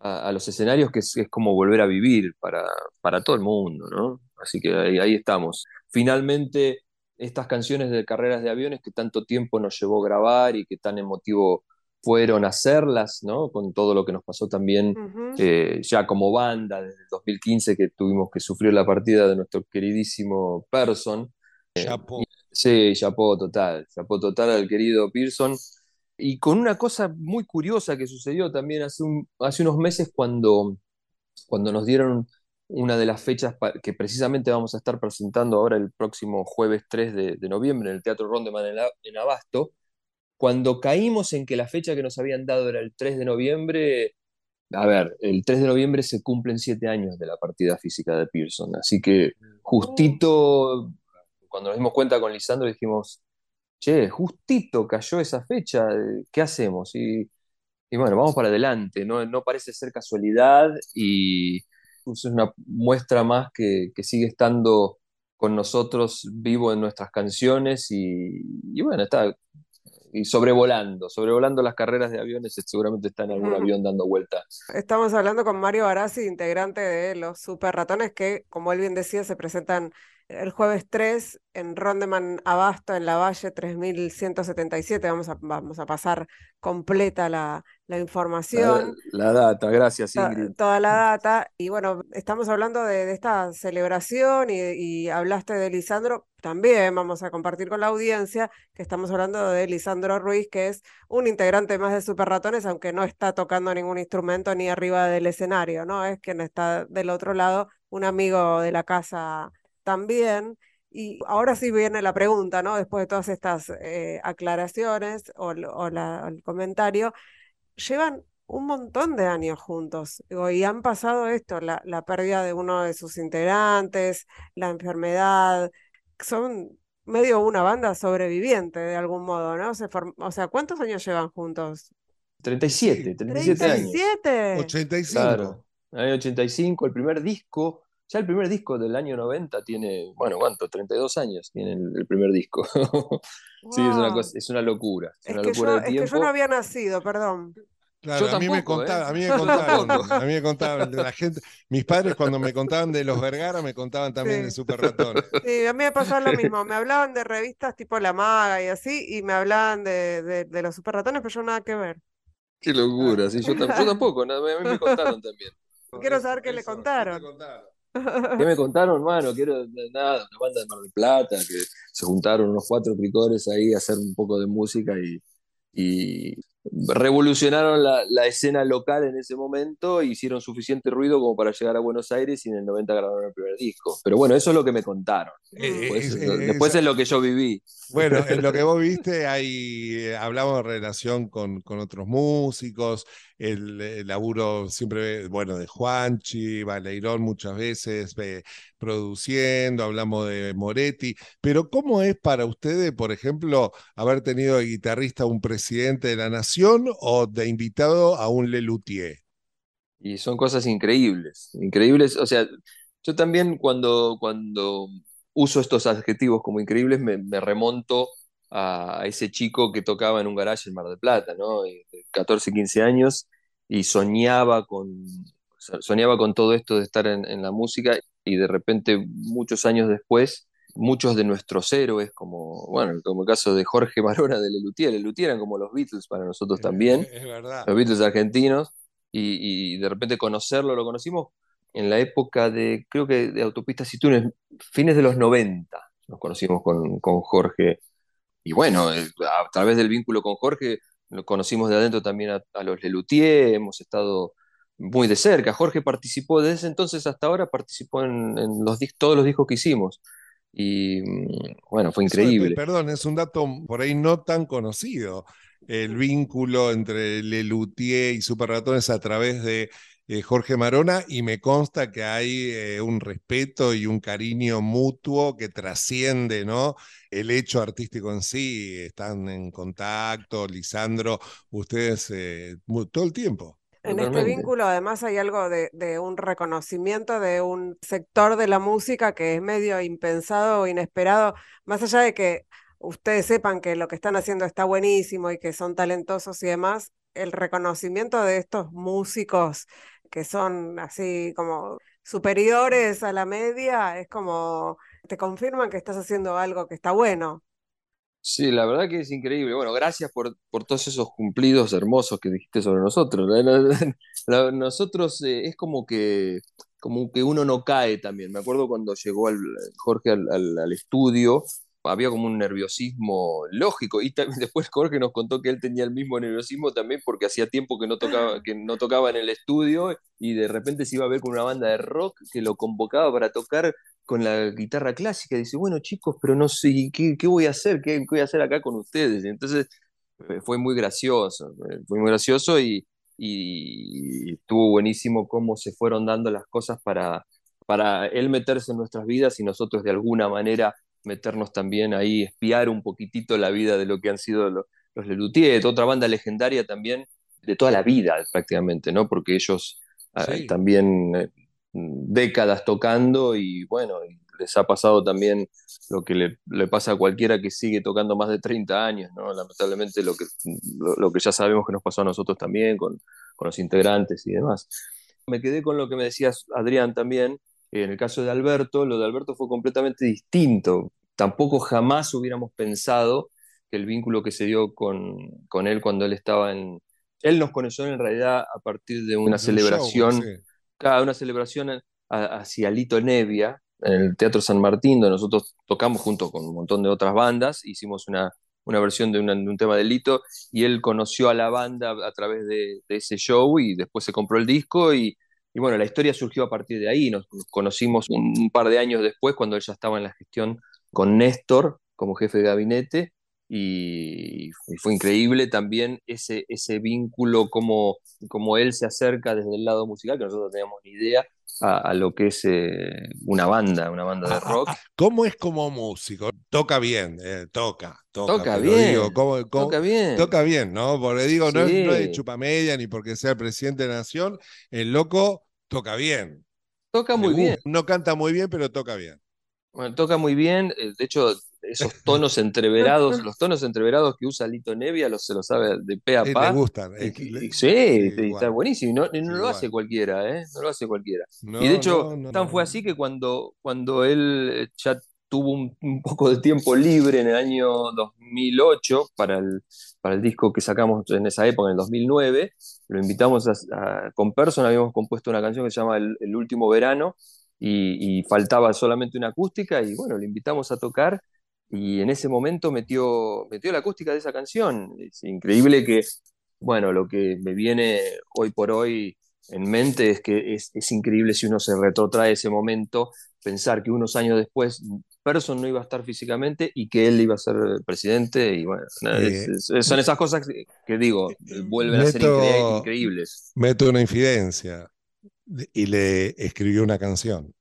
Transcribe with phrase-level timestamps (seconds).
[0.00, 2.64] a, a los escenarios, que es, es como volver a vivir para,
[3.00, 4.20] para todo el mundo, ¿no?
[4.38, 5.66] Así que ahí, ahí estamos.
[5.90, 6.83] Finalmente,
[7.18, 10.98] estas canciones de carreras de aviones que tanto tiempo nos llevó grabar y que tan
[10.98, 11.64] emotivo
[12.02, 13.50] fueron hacerlas, ¿no?
[13.50, 14.94] Con todo lo que nos pasó también
[15.38, 19.64] eh, ya como banda desde el 2015 que tuvimos que sufrir la partida de nuestro
[19.70, 21.32] queridísimo Person.
[21.84, 22.22] Chapo.
[22.52, 25.56] Sí, chapó total, chapó total al querido Pearson.
[26.16, 30.76] Y con una cosa muy curiosa que sucedió también hace, un- hace unos meses cuando,
[31.48, 32.26] cuando nos dieron
[32.68, 37.14] una de las fechas que precisamente vamos a estar presentando ahora el próximo jueves 3
[37.14, 39.72] de, de noviembre en el Teatro Rondeman en, La- en Abasto,
[40.36, 44.14] cuando caímos en que la fecha que nos habían dado era el 3 de noviembre,
[44.72, 48.26] a ver, el 3 de noviembre se cumplen siete años de la partida física de
[48.28, 50.92] Pearson, así que justito,
[51.48, 53.22] cuando nos dimos cuenta con Lisandro dijimos,
[53.80, 55.88] che, justito cayó esa fecha,
[56.32, 56.94] ¿qué hacemos?
[56.94, 57.30] Y,
[57.90, 61.60] y bueno, vamos para adelante, no, no parece ser casualidad y
[62.12, 64.98] es una muestra más que, que sigue estando
[65.36, 69.34] con nosotros vivo en nuestras canciones y, y bueno, está
[70.14, 74.44] y sobrevolando, sobrevolando las carreras de aviones, seguramente está en algún avión dando vuelta.
[74.72, 79.24] Estamos hablando con Mario Barassi, integrante de los Super Ratones, que, como él bien decía,
[79.24, 79.90] se presentan
[80.40, 85.10] el jueves 3 en Rondeman Abasto, en la Valle 3177.
[85.10, 86.26] Vamos a, vamos a pasar
[86.60, 88.94] completa la, la información.
[89.12, 90.54] la data, gracias to- Ingrid.
[90.56, 91.48] toda la data.
[91.56, 94.60] Y bueno, estamos hablando de, de esta celebración y,
[95.04, 96.26] y hablaste de Lisandro.
[96.40, 100.82] También vamos a compartir con la audiencia que estamos hablando de Lisandro Ruiz, que es
[101.08, 105.26] un integrante más de Super Ratones, aunque no está tocando ningún instrumento ni arriba del
[105.26, 106.04] escenario, ¿no?
[106.04, 109.50] Es quien está del otro lado, un amigo de la casa
[109.84, 110.58] también.
[110.90, 112.76] Y ahora sí viene la pregunta, ¿no?
[112.76, 117.12] Después de todas estas eh, aclaraciones o, el- o la- el comentario
[117.76, 122.52] llevan un montón de años juntos digo, y han pasado esto, la, la pérdida de
[122.52, 125.70] uno de sus integrantes, la enfermedad,
[126.20, 129.74] son medio una banda sobreviviente de algún modo, ¿no?
[129.74, 131.90] Se form- o sea, ¿cuántos años llevan juntos?
[132.42, 134.12] 37, 37 años.
[134.56, 134.56] ¡37!
[134.56, 134.94] 85.
[135.06, 139.62] Claro, en el año 85, el primer disco Ya el primer disco del año 90
[139.64, 140.68] tiene, bueno, ¿cuánto?
[140.68, 142.66] 32 años tiene el, el primer disco.
[143.68, 145.12] Sí, es una cosa, es una locura.
[145.24, 146.20] Es, Es una que, locura yo, de es que yo tiempo.
[146.20, 147.56] no había nacido, perdón.
[148.00, 149.02] Claro, Yo a mí me tampoco, ¿eh?
[149.02, 151.40] contaron, a mí me contaron, a mí me contaban de la gente,
[151.70, 154.52] mis padres cuando me contaban de los Vergara me contaban también de Sí.
[154.52, 155.24] Super Ratones.
[155.42, 156.64] Sí, a mí me pasó lo mismo.
[156.64, 160.62] Me hablaban de revistas tipo La Maga y así, y me hablaban de, de, de
[160.62, 161.98] los super ratones, pero yo nada que ver.
[162.60, 164.26] Qué locura, sí, yo, tam- yo tampoco, a
[164.60, 165.50] mí me contaron también.
[165.98, 167.20] Quiero saber qué le contaron.
[167.20, 167.73] ¿Qué
[168.38, 169.32] me contaron, hermano?
[169.34, 171.54] Quiero nada, una banda de Mar del Plata que
[171.92, 175.18] se juntaron unos cuatro picores ahí a hacer un poco de música y,
[175.72, 176.34] y
[176.86, 181.80] revolucionaron la, la escena local en ese momento, hicieron suficiente ruido como para llegar a
[181.80, 183.98] Buenos Aires y en el 90 grabaron el primer disco.
[184.02, 185.32] Pero bueno, eso es lo que me contaron.
[185.52, 187.62] Después, es- es, lo- es- después es lo que yo viví.
[187.90, 193.04] Bueno, en lo que vos viste, ahí eh, hablamos de relación con, con otros músicos,
[193.38, 198.42] el, laburo siempre, bueno, de Juanchi, Baleirón muchas veces eh,
[198.78, 205.26] produciendo, hablamos de Moretti, pero ¿cómo es para ustedes, por ejemplo, haber tenido de guitarrista
[205.26, 209.18] un presidente de la nación o de invitado a un Lelutier?
[210.00, 212.16] Y son cosas increíbles, increíbles.
[212.16, 212.46] O sea,
[213.02, 214.88] yo también cuando, cuando
[215.32, 218.08] uso estos adjetivos como increíbles me remonto
[218.54, 221.62] a ese chico que tocaba en un garage en Mar del Plata, ¿no?
[221.62, 223.28] De 14, 15 años
[223.68, 225.04] y soñaba con,
[225.58, 229.88] soñaba con todo esto de estar en, en la música y de repente muchos años
[229.88, 234.92] después muchos de nuestros héroes, como, bueno, como el caso de Jorge Marona de Lelutier,
[234.92, 237.64] Lelutier eran como los Beatles para nosotros también, Es verdad.
[237.66, 238.70] los Beatles argentinos,
[239.12, 241.28] y, y de repente conocerlo, lo conocimos
[241.72, 244.32] en la época de, creo que de autopistas y túneles,
[244.72, 247.80] fines de los 90, nos conocimos con, con Jorge,
[248.44, 250.78] y bueno, a través del vínculo con Jorge,
[251.10, 254.34] lo conocimos de adentro también a, a los Lelutier, hemos estado
[254.78, 258.94] muy de cerca, Jorge participó desde ese entonces hasta ahora, participó en, en los, dis-
[258.98, 260.00] todos los discos que hicimos,
[260.52, 262.54] y mm, bueno, fue Eso, increíble.
[262.54, 265.24] perdón, es un dato por ahí no tan conocido.
[265.66, 269.70] El vínculo entre Lelutier y Super Ratones a través de
[270.06, 275.36] eh, Jorge Marona, y me consta que hay eh, un respeto y un cariño mutuo
[275.36, 276.76] que trasciende, ¿no?
[277.10, 278.80] El hecho artístico en sí.
[278.80, 282.56] Están en contacto, Lisandro, ustedes eh,
[282.92, 283.58] todo el tiempo.
[283.82, 288.58] En este vínculo además hay algo de, de un reconocimiento de un sector de la
[288.58, 291.34] música que es medio impensado o inesperado,
[291.66, 292.46] más allá de que
[292.78, 296.92] ustedes sepan que lo que están haciendo está buenísimo y que son talentosos y demás,
[297.14, 299.66] el reconocimiento de estos músicos
[300.14, 306.38] que son así como superiores a la media es como te confirman que estás haciendo
[306.38, 307.42] algo que está bueno.
[308.26, 309.54] Sí, la verdad que es increíble.
[309.54, 313.28] Bueno, gracias por, por todos esos cumplidos hermosos que dijiste sobre nosotros.
[314.54, 316.40] Nosotros eh, es como que,
[316.80, 318.32] como que uno no cae también.
[318.32, 319.36] Me acuerdo cuando llegó al-
[319.76, 321.44] Jorge al- al estudio,
[321.84, 324.02] había como un nerviosismo lógico.
[324.02, 327.78] Y después Jorge nos contó que él tenía el mismo nerviosismo también porque hacía tiempo
[327.78, 331.08] que no tocaba, que no tocaba en el estudio y de repente se iba a
[331.08, 335.36] ver con una banda de rock que lo convocaba para tocar con la guitarra clásica
[335.36, 337.80] y dice, bueno chicos, pero no sé, ¿y ¿qué, qué voy a hacer?
[337.82, 339.24] ¿Qué, voy a hacer acá con ustedes?
[339.24, 339.68] Entonces
[340.28, 346.06] eh, fue muy gracioso, eh, fue muy gracioso y, y estuvo buenísimo cómo se fueron
[346.06, 347.24] dando las cosas para,
[347.66, 352.68] para él meterse en nuestras vidas y nosotros de alguna manera meternos también ahí, espiar
[352.68, 356.64] un poquitito la vida de lo que han sido lo- los Lelutier, otra banda legendaria
[356.66, 357.06] también
[357.42, 359.08] de toda la vida prácticamente, ¿no?
[359.08, 359.80] Porque ellos
[360.14, 361.30] ah, también eh,
[361.72, 363.98] décadas tocando y bueno,
[364.38, 365.48] les ha pasado también
[365.90, 369.32] lo que le, le pasa a cualquiera que sigue tocando más de 30 años, ¿no?
[369.32, 370.24] Lamentablemente lo que,
[370.78, 373.00] lo, lo que ya sabemos que nos pasó a nosotros también con,
[373.36, 374.68] con los integrantes y demás.
[375.26, 377.38] Me quedé con lo que me decías, Adrián, también.
[377.82, 380.92] En el caso de Alberto, lo de Alberto fue completamente distinto.
[381.16, 383.30] Tampoco jamás hubiéramos pensado
[383.70, 385.16] que el vínculo que se dio con,
[385.48, 386.80] con él cuando él estaba en...
[387.22, 390.44] Él nos conoció en realidad a partir de una De celebración sí.
[390.78, 396.00] cada una celebración a- hacia Lito Nevia, en el Teatro San Martín, donde nosotros tocamos
[396.00, 398.32] junto con un montón de otras bandas, hicimos una,
[398.64, 401.92] una versión de, una- de un tema de Lito, y él conoció a la banda
[402.06, 405.16] a través de, de ese show y después se compró el disco y,
[405.54, 409.02] y bueno, la historia surgió a partir de ahí, nos, conocimos un, par de años
[409.02, 410.60] después cuando él ya estaba en la gestión
[410.92, 413.12] con Néstor como jefe de gabinete
[413.48, 419.64] y, y fue increíble también ese, ese vínculo, como, como él se acerca desde el
[419.64, 421.24] lado musical, que nosotros no teníamos ni idea,
[421.60, 424.70] a, a lo que es eh, una banda, una banda de rock.
[424.96, 426.30] ¿Cómo es como músico?
[426.50, 428.58] Toca bien, eh, toca, toca.
[428.58, 430.16] Bien, digo, ¿cómo- cómo- toca bien.
[430.16, 431.00] Toca bien, ¿no?
[431.00, 434.38] Porque digo, no, es, no es chupamedia ni porque sea el presidente de la nación,
[434.70, 436.44] el loco toca bien.
[436.92, 437.58] Toca muy bien.
[437.64, 439.20] No canta muy bien, pero toca bien.
[439.72, 440.72] Bueno, toca muy bien.
[440.76, 441.34] eh, De hecho,
[441.70, 445.98] esos tonos entreverados, los tonos entreverados que usa Lito Nevia, los, se los sabe de
[445.98, 446.50] pe a pa.
[446.52, 446.92] le gustan.
[447.00, 447.66] Y- eh, y- le- sí, sí,
[448.22, 448.28] igual.
[448.30, 448.90] está buenísimo.
[448.90, 449.50] Y no, no Sí, lo igual.
[449.50, 450.44] hace cualquiera, ¿eh?
[450.54, 451.24] No lo hace cualquiera.
[451.42, 454.98] No, y de hecho, no, tan fue así que cuando, cuando él eh, ya
[455.28, 459.62] tuvo un, un poco de tiempo libre en el año 2008 para el,
[460.00, 462.52] para el disco que sacamos en esa época, en el 2009,
[462.88, 466.36] lo invitamos a, a- con Person, habíamos compuesto una canción que se llama El, El
[466.36, 467.16] último verano
[467.58, 471.20] y, y faltaba solamente una acústica y bueno, lo invitamos a tocar
[471.70, 474.94] y en ese momento metió, metió la acústica de esa canción.
[474.98, 476.02] Es increíble que,
[476.60, 478.00] bueno, lo que me viene
[478.36, 479.16] hoy por hoy
[479.50, 483.10] en mente es que es, es increíble si uno se retrotrae ese momento,
[483.42, 484.82] pensar que unos años después
[485.22, 487.56] Person no iba a estar físicamente y que él iba a ser
[487.86, 491.28] presidente y bueno, nada, es- es- son esas cosas que, que digo,
[491.68, 493.52] vuelven a ser Meto- incre- increíbles.
[493.54, 494.90] Meto una infidencia
[495.72, 497.54] y le escribió una canción.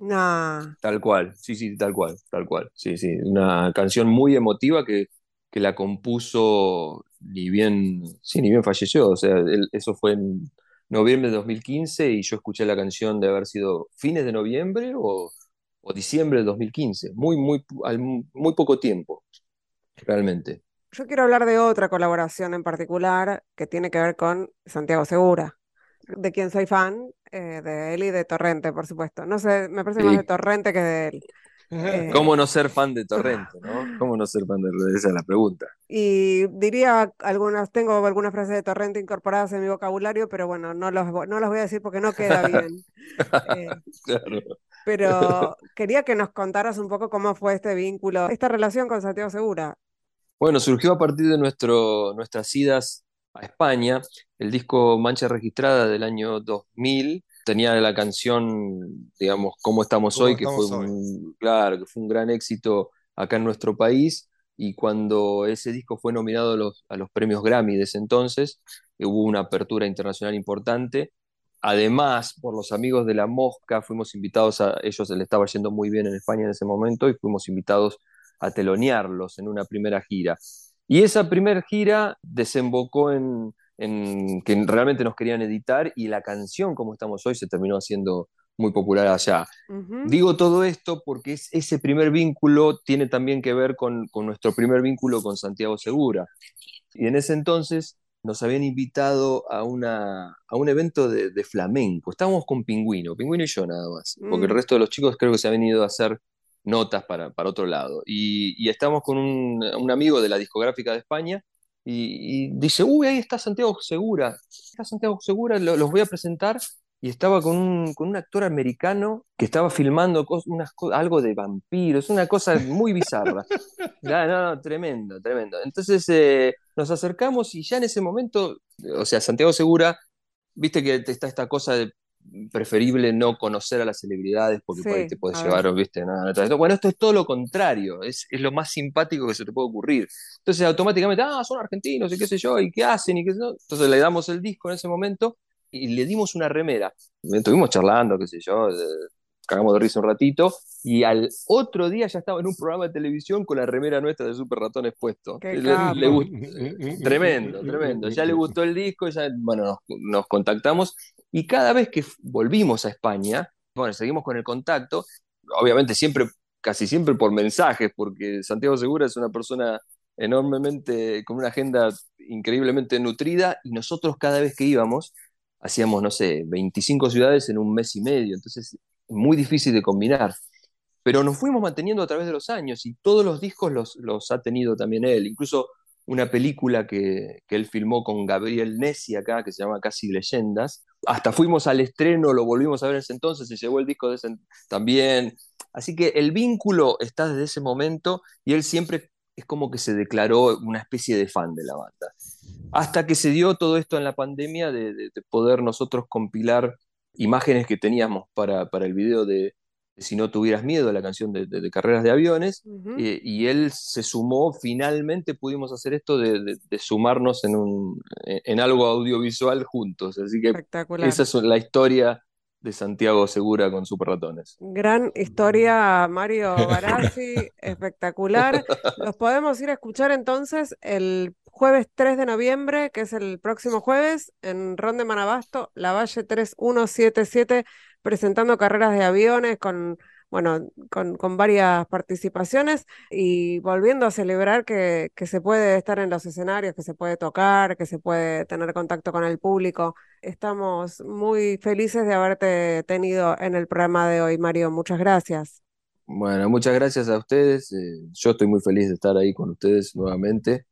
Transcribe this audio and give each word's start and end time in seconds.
No. 0.00 0.76
Tal 0.80 1.00
cual, 1.00 1.34
sí, 1.36 1.56
sí, 1.56 1.76
tal 1.76 1.92
cual, 1.92 2.16
tal 2.30 2.46
cual. 2.46 2.70
Sí, 2.74 2.96
sí, 2.96 3.08
una 3.24 3.72
canción 3.74 4.06
muy 4.08 4.36
emotiva 4.36 4.84
que, 4.84 5.06
que 5.50 5.58
la 5.60 5.74
compuso 5.74 7.04
ni 7.20 7.50
bien, 7.50 8.04
sí, 8.22 8.40
ni 8.40 8.50
bien 8.50 8.62
falleció. 8.62 9.08
O 9.10 9.16
sea, 9.16 9.38
él- 9.38 9.68
eso 9.72 9.94
fue 9.96 10.12
en 10.12 10.50
noviembre 10.88 11.30
de 11.30 11.36
2015 11.36 12.12
y 12.12 12.22
yo 12.22 12.36
escuché 12.36 12.64
la 12.64 12.76
canción 12.76 13.18
de 13.20 13.28
haber 13.28 13.46
sido 13.46 13.88
fines 13.96 14.24
de 14.24 14.30
noviembre 14.32 14.92
o, 14.96 15.32
o 15.80 15.92
diciembre 15.92 16.40
de 16.40 16.44
2015. 16.44 17.10
Muy, 17.14 17.36
muy, 17.36 17.64
al 17.84 17.98
muy 17.98 18.54
poco 18.54 18.78
tiempo, 18.78 19.24
realmente. 19.96 20.62
Yo 20.92 21.06
quiero 21.06 21.22
hablar 21.22 21.46
de 21.46 21.58
otra 21.58 21.88
colaboración 21.88 22.52
en 22.54 22.62
particular 22.62 23.44
que 23.56 23.66
tiene 23.66 23.90
que 23.90 24.00
ver 24.00 24.16
con 24.16 24.50
Santiago 24.66 25.04
Segura, 25.06 25.57
de 26.16 26.32
quien 26.32 26.50
soy 26.50 26.66
fan, 26.66 27.10
eh, 27.32 27.60
de 27.62 27.94
él 27.94 28.02
y 28.04 28.10
de 28.10 28.24
Torrente, 28.24 28.72
por 28.72 28.86
supuesto. 28.86 29.26
No 29.26 29.38
sé, 29.38 29.68
me 29.68 29.84
parece 29.84 30.02
más 30.02 30.16
de 30.16 30.24
Torrente 30.24 30.72
que 30.72 30.80
de 30.80 31.08
él. 31.08 31.24
Eh, 31.70 32.12
¿Cómo 32.12 32.34
no 32.36 32.46
ser 32.46 32.70
fan 32.70 32.94
de 32.94 33.04
Torrente, 33.04 33.58
no? 33.62 33.90
¿Cómo 33.98 34.16
no 34.16 34.26
ser 34.26 34.46
fan 34.46 34.60
de 34.62 34.70
Esa 34.96 35.08
es 35.08 35.14
la 35.14 35.22
pregunta. 35.22 35.66
Y 35.90 36.46
diría 36.48 37.12
algunas, 37.20 37.70
tengo 37.72 38.04
algunas 38.06 38.32
frases 38.32 38.54
de 38.54 38.62
Torrente 38.62 39.00
incorporadas 39.00 39.52
en 39.52 39.62
mi 39.62 39.68
vocabulario, 39.68 40.28
pero 40.28 40.46
bueno, 40.46 40.74
no 40.74 40.90
los, 40.90 41.06
vo- 41.08 41.26
no 41.26 41.40
las 41.40 41.48
voy 41.48 41.58
a 41.58 41.62
decir 41.62 41.80
porque 41.82 42.00
no 42.00 42.14
queda 42.14 42.42
bien. 42.42 42.84
Eh, 43.44 43.80
Claro. 44.04 44.58
pero 44.84 45.56
quería 45.74 46.02
que 46.04 46.14
nos 46.14 46.30
contaras 46.30 46.78
un 46.78 46.88
poco 46.88 47.10
cómo 47.10 47.34
fue 47.34 47.54
este 47.54 47.74
vínculo, 47.74 48.28
esta 48.30 48.48
relación 48.48 48.88
con 48.88 49.02
Santiago 49.02 49.30
Segura. 49.30 49.78
Bueno, 50.38 50.60
surgió 50.60 50.92
a 50.92 50.98
partir 50.98 51.26
de 51.28 51.38
nuestro, 51.38 52.14
nuestras 52.14 52.54
idas 52.54 53.04
a 53.40 53.46
España. 53.46 54.02
El 54.38 54.50
disco 54.50 54.98
Mancha 54.98 55.28
Registrada 55.28 55.86
del 55.88 56.02
año 56.02 56.40
2000 56.40 57.24
tenía 57.44 57.74
la 57.76 57.94
canción, 57.94 59.12
digamos, 59.18 59.54
Cómo 59.62 59.82
estamos 59.82 60.16
¿Cómo 60.16 60.26
hoy, 60.26 60.36
que 60.36 60.48
fue 60.48 60.66
hoy? 60.66 60.86
un, 60.86 61.34
claro, 61.38 61.78
que 61.78 61.86
fue 61.86 62.02
un 62.02 62.08
gran 62.08 62.30
éxito 62.30 62.90
acá 63.16 63.36
en 63.36 63.44
nuestro 63.44 63.76
país. 63.76 64.28
Y 64.56 64.74
cuando 64.74 65.46
ese 65.46 65.72
disco 65.72 65.98
fue 65.98 66.12
nominado 66.12 66.52
a 66.54 66.56
los, 66.56 66.84
a 66.88 66.96
los 66.96 67.10
premios 67.10 67.42
Grammy 67.42 67.76
de 67.76 67.84
ese 67.84 67.98
entonces, 67.98 68.60
hubo 68.98 69.22
una 69.22 69.40
apertura 69.40 69.86
internacional 69.86 70.34
importante. 70.34 71.12
Además, 71.60 72.34
por 72.40 72.54
los 72.54 72.72
amigos 72.72 73.06
de 73.06 73.14
La 73.14 73.26
Mosca, 73.26 73.82
fuimos 73.82 74.14
invitados 74.14 74.60
a 74.60 74.78
ellos, 74.82 75.10
le 75.10 75.22
estaba 75.24 75.46
yendo 75.46 75.70
muy 75.70 75.90
bien 75.90 76.06
en 76.06 76.14
España 76.14 76.44
en 76.44 76.50
ese 76.50 76.64
momento, 76.64 77.08
y 77.08 77.14
fuimos 77.14 77.48
invitados 77.48 77.98
a 78.40 78.50
telonearlos 78.52 79.38
en 79.38 79.48
una 79.48 79.64
primera 79.64 80.00
gira. 80.02 80.36
Y 80.88 81.02
esa 81.02 81.28
primera 81.30 81.62
gira 81.68 82.18
desembocó 82.22 83.12
en, 83.12 83.54
en 83.76 84.42
que 84.42 84.64
realmente 84.66 85.04
nos 85.04 85.14
querían 85.14 85.42
editar 85.42 85.92
y 85.94 86.08
la 86.08 86.22
canción 86.22 86.74
como 86.74 86.94
estamos 86.94 87.24
hoy 87.26 87.34
se 87.34 87.46
terminó 87.46 87.76
haciendo 87.76 88.28
muy 88.56 88.72
popular 88.72 89.06
allá. 89.06 89.46
Digo 90.06 90.36
todo 90.36 90.64
esto 90.64 91.02
porque 91.04 91.34
es- 91.34 91.48
ese 91.52 91.78
primer 91.78 92.10
vínculo 92.10 92.78
tiene 92.78 93.06
también 93.06 93.42
que 93.42 93.52
ver 93.54 93.76
con, 93.76 94.08
con 94.08 94.26
nuestro 94.26 94.52
primer 94.52 94.82
vínculo 94.82 95.22
con 95.22 95.36
Santiago 95.36 95.76
Segura. 95.78 96.26
Y 96.94 97.06
en 97.06 97.16
ese 97.16 97.34
entonces 97.34 97.98
nos 98.22 98.42
habían 98.42 98.64
invitado 98.64 99.50
a, 99.52 99.62
una, 99.62 100.30
a 100.48 100.56
un 100.56 100.68
evento 100.68 101.08
de, 101.08 101.30
de 101.30 101.44
flamenco. 101.44 102.10
Estábamos 102.10 102.44
con 102.46 102.64
Pingüino, 102.64 103.14
Pingüino 103.16 103.44
y 103.44 103.46
yo 103.46 103.66
nada 103.66 103.88
más, 103.90 104.18
porque 104.28 104.46
el 104.46 104.52
Mm. 104.52 104.56
resto 104.56 104.74
de 104.74 104.80
los 104.80 104.90
chicos 104.90 105.16
creo 105.18 105.32
que 105.32 105.38
se 105.38 105.48
habían 105.48 105.62
ido 105.64 105.82
a 105.82 105.86
hacer 105.86 106.18
notas 106.68 107.04
para, 107.04 107.30
para 107.30 107.50
otro 107.50 107.66
lado. 107.66 108.02
Y, 108.06 108.54
y 108.64 108.68
estábamos 108.70 109.02
con 109.02 109.18
un, 109.18 109.64
un 109.64 109.90
amigo 109.90 110.20
de 110.20 110.28
la 110.28 110.38
discográfica 110.38 110.92
de 110.92 110.98
España 110.98 111.42
y, 111.84 112.46
y 112.46 112.50
dice, 112.54 112.84
uy, 112.84 113.06
ahí 113.06 113.18
está 113.18 113.38
Santiago 113.38 113.78
Segura, 113.80 114.36
está 114.50 114.84
Santiago 114.84 115.18
Segura, 115.20 115.58
lo- 115.58 115.76
los 115.76 115.90
voy 115.90 116.00
a 116.02 116.06
presentar. 116.06 116.58
Y 117.00 117.10
estaba 117.10 117.40
con 117.40 117.56
un, 117.56 117.94
con 117.94 118.08
un 118.08 118.16
actor 118.16 118.42
americano 118.42 119.24
que 119.36 119.44
estaba 119.44 119.70
filmando 119.70 120.26
unas 120.46 120.72
algo 120.92 121.22
de 121.22 121.32
vampiros, 121.32 122.10
una 122.10 122.26
cosa 122.26 122.58
muy 122.58 122.92
bizarra. 122.92 123.44
No, 124.02 124.26
no, 124.26 124.42
no, 124.54 124.60
tremendo, 124.60 125.20
tremendo. 125.20 125.58
Entonces 125.64 126.04
eh, 126.08 126.54
nos 126.76 126.90
acercamos 126.90 127.54
y 127.54 127.62
ya 127.62 127.76
en 127.78 127.84
ese 127.84 128.00
momento, 128.00 128.58
o 128.96 129.04
sea, 129.04 129.20
Santiago 129.20 129.52
Segura, 129.52 129.98
viste 130.54 130.82
que 130.82 130.96
está 131.06 131.26
esta 131.28 131.46
cosa 131.48 131.74
de 131.74 131.92
preferible 132.50 133.12
no 133.12 133.36
conocer 133.36 133.80
a 133.80 133.84
las 133.84 134.00
celebridades 134.00 134.60
porque 134.64 134.82
por 134.82 134.92
ahí 134.92 135.06
te 135.06 135.16
puedes 135.16 135.42
llevar, 135.42 135.72
viste, 135.74 136.04
nada, 136.04 136.32
nada. 136.32 136.54
Bueno, 136.56 136.74
esto 136.74 136.88
es 136.88 136.96
todo 136.96 137.12
lo 137.12 137.24
contrario, 137.24 138.02
es, 138.02 138.26
es 138.30 138.40
lo 138.40 138.52
más 138.52 138.70
simpático 138.70 139.26
que 139.26 139.34
se 139.34 139.44
te 139.44 139.52
puede 139.52 139.68
ocurrir. 139.68 140.08
Entonces 140.38 140.66
automáticamente, 140.66 141.22
ah, 141.22 141.42
son 141.44 141.60
argentinos 141.60 142.12
y 142.12 142.18
qué 142.18 142.26
sé 142.26 142.38
yo, 142.38 142.58
y 142.58 142.70
qué 142.70 142.84
hacen 142.84 143.18
y 143.18 143.24
qué 143.24 143.32
sé 143.32 143.38
yo. 143.40 143.50
Entonces 143.50 143.88
le 143.88 143.98
damos 143.98 144.28
el 144.28 144.40
disco 144.40 144.68
en 144.70 144.74
ese 144.76 144.88
momento 144.88 145.38
y 145.70 145.88
le 145.88 146.06
dimos 146.06 146.34
una 146.34 146.48
remera. 146.48 146.92
Estuvimos 147.22 147.70
charlando, 147.70 148.18
qué 148.18 148.26
sé 148.26 148.38
yo, 148.40 148.68
cagamos 149.48 149.72
de 149.74 149.80
risa 149.80 150.00
un 150.00 150.06
ratito, 150.06 150.54
y 150.84 151.02
al 151.04 151.28
otro 151.48 151.90
día 151.90 152.06
ya 152.06 152.20
estaba 152.20 152.40
en 152.40 152.46
un 152.46 152.54
programa 152.54 152.86
de 152.86 152.92
televisión 152.92 153.44
con 153.44 153.56
la 153.56 153.66
remera 153.66 154.00
nuestra 154.00 154.26
de 154.26 154.34
Super 154.34 154.58
Ratones 154.60 154.94
puesto. 154.98 155.38
Qué 155.40 155.54
Le- 155.54 155.62
le 155.62 156.06
capo. 156.06 156.12
gust- 156.12 157.02
tremendo, 157.02 157.60
tremendo. 157.60 158.08
Ya 158.10 158.24
le 158.24 158.32
gustó 158.34 158.62
el 158.62 158.74
disco, 158.74 159.08
ya, 159.08 159.28
bueno, 159.38 159.64
nos, 159.64 159.78
nos 159.88 160.26
contactamos, 160.28 160.94
y 161.32 161.46
cada 161.46 161.72
vez 161.72 161.88
que 161.88 162.04
volvimos 162.20 162.84
a 162.84 162.90
España, 162.90 163.48
bueno, 163.74 163.92
seguimos 163.92 164.22
con 164.22 164.36
el 164.36 164.44
contacto, 164.44 165.04
obviamente 165.60 165.94
siempre, 165.94 166.26
casi 166.60 166.86
siempre 166.86 167.14
por 167.14 167.32
mensajes, 167.32 167.90
porque 167.96 168.42
Santiago 168.42 168.76
Segura 168.76 169.06
es 169.06 169.16
una 169.16 169.30
persona 169.30 169.78
enormemente, 170.16 171.24
con 171.24 171.36
una 171.38 171.48
agenda 171.48 171.90
increíblemente 172.18 173.00
nutrida, 173.00 173.58
y 173.64 173.70
nosotros 173.72 174.16
cada 174.18 174.40
vez 174.40 174.54
que 174.56 174.64
íbamos, 174.64 175.14
hacíamos, 175.60 176.02
no 176.02 176.10
sé, 176.10 176.44
25 176.46 177.10
ciudades 177.10 177.48
en 177.48 177.58
un 177.58 177.72
mes 177.74 177.94
y 177.96 178.00
medio, 178.02 178.34
entonces 178.34 178.76
muy 179.08 179.36
difícil 179.36 179.72
de 179.74 179.82
combinar. 179.82 180.34
Pero 181.02 181.22
nos 181.24 181.38
fuimos 181.38 181.62
manteniendo 181.62 182.02
a 182.02 182.06
través 182.06 182.26
de 182.26 182.32
los 182.32 182.50
años 182.50 182.84
y 182.86 182.94
todos 183.02 183.24
los 183.24 183.40
discos 183.40 183.72
los, 183.72 184.30
ha 184.30 184.42
tenido 184.42 184.76
también 184.76 185.04
él, 185.04 185.26
incluso 185.26 185.68
una 186.06 186.30
película 186.30 186.86
que, 186.86 187.40
que 187.46 187.56
él 187.56 187.66
filmó 187.66 188.02
con 188.02 188.26
Gabriel 188.26 188.78
Nessi 188.78 189.16
acá, 189.16 189.42
que 189.44 189.52
se 189.52 189.62
llama 189.62 189.80
Casi 189.80 190.08
Leyendas. 190.08 190.84
Hasta 191.06 191.32
fuimos 191.32 191.66
al 191.66 191.80
estreno, 191.80 192.32
lo 192.32 192.44
volvimos 192.44 192.82
a 192.82 192.86
ver 192.86 192.96
en 192.96 193.00
ese 193.00 193.12
entonces, 193.12 193.48
se 193.48 193.56
llevó 193.56 193.78
el 193.78 193.86
disco 193.86 194.08
de 194.08 194.16
ese 194.16 194.28
también. 194.68 195.36
Así 195.72 195.94
que 195.94 196.08
el 196.08 196.32
vínculo 196.32 196.96
está 197.00 197.28
desde 197.28 197.44
ese 197.44 197.60
momento 197.60 198.22
y 198.44 198.54
él 198.54 198.62
siempre 198.62 199.10
es 199.36 199.44
como 199.44 199.70
que 199.70 199.78
se 199.78 199.94
declaró 199.94 200.58
una 200.58 200.80
especie 200.80 201.16
de 201.16 201.28
fan 201.28 201.54
de 201.54 201.64
la 201.64 201.76
banda. 201.76 202.12
Hasta 202.72 203.06
que 203.06 203.14
se 203.14 203.30
dio 203.30 203.54
todo 203.56 203.76
esto 203.78 203.96
en 203.96 204.04
la 204.04 204.14
pandemia 204.14 204.72
de, 204.72 204.92
de- 204.94 205.10
de 205.14 205.22
poder 205.30 205.62
nosotros 205.62 206.04
compilar 206.08 206.76
imágenes 207.18 207.66
que 207.66 207.76
teníamos 207.76 208.24
para, 208.34 208.68
para 208.70 208.86
el 208.86 208.94
video 208.94 209.26
de, 209.26 209.54
de 209.96 210.02
Si 210.02 210.16
no 210.16 210.30
tuvieras 210.30 210.64
miedo, 210.64 210.92
la 210.92 211.02
canción 211.02 211.32
de, 211.32 211.46
de- 211.46 211.60
de 211.60 211.70
carreras 211.70 212.02
de 212.04 212.10
aviones, 212.10 212.62
eh, 212.98 213.20
y 213.22 213.46
él 213.48 213.70
se 213.72 214.02
sumó, 214.02 214.52
finalmente 214.52 215.34
pudimos 215.34 215.72
hacer 215.72 215.92
esto 215.94 216.16
de, 216.18 216.56
sumarnos 216.78 217.44
en, 217.44 217.56
un, 217.56 218.00
en 218.24 218.60
algo 218.60 218.86
audiovisual 218.86 219.64
juntos. 219.64 220.18
Así 220.18 220.40
que 220.40 220.48
Espectacular. 220.50 221.08
esa 221.08 221.22
es 221.24 221.34
la 221.34 221.56
historia 221.58 222.22
de 222.60 222.72
Santiago 222.72 223.26
Segura 223.26 223.70
con 223.70 223.86
Super 223.86 224.08
Ratones. 224.08 224.56
Gran 224.60 225.12
historia, 225.14 226.06
Mario 226.08 226.54
Barassi, 226.68 227.34
espectacular. 227.58 228.64
Los 228.98 229.16
podemos 229.16 229.60
ir 229.60 229.70
a 229.70 229.74
escuchar 229.74 230.10
entonces 230.10 230.76
el 230.80 231.34
jueves 231.44 231.86
3 231.94 232.16
de 232.16 232.26
noviembre, 232.26 232.90
que 232.90 233.02
es 233.02 233.12
el 233.12 233.38
próximo 233.40 233.80
jueves, 233.80 234.32
en 234.42 234.76
Ronde 234.76 235.04
Manabasto, 235.04 235.70
La 235.74 235.92
Valle 235.92 236.24
3177, 236.24 237.64
presentando 238.02 238.58
carreras 238.58 238.92
de 238.92 239.04
aviones 239.04 239.58
con, 239.58 239.98
bueno, 240.30 240.68
con, 240.90 241.16
con 241.16 241.36
varias 241.36 241.86
participaciones 241.88 242.86
y 243.10 243.60
volviendo 243.60 244.06
a 244.06 244.10
celebrar 244.10 244.64
que, 244.64 245.10
que 245.14 245.26
se 245.26 245.40
puede 245.40 245.76
estar 245.76 245.98
en 245.98 246.10
los 246.10 246.26
escenarios, 246.26 246.74
que 246.74 246.82
se 246.82 246.94
puede 246.94 247.16
tocar, 247.16 247.76
que 247.76 247.86
se 247.86 247.98
puede 247.98 248.44
tener 248.46 248.72
contacto 248.74 249.12
con 249.12 249.24
el 249.24 249.38
público. 249.38 249.94
Estamos 250.22 251.00
muy 251.02 251.58
felices 251.62 252.06
de 252.06 252.14
haberte 252.14 252.82
tenido 252.84 253.36
en 253.38 253.54
el 253.54 253.66
programa 253.68 254.08
de 254.08 254.20
hoy, 254.22 254.38
Mario. 254.38 254.70
Muchas 254.70 254.98
gracias. 254.98 255.62
Bueno, 256.06 256.48
muchas 256.48 256.74
gracias 256.74 257.08
a 257.08 257.18
ustedes. 257.18 257.72
eh, 257.72 257.76
yo 258.12 258.30
estoy 258.30 258.46
muy 258.46 258.60
feliz 258.60 258.88
de 258.88 258.94
estar 258.94 259.16
ahí 259.16 259.34
con 259.34 259.50
ustedes 259.50 259.94
nuevamente. 259.94 260.66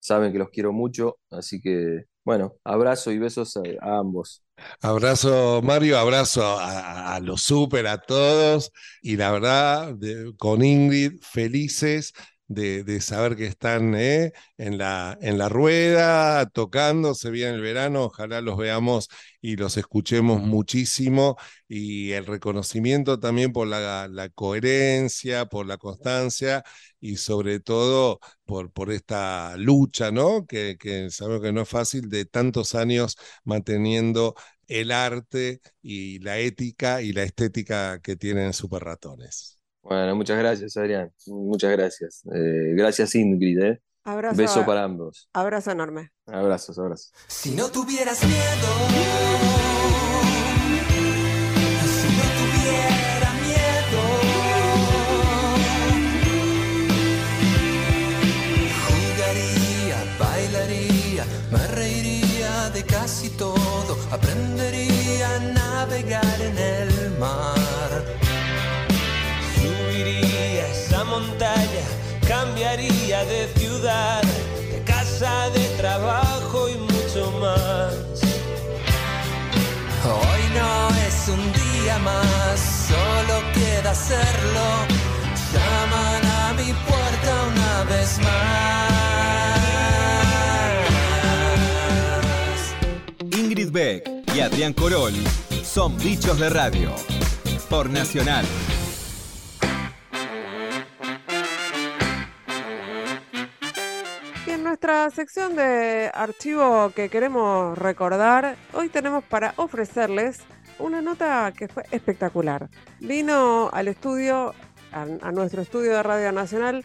Saben 0.00 0.32
que 0.32 0.38
los 0.38 0.50
quiero 0.50 0.72
mucho, 0.72 1.18
así 1.30 1.60
que, 1.60 2.06
bueno, 2.24 2.54
abrazo 2.64 3.12
y 3.12 3.18
besos 3.18 3.56
a, 3.58 3.62
a 3.82 3.98
ambos. 4.00 4.44
Abrazo, 4.80 5.60
Mario, 5.62 5.98
abrazo 5.98 6.58
a, 6.58 7.18
los 7.20 7.42
super, 7.42 7.86
a 7.86 7.98
todos. 7.98 8.72
Y 9.02 9.16
la 9.16 9.30
verdad, 9.32 9.96
con 10.36 10.64
Ingrid, 10.64 11.20
felices 11.22 12.12
de, 12.48 12.82
de 12.84 13.00
saber 13.00 13.36
que 13.36 13.46
están 13.46 13.94
eh, 13.94 14.32
en 14.56 14.78
la, 14.78 15.16
en 15.20 15.38
la 15.38 15.48
rueda, 15.48 16.46
tocando, 16.46 17.14
se 17.14 17.30
viene 17.30 17.54
el 17.54 17.60
verano, 17.60 18.04
ojalá 18.04 18.40
los 18.40 18.56
veamos 18.56 19.08
y 19.40 19.56
los 19.56 19.76
escuchemos 19.76 20.40
muchísimo. 20.42 21.36
Y 21.68 22.12
el 22.12 22.26
reconocimiento 22.26 23.20
también 23.20 23.52
por 23.52 23.68
la, 23.68 24.08
la 24.08 24.28
coherencia, 24.30 25.46
por 25.46 25.66
la 25.66 25.76
constancia 25.78 26.64
y 27.00 27.16
sobre 27.16 27.60
todo 27.60 28.20
por, 28.44 28.72
por 28.72 28.90
esta 28.92 29.56
lucha, 29.56 30.10
¿no? 30.10 30.46
Que, 30.46 30.76
que 30.78 31.10
sabemos 31.10 31.42
que 31.42 31.52
no 31.52 31.62
es 31.62 31.68
fácil 31.68 32.08
de 32.08 32.24
tantos 32.24 32.74
años 32.74 33.16
manteniendo 33.44 34.34
el 34.66 34.90
arte 34.92 35.60
y 35.82 36.18
la 36.20 36.38
ética 36.38 37.02
y 37.02 37.12
la 37.12 37.22
estética 37.24 38.00
que 38.00 38.16
tienen 38.16 38.52
Super 38.52 38.82
Ratones. 38.84 39.57
Bueno, 39.88 40.16
muchas 40.16 40.38
gracias, 40.38 40.76
Adrián. 40.76 41.10
Muchas 41.26 41.70
gracias. 41.72 42.22
Eh, 42.34 42.74
gracias, 42.76 43.14
Ingrid. 43.14 43.58
eh. 43.62 43.80
Abrazo, 44.04 44.36
Beso 44.36 44.60
a- 44.60 44.66
para 44.66 44.84
ambos. 44.84 45.28
abrazo 45.32 45.70
enorme. 45.70 46.10
Abrazos, 46.26 46.78
abrazos. 46.78 47.12
Si 47.26 47.50
no 47.54 47.68
tuvieras 47.70 48.22
miedo, 48.24 48.68
ciudad, 73.78 74.22
de 74.22 74.82
casa, 74.84 75.50
de 75.50 75.64
trabajo 75.76 76.68
y 76.68 76.78
mucho 76.78 77.32
más. 77.40 77.92
Hoy 80.04 80.42
no 80.54 80.88
es 81.06 81.28
un 81.28 81.52
día 81.52 81.98
más, 81.98 82.86
solo 82.88 83.42
queda 83.54 83.90
hacerlo. 83.90 84.86
Llaman 85.52 86.26
a 86.26 86.52
mi 86.54 86.72
puerta 86.72 87.30
una 87.52 87.84
vez 87.84 88.18
más. 88.18 88.88
Ingrid 93.38 93.70
Beck 93.70 94.08
y 94.34 94.40
Adrián 94.40 94.72
Corol 94.72 95.14
son 95.62 95.96
bichos 95.98 96.38
de 96.38 96.50
radio. 96.50 96.94
Por 97.68 97.90
Nacional. 97.90 98.46
Sección 105.10 105.56
de 105.56 106.10
archivo 106.14 106.90
que 106.94 107.08
queremos 107.08 107.76
recordar, 107.76 108.56
hoy 108.72 108.88
tenemos 108.88 109.24
para 109.24 109.52
ofrecerles 109.56 110.40
una 110.78 111.00
nota 111.02 111.52
que 111.56 111.66
fue 111.68 111.84
espectacular. 111.90 112.68
Vino 113.00 113.68
al 113.72 113.88
estudio, 113.88 114.54
a, 114.92 115.02
a 115.02 115.32
nuestro 115.32 115.62
estudio 115.62 115.92
de 115.94 116.02
Radio 116.02 116.30
Nacional, 116.32 116.84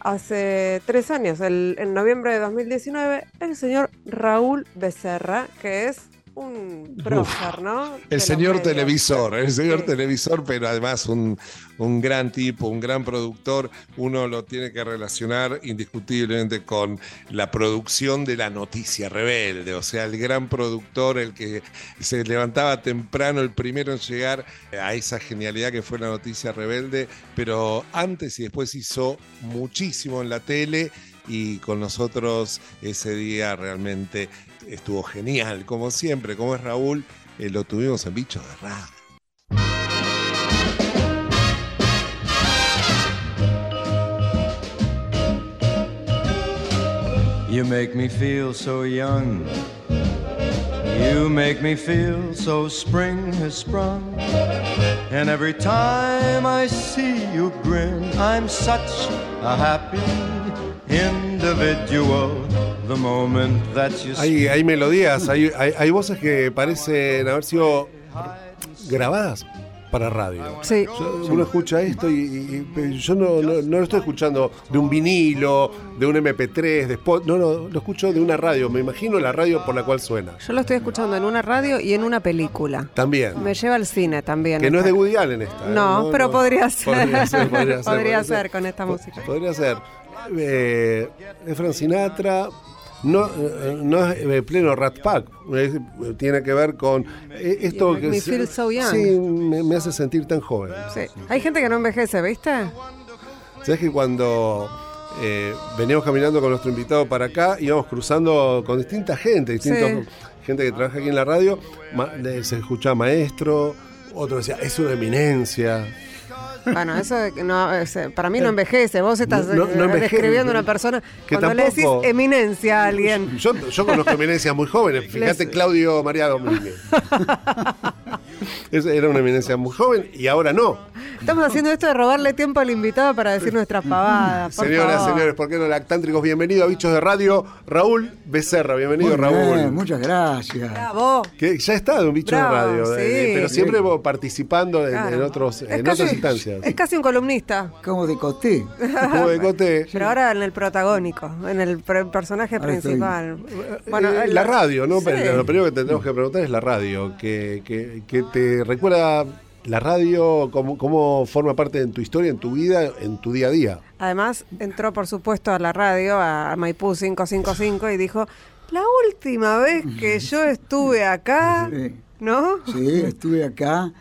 hace 0.00 0.82
tres 0.86 1.10
años, 1.10 1.40
el- 1.40 1.76
en 1.78 1.94
noviembre 1.94 2.32
de 2.34 2.40
2019, 2.40 3.26
el 3.40 3.56
señor 3.56 3.90
Raúl 4.04 4.66
Becerra, 4.74 5.46
que 5.62 5.88
es 5.88 6.10
un 6.34 6.96
prócer, 7.04 7.60
¿no? 7.60 7.98
El 8.08 8.20
señor 8.20 8.56
medios. 8.56 8.62
televisor, 8.62 9.34
el 9.34 9.52
señor 9.52 9.80
Sí. 9.80 9.86
televisor, 9.86 10.44
pero 10.44 10.66
además 10.68 11.06
un, 11.06 11.38
un 11.78 12.00
gran 12.00 12.32
tipo, 12.32 12.68
un 12.68 12.80
gran 12.80 13.04
productor. 13.04 13.70
Uno 13.96 14.26
lo 14.28 14.44
tiene 14.44 14.72
que 14.72 14.82
relacionar 14.82 15.60
indiscutiblemente 15.62 16.64
con 16.64 16.98
la 17.30 17.50
producción 17.50 18.24
de 18.24 18.36
la 18.36 18.48
noticia 18.50 19.08
rebelde, 19.10 19.74
o 19.74 19.82
sea, 19.82 20.04
el 20.04 20.16
gran 20.18 20.48
productor, 20.48 21.18
el 21.18 21.34
que 21.34 21.62
se 22.00 22.24
levantaba 22.24 22.80
temprano, 22.82 23.40
el 23.40 23.52
primero 23.52 23.92
en 23.92 23.98
llegar 23.98 24.46
a 24.80 24.94
esa 24.94 25.18
genialidad 25.20 25.70
que 25.70 25.82
fue 25.82 25.98
la 25.98 26.08
noticia 26.08 26.52
rebelde, 26.52 27.08
pero 27.36 27.84
antes 27.92 28.38
y 28.38 28.44
después 28.44 28.74
hizo 28.74 29.18
muchísimo 29.42 30.22
en 30.22 30.30
la 30.30 30.40
tele 30.40 30.90
y 31.28 31.58
con 31.58 31.78
nosotros 31.78 32.60
ese 32.82 33.14
día 33.14 33.54
realmente 33.54 34.28
estuvo 34.68 35.02
genial, 35.02 35.64
como 35.64 35.90
siempre, 35.90 36.36
como 36.36 36.54
es 36.54 36.60
Raúl, 36.60 37.04
eh, 37.38 37.50
lo 37.50 37.64
tuvimos 37.64 38.06
en 38.06 38.14
Bichos 38.14 38.42
de 38.42 38.68
Radio. 38.68 39.02
You 47.52 47.64
make 47.64 47.94
me 47.94 48.08
feel 48.08 48.54
so 48.54 48.84
young. 48.84 49.46
You 50.98 51.28
make 51.28 51.60
me 51.60 51.74
feel 51.74 52.34
so 52.34 52.66
spring 52.66 53.30
has 53.34 53.54
sprung. 53.54 54.14
And 55.10 55.28
every 55.28 55.52
time 55.52 56.46
I 56.46 56.66
see 56.66 57.26
you 57.34 57.52
grin, 57.62 58.10
I'm 58.18 58.48
such 58.48 58.90
a 59.42 59.54
happy 59.54 59.98
individual. 59.98 61.31
The 61.42 62.94
moment 62.96 63.60
that 63.74 63.90
you 64.04 64.14
Hay, 64.16 64.46
hay 64.46 64.62
melodías, 64.62 65.28
hay, 65.28 65.50
hay- 65.58 65.72
hay 65.76 65.90
voces 65.90 66.18
que 66.18 66.52
parecen 66.52 67.26
haber 67.26 67.42
sido 67.42 67.88
grabadas 68.88 69.44
para 69.90 70.08
radio. 70.08 70.42
Sí. 70.62 70.86
Yo- 70.86 71.26
uno 71.28 71.42
escucha 71.42 71.82
esto 71.82 72.08
y, 72.08 72.14
y- 72.14 72.80
y 72.80 72.98
yo 72.98 73.14
no, 73.16 73.42
no- 73.42 73.60
no 73.60 73.78
lo 73.78 73.82
estoy 73.82 73.98
escuchando 73.98 74.52
de 74.70 74.78
un 74.78 74.88
vinilo, 74.88 75.70
de 75.98 76.06
un 76.06 76.16
MP3, 76.16 76.86
de 76.86 76.94
spot, 76.94 77.24
no, 77.26 77.36
no, 77.36 77.68
lo 77.68 77.78
escucho 77.78 78.12
de 78.12 78.20
una 78.20 78.36
radio. 78.36 78.70
Me 78.70 78.78
imagino 78.80 79.18
la 79.18 79.32
radio 79.32 79.64
por 79.66 79.74
la 79.74 79.82
cual 79.84 79.98
suena. 80.00 80.38
Yo 80.38 80.52
lo 80.52 80.60
estoy 80.60 80.76
escuchando 80.76 81.16
en 81.16 81.24
una 81.24 81.42
radio 81.42 81.80
y 81.80 81.92
en 81.92 82.04
una 82.04 82.20
película. 82.20 82.88
También. 82.94 83.42
Me 83.42 83.52
lleva 83.54 83.74
al 83.74 83.86
cine 83.86 84.22
también. 84.22 84.60
Que 84.60 84.70
no 84.70 84.78
es 84.78 84.84
de 84.84 84.92
Woody 84.92 85.16
Allen 85.16 85.42
esta. 85.42 85.56
¿eh? 85.66 85.74
No, 85.74 86.08
pero 86.12 86.30
podría 86.30 86.70
ser. 86.70 86.94
Podría 86.94 87.26
ser, 87.26 87.48
podría 87.50 87.76
ser, 87.82 87.92
Podría 87.94 88.24
ser 88.24 88.50
con 88.50 88.64
esta 88.66 88.86
música. 88.86 89.20
Podría 89.26 89.52
ser. 89.52 89.76
Eh, 90.36 91.08
es 91.46 91.56
Frank 91.56 91.72
Sinatra. 91.72 92.48
No, 93.04 93.26
eh, 93.26 93.78
no 93.82 94.06
es 94.12 94.18
eh, 94.20 94.42
pleno 94.42 94.76
Rat 94.76 95.00
Pack. 95.00 95.26
Es- 95.56 95.72
tiene 96.18 96.42
que 96.42 96.52
ver 96.54 96.76
con 96.76 97.04
eh, 97.32 97.58
esto 97.62 97.96
que 97.98 98.08
me 98.08 98.16
es- 98.18 98.24
feel 98.24 98.46
so 98.46 98.70
young. 98.70 98.86
Sí, 98.90 99.18
me, 99.18 99.62
me 99.64 99.74
hace 99.76 99.90
sentir 99.92 100.26
tan 100.26 100.40
joven. 100.40 100.72
Sí. 100.94 101.00
Hay 101.28 101.40
gente 101.40 101.60
que 101.60 101.68
no 101.68 101.76
envejece, 101.76 102.22
¿viste? 102.22 102.50
¿Sabes 103.64 103.80
que 103.80 103.90
cuando 103.90 104.68
eh, 105.20 105.52
veníamos 105.76 106.04
caminando 106.04 106.40
con 106.40 106.50
nuestro 106.50 106.70
invitado 106.70 107.06
para 107.06 107.26
acá, 107.26 107.56
íbamos 107.60 107.86
cruzando 107.86 108.62
con 108.64 108.78
distinta 108.78 109.16
gente, 109.16 109.52
distintos, 109.52 110.06
gente 110.46 110.64
que 110.64 110.72
trabaja 110.72 110.98
aquí 110.98 111.08
en 111.08 111.14
la 111.16 111.24
radio, 111.24 111.58
ma- 111.94 112.10
se 112.42 112.56
escuchaba 112.58 112.94
maestro, 112.94 113.74
otro 114.14 114.36
decía, 114.38 114.58
es 114.62 114.78
una 114.78 114.92
eminencia. 114.92 115.86
Bueno, 116.64 116.96
eso 116.96 117.16
no, 117.42 117.72
es, 117.74 117.96
eh, 117.96 118.10
para 118.10 118.30
mí 118.30 118.40
no 118.40 118.48
envejece. 118.50 119.00
Vos 119.02 119.18
estás 119.20 119.46
No- 119.48 119.66
no 119.66 119.84
eh, 119.94 120.00
describiendo 120.00 120.52
a 120.52 120.54
una 120.54 120.62
persona 120.62 121.02
Que 121.26 121.36
cuando 121.36 121.54
le 121.54 121.64
decís 121.64 121.84
eminencia 122.04 122.84
a 122.84 122.86
alguien. 122.86 123.36
Yo, 123.38 123.52
yo 123.68 123.86
conozco 123.86 124.10
eminencias 124.12 124.54
muy 124.54 124.66
jóvenes, 124.68 125.04
fíjate 125.12 125.44
Les- 125.46 125.52
Claudio 125.52 126.02
María 126.04 126.28
Domínguez. 126.28 126.74
Era 128.72 129.08
una 129.08 129.18
eminencia 129.20 129.56
muy 129.56 129.72
joven 129.72 130.10
y 130.12 130.26
ahora 130.26 130.52
no. 130.52 130.78
Estamos 131.20 131.44
haciendo 131.46 131.70
esto 131.70 131.86
de 131.86 131.94
robarle 131.94 132.32
tiempo 132.32 132.60
al 132.60 132.70
invitado 132.70 133.14
para 133.14 133.32
decir 133.32 133.52
nuestras 133.54 133.84
pavadas. 133.84 134.54
por 134.56 134.66
Señoras, 134.66 134.96
favor. 134.96 135.12
señores, 135.14 135.34
¿por 135.34 135.48
qué 135.48 135.56
no 135.58 135.68
lactántricos? 135.68 136.22
Bienvenido 136.22 136.64
a 136.64 136.66
Bichos 136.66 136.92
de 136.92 137.00
Radio, 137.00 137.44
Raúl 137.66 138.10
Becerra. 138.24 138.74
Bienvenido, 138.76 139.10
Muy 139.10 139.16
Raúl. 139.18 139.54
bien, 139.56 139.74
muchas 139.74 140.00
gracias. 140.00 140.70
Bravo. 140.72 141.22
Que 141.38 141.58
ya 141.58 141.74
está 141.74 142.00
en 142.00 142.08
un 142.08 142.14
bicho 142.14 142.34
Bravo, 142.36 142.54
de 142.54 142.60
radio, 142.80 142.86
sí. 142.86 142.92
eh, 143.02 143.30
pero 143.34 143.48
siempre 143.48 143.80
participando 144.02 144.84
en, 144.86 144.90
Claro. 144.92 145.16
en 145.16 145.22
otros, 145.22 145.62
Es 145.62 145.70
en 145.70 145.82
casi- 145.84 146.02
otras 146.02 146.12
instancias. 146.12 146.60
Es 146.64 146.74
casi 146.74 146.96
un 146.96 147.02
columnista. 147.02 147.70
Como 147.84 148.06
de 148.06 148.16
coté. 148.16 148.64
Como 149.10 149.28
de 149.28 149.38
coté. 149.40 149.86
Pero 149.92 150.08
ahora 150.08 150.30
en 150.32 150.42
el 150.42 150.52
protagónico, 150.52 151.30
en 151.48 151.60
el 151.60 151.78
pre- 151.78 152.04
personaje 152.06 152.56
Ahora 152.56 152.74
estoy- 152.74 152.92
principal. 152.98 153.38
Eh, 153.86 154.28
la 154.28 154.44
radio, 154.44 154.86
¿no? 154.86 154.98
Sí. 154.98 155.04
Pero 155.06 155.36
Lo 155.36 155.44
primero 155.46 155.64
que 155.66 155.72
te 155.72 155.82
tenemos 155.82 156.02
que 156.02 156.12
preguntar 156.12 156.42
es 156.42 156.50
la 156.50 156.60
radio, 156.60 157.16
que, 157.18 157.62
que- 157.64 158.02
que 158.06 158.22
te 158.32 158.64
recuerda 158.64 159.24
la 159.64 159.80
radio, 159.80 160.50
cómo, 160.50 160.76
cómo 160.76 161.24
forma 161.26 161.54
parte 161.54 161.78
de 161.78 161.92
tu 161.92 162.00
historia, 162.00 162.30
en 162.30 162.38
tu 162.38 162.52
vida, 162.52 162.90
en 163.00 163.18
tu 163.18 163.32
día 163.32 163.48
a 163.48 163.50
día. 163.50 163.80
Además, 163.98 164.44
entró 164.58 164.92
por 164.92 165.06
supuesto 165.06 165.52
a 165.52 165.58
la 165.58 165.72
radio, 165.72 166.18
a 166.18 166.54
Maipú 166.56 166.94
555, 166.94 167.90
y 167.90 167.96
dijo, 167.96 168.26
la 168.70 168.82
última 169.06 169.58
vez 169.58 169.84
que 170.00 170.18
yo 170.20 170.42
estuve 170.44 171.04
acá, 171.04 171.70
¿no? 172.18 172.56
Sí, 172.66 173.02
estuve 173.02 173.44
acá 173.44 173.92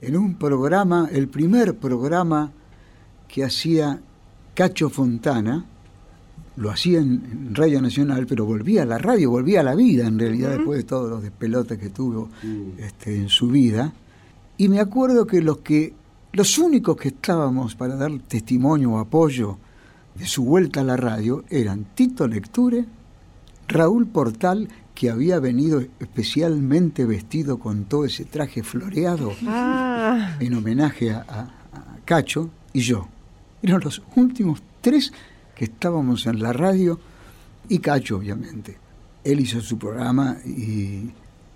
en 0.00 0.16
un 0.16 0.38
programa, 0.38 1.08
el 1.10 1.28
primer 1.28 1.76
programa 1.76 2.52
que 3.26 3.44
hacía 3.44 4.00
Cacho 4.54 4.90
Fontana, 4.90 5.64
lo 6.56 6.70
hacía 6.70 6.98
en, 7.00 7.54
Radio 7.54 7.80
Nacional, 7.82 8.26
pero 8.26 8.44
volvía 8.44 8.82
a 8.82 8.86
la 8.86 8.98
radio, 8.98 9.30
volvía 9.30 9.60
a 9.60 9.64
la 9.64 9.74
vida 9.74 10.06
en 10.06 10.18
realidad, 10.18 10.50
después 10.56 10.78
de 10.78 10.84
todos 10.84 11.10
los 11.10 11.22
despelotes 11.22 11.78
que 11.78 11.88
tuvo 11.90 12.28
este, 12.78 13.16
en 13.16 13.28
su 13.28 13.48
vida. 13.48 13.92
Y 14.56 14.68
me 14.68 14.80
acuerdo 14.80 15.26
que 15.26 15.40
los 15.42 15.58
que, 15.58 15.94
los 16.32 16.58
únicos 16.58 16.96
que 16.96 17.08
estábamos 17.08 17.74
para 17.74 17.96
dar 17.96 18.12
testimonio 18.28 18.92
o 18.92 18.98
apoyo 18.98 19.58
de 20.14 20.26
su 20.26 20.44
vuelta 20.44 20.80
a 20.80 20.84
la 20.84 20.96
radio 20.96 21.44
eran 21.50 21.84
Tito 21.94 22.28
Lecture, 22.28 22.84
Raúl 23.66 24.06
Portal, 24.06 24.68
que 24.94 25.10
había 25.10 25.40
venido 25.40 25.82
especialmente 25.98 27.04
vestido 27.04 27.58
con 27.58 27.84
todo 27.84 28.04
ese 28.04 28.24
traje 28.24 28.62
floreado 28.62 29.32
Ah, 29.46 30.36
en 30.38 30.54
homenaje 30.54 31.10
a, 31.10 31.24
a- 31.28 31.40
a 31.72 31.98
Cacho, 32.04 32.50
y 32.72 32.80
yo. 32.80 33.08
Eran 33.62 33.80
los 33.82 34.02
últimos 34.14 34.62
tres 34.80 35.12
que 35.54 35.66
estábamos 35.66 36.26
en 36.26 36.42
la 36.42 36.52
radio, 36.52 36.98
y 37.68 37.78
Cacho, 37.78 38.16
obviamente. 38.16 38.76
Él 39.22 39.40
hizo 39.40 39.60
su 39.60 39.78
programa 39.78 40.36
y, 40.44 41.10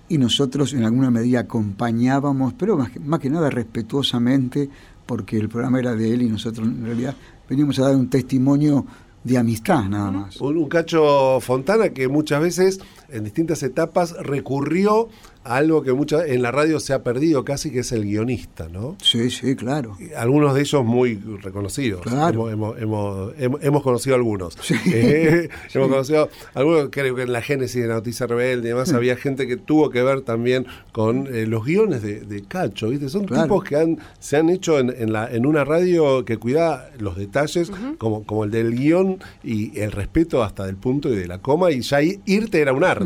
y 0.09 0.19
nosotros 0.19 0.73
en 0.73 0.85
alguna 0.85 1.11
medida 1.11 1.41
acompañábamos, 1.41 2.55
pero 2.55 2.77
más 2.79 2.91
que, 2.91 3.01
más 3.01 3.21
que 3.21 3.29
nada 3.29 3.51
respetuosamente, 3.51 4.71
porque 5.05 5.37
el 5.37 5.49
programa 5.49 5.79
era 5.79 5.95
de 5.95 6.13
él 6.13 6.23
y 6.23 6.29
nosotros 6.29 6.67
en 6.67 6.85
realidad 6.85 7.15
veníamos 7.49 7.79
a 7.79 7.83
dar 7.83 7.97
un 7.97 8.09
testimonio 8.09 8.87
de 9.25 9.39
amistad 9.39 9.85
nada 9.85 10.11
más. 10.11 10.41
Un, 10.41 10.57
un 10.57 10.69
cacho 10.69 11.41
Fontana 11.41 11.91
que 11.91 12.09
muchas 12.09 12.41
veces, 12.41 12.81
en 13.11 13.25
distintas 13.25 13.63
etapas, 13.63 14.15
recurrió 14.21 15.09
a 15.45 15.57
algo 15.57 15.83
que 15.83 15.93
muchas 15.93 16.27
en 16.27 16.43
la 16.43 16.51
radio 16.51 16.79
se 16.79 16.93
ha 16.93 17.03
perdido 17.03 17.45
casi, 17.45 17.71
que 17.71 17.79
es 17.81 17.93
el 17.93 18.03
guionista, 18.05 18.69
¿no? 18.69 18.97
Sí, 19.03 19.31
sí, 19.31 19.57
claro. 19.57 19.97
Algunos 20.17 20.55
de 20.55 20.61
ellos 20.61 20.85
muy 20.85 21.15
reconocidos. 21.43 22.03
Claro. 22.03 22.51
Hemos, 22.51 22.77
hemos- 22.79 22.79
hemos- 22.83 23.33
hemos- 23.39 23.63
hemos 23.65 23.83
conocido 23.83 24.17
algunos. 24.17 24.57
Eh, 24.93 25.49
hemos 25.75 25.89
conocido 25.89 26.29
algunos, 26.55 26.89
creo 26.91 27.15
que 27.15 27.23
en 27.23 27.33
la 27.33 27.41
génesis 27.43 27.83
de 27.83 27.89
Noticia 27.89 28.27
Rebelde 28.27 28.69
y 28.69 28.73
demás 28.73 28.89
Sí. 28.89 28.95
había 28.95 29.17
gente 29.17 29.47
que 29.47 29.57
tuvo 29.57 29.91
que 29.91 30.03
ver 30.03 30.23
también 30.23 30.67
con 30.93 31.27
eh, 31.35 31.47
los 31.47 31.65
guiones 31.65 32.03
de, 32.03 32.21
de 32.21 32.43
Cacho, 32.43 32.89
¿viste? 32.91 33.09
Son 33.09 33.25
Claro. 33.25 33.45
tipos 33.45 33.65
que 33.65 33.77
han, 33.77 33.99
se 34.19 34.37
han 34.37 34.49
hecho 34.51 34.79
en, 34.79 34.95
en 34.99 35.13
la, 35.13 35.31
en 35.31 35.47
una 35.47 35.65
radio 35.65 36.25
que 36.25 36.37
cuida 36.39 36.91
los 36.99 37.17
detalles, 37.17 37.71
como, 37.99 38.25
como 38.25 38.45
el 38.45 38.51
del 38.51 38.75
guion 38.75 39.19
y 39.45 39.79
el 39.79 39.93
respeto 39.93 40.43
hasta 40.43 40.67
del 40.67 40.77
punto 40.77 41.13
y 41.13 41.17
de 41.17 41.27
la 41.29 41.39
coma, 41.39 41.71
y 41.71 41.81
ya 41.81 42.01
irte 42.03 42.61
era 42.61 42.73
un 42.73 42.85
arte. 42.85 42.98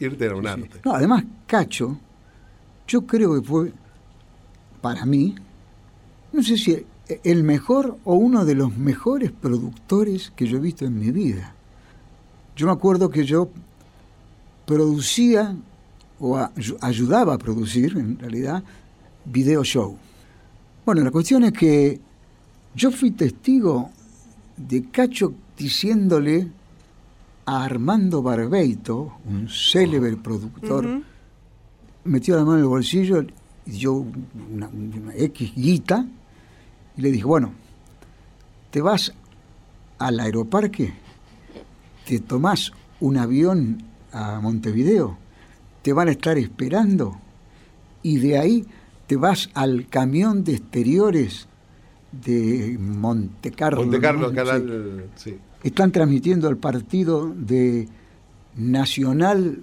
Irte 0.00 0.24
era 0.24 0.36
un 0.36 0.46
arte. 0.46 0.80
No, 0.84 0.92
además, 0.94 1.24
Cacho, 1.46 1.98
yo 2.88 3.06
creo 3.06 3.40
que 3.40 3.46
fue, 3.46 3.72
para 4.80 5.04
mí, 5.06 5.34
no 6.32 6.42
sé 6.42 6.56
si 6.56 6.84
el 7.24 7.42
mejor 7.42 7.98
o 8.04 8.14
uno 8.14 8.44
de 8.44 8.54
los 8.54 8.76
mejores 8.76 9.30
productores 9.32 10.32
que 10.34 10.46
yo 10.46 10.56
he 10.56 10.60
visto 10.60 10.84
en 10.84 10.98
mi 10.98 11.10
vida. 11.10 11.54
Yo 12.56 12.66
me 12.66 12.72
acuerdo 12.72 13.10
que 13.10 13.24
yo 13.24 13.48
producía 14.66 15.56
o 16.20 16.36
a- 16.36 16.52
ayudaba 16.80 17.34
a 17.34 17.38
producir, 17.38 17.96
en 17.98 18.18
realidad, 18.18 18.62
video 19.24 19.64
show. 19.64 19.96
Bueno, 20.86 21.02
la 21.02 21.10
cuestión 21.10 21.44
es 21.44 21.52
que 21.52 22.00
yo 22.74 22.90
fui 22.90 23.10
testigo 23.10 23.90
de 24.56 24.84
Cacho 24.90 25.32
diciéndole 25.58 26.48
a 27.44 27.64
Armando 27.64 28.22
Barbeito, 28.22 29.12
un 29.24 29.48
célebre 29.48 30.16
productor, 30.16 31.02
metió 32.04 32.36
la 32.36 32.44
mano 32.44 32.58
en 32.58 32.64
el 32.64 32.68
bolsillo 32.68 33.22
y 33.66 33.70
dio 33.70 33.92
una, 34.50 34.68
una 34.68 35.14
X 35.14 35.52
guita 35.54 36.06
y 36.96 37.00
le 37.00 37.10
dije, 37.10 37.24
bueno, 37.24 37.52
te 38.70 38.80
vas 38.80 39.12
al 39.98 40.20
aeroparque, 40.20 40.94
te 42.06 42.20
tomás 42.20 42.72
un 43.00 43.16
avión 43.16 43.82
a 44.12 44.40
Montevideo, 44.40 45.18
te 45.82 45.92
van 45.92 46.08
a 46.08 46.12
estar 46.12 46.38
esperando 46.38 47.18
y 48.02 48.18
de 48.18 48.38
ahí 48.38 48.66
te 49.06 49.16
vas 49.16 49.50
al 49.54 49.88
camión 49.88 50.44
de 50.44 50.54
exteriores 50.54 51.48
de 52.12 52.76
Monte 52.78 53.50
Carlo. 53.50 53.82
Monte 53.82 54.00
Carlo, 54.00 54.28
¿no? 54.28 54.34
canal. 54.34 55.10
Sí. 55.16 55.36
Están 55.62 55.92
transmitiendo 55.92 56.48
el 56.48 56.56
partido 56.56 57.32
de 57.34 57.88
Nacional 58.56 59.62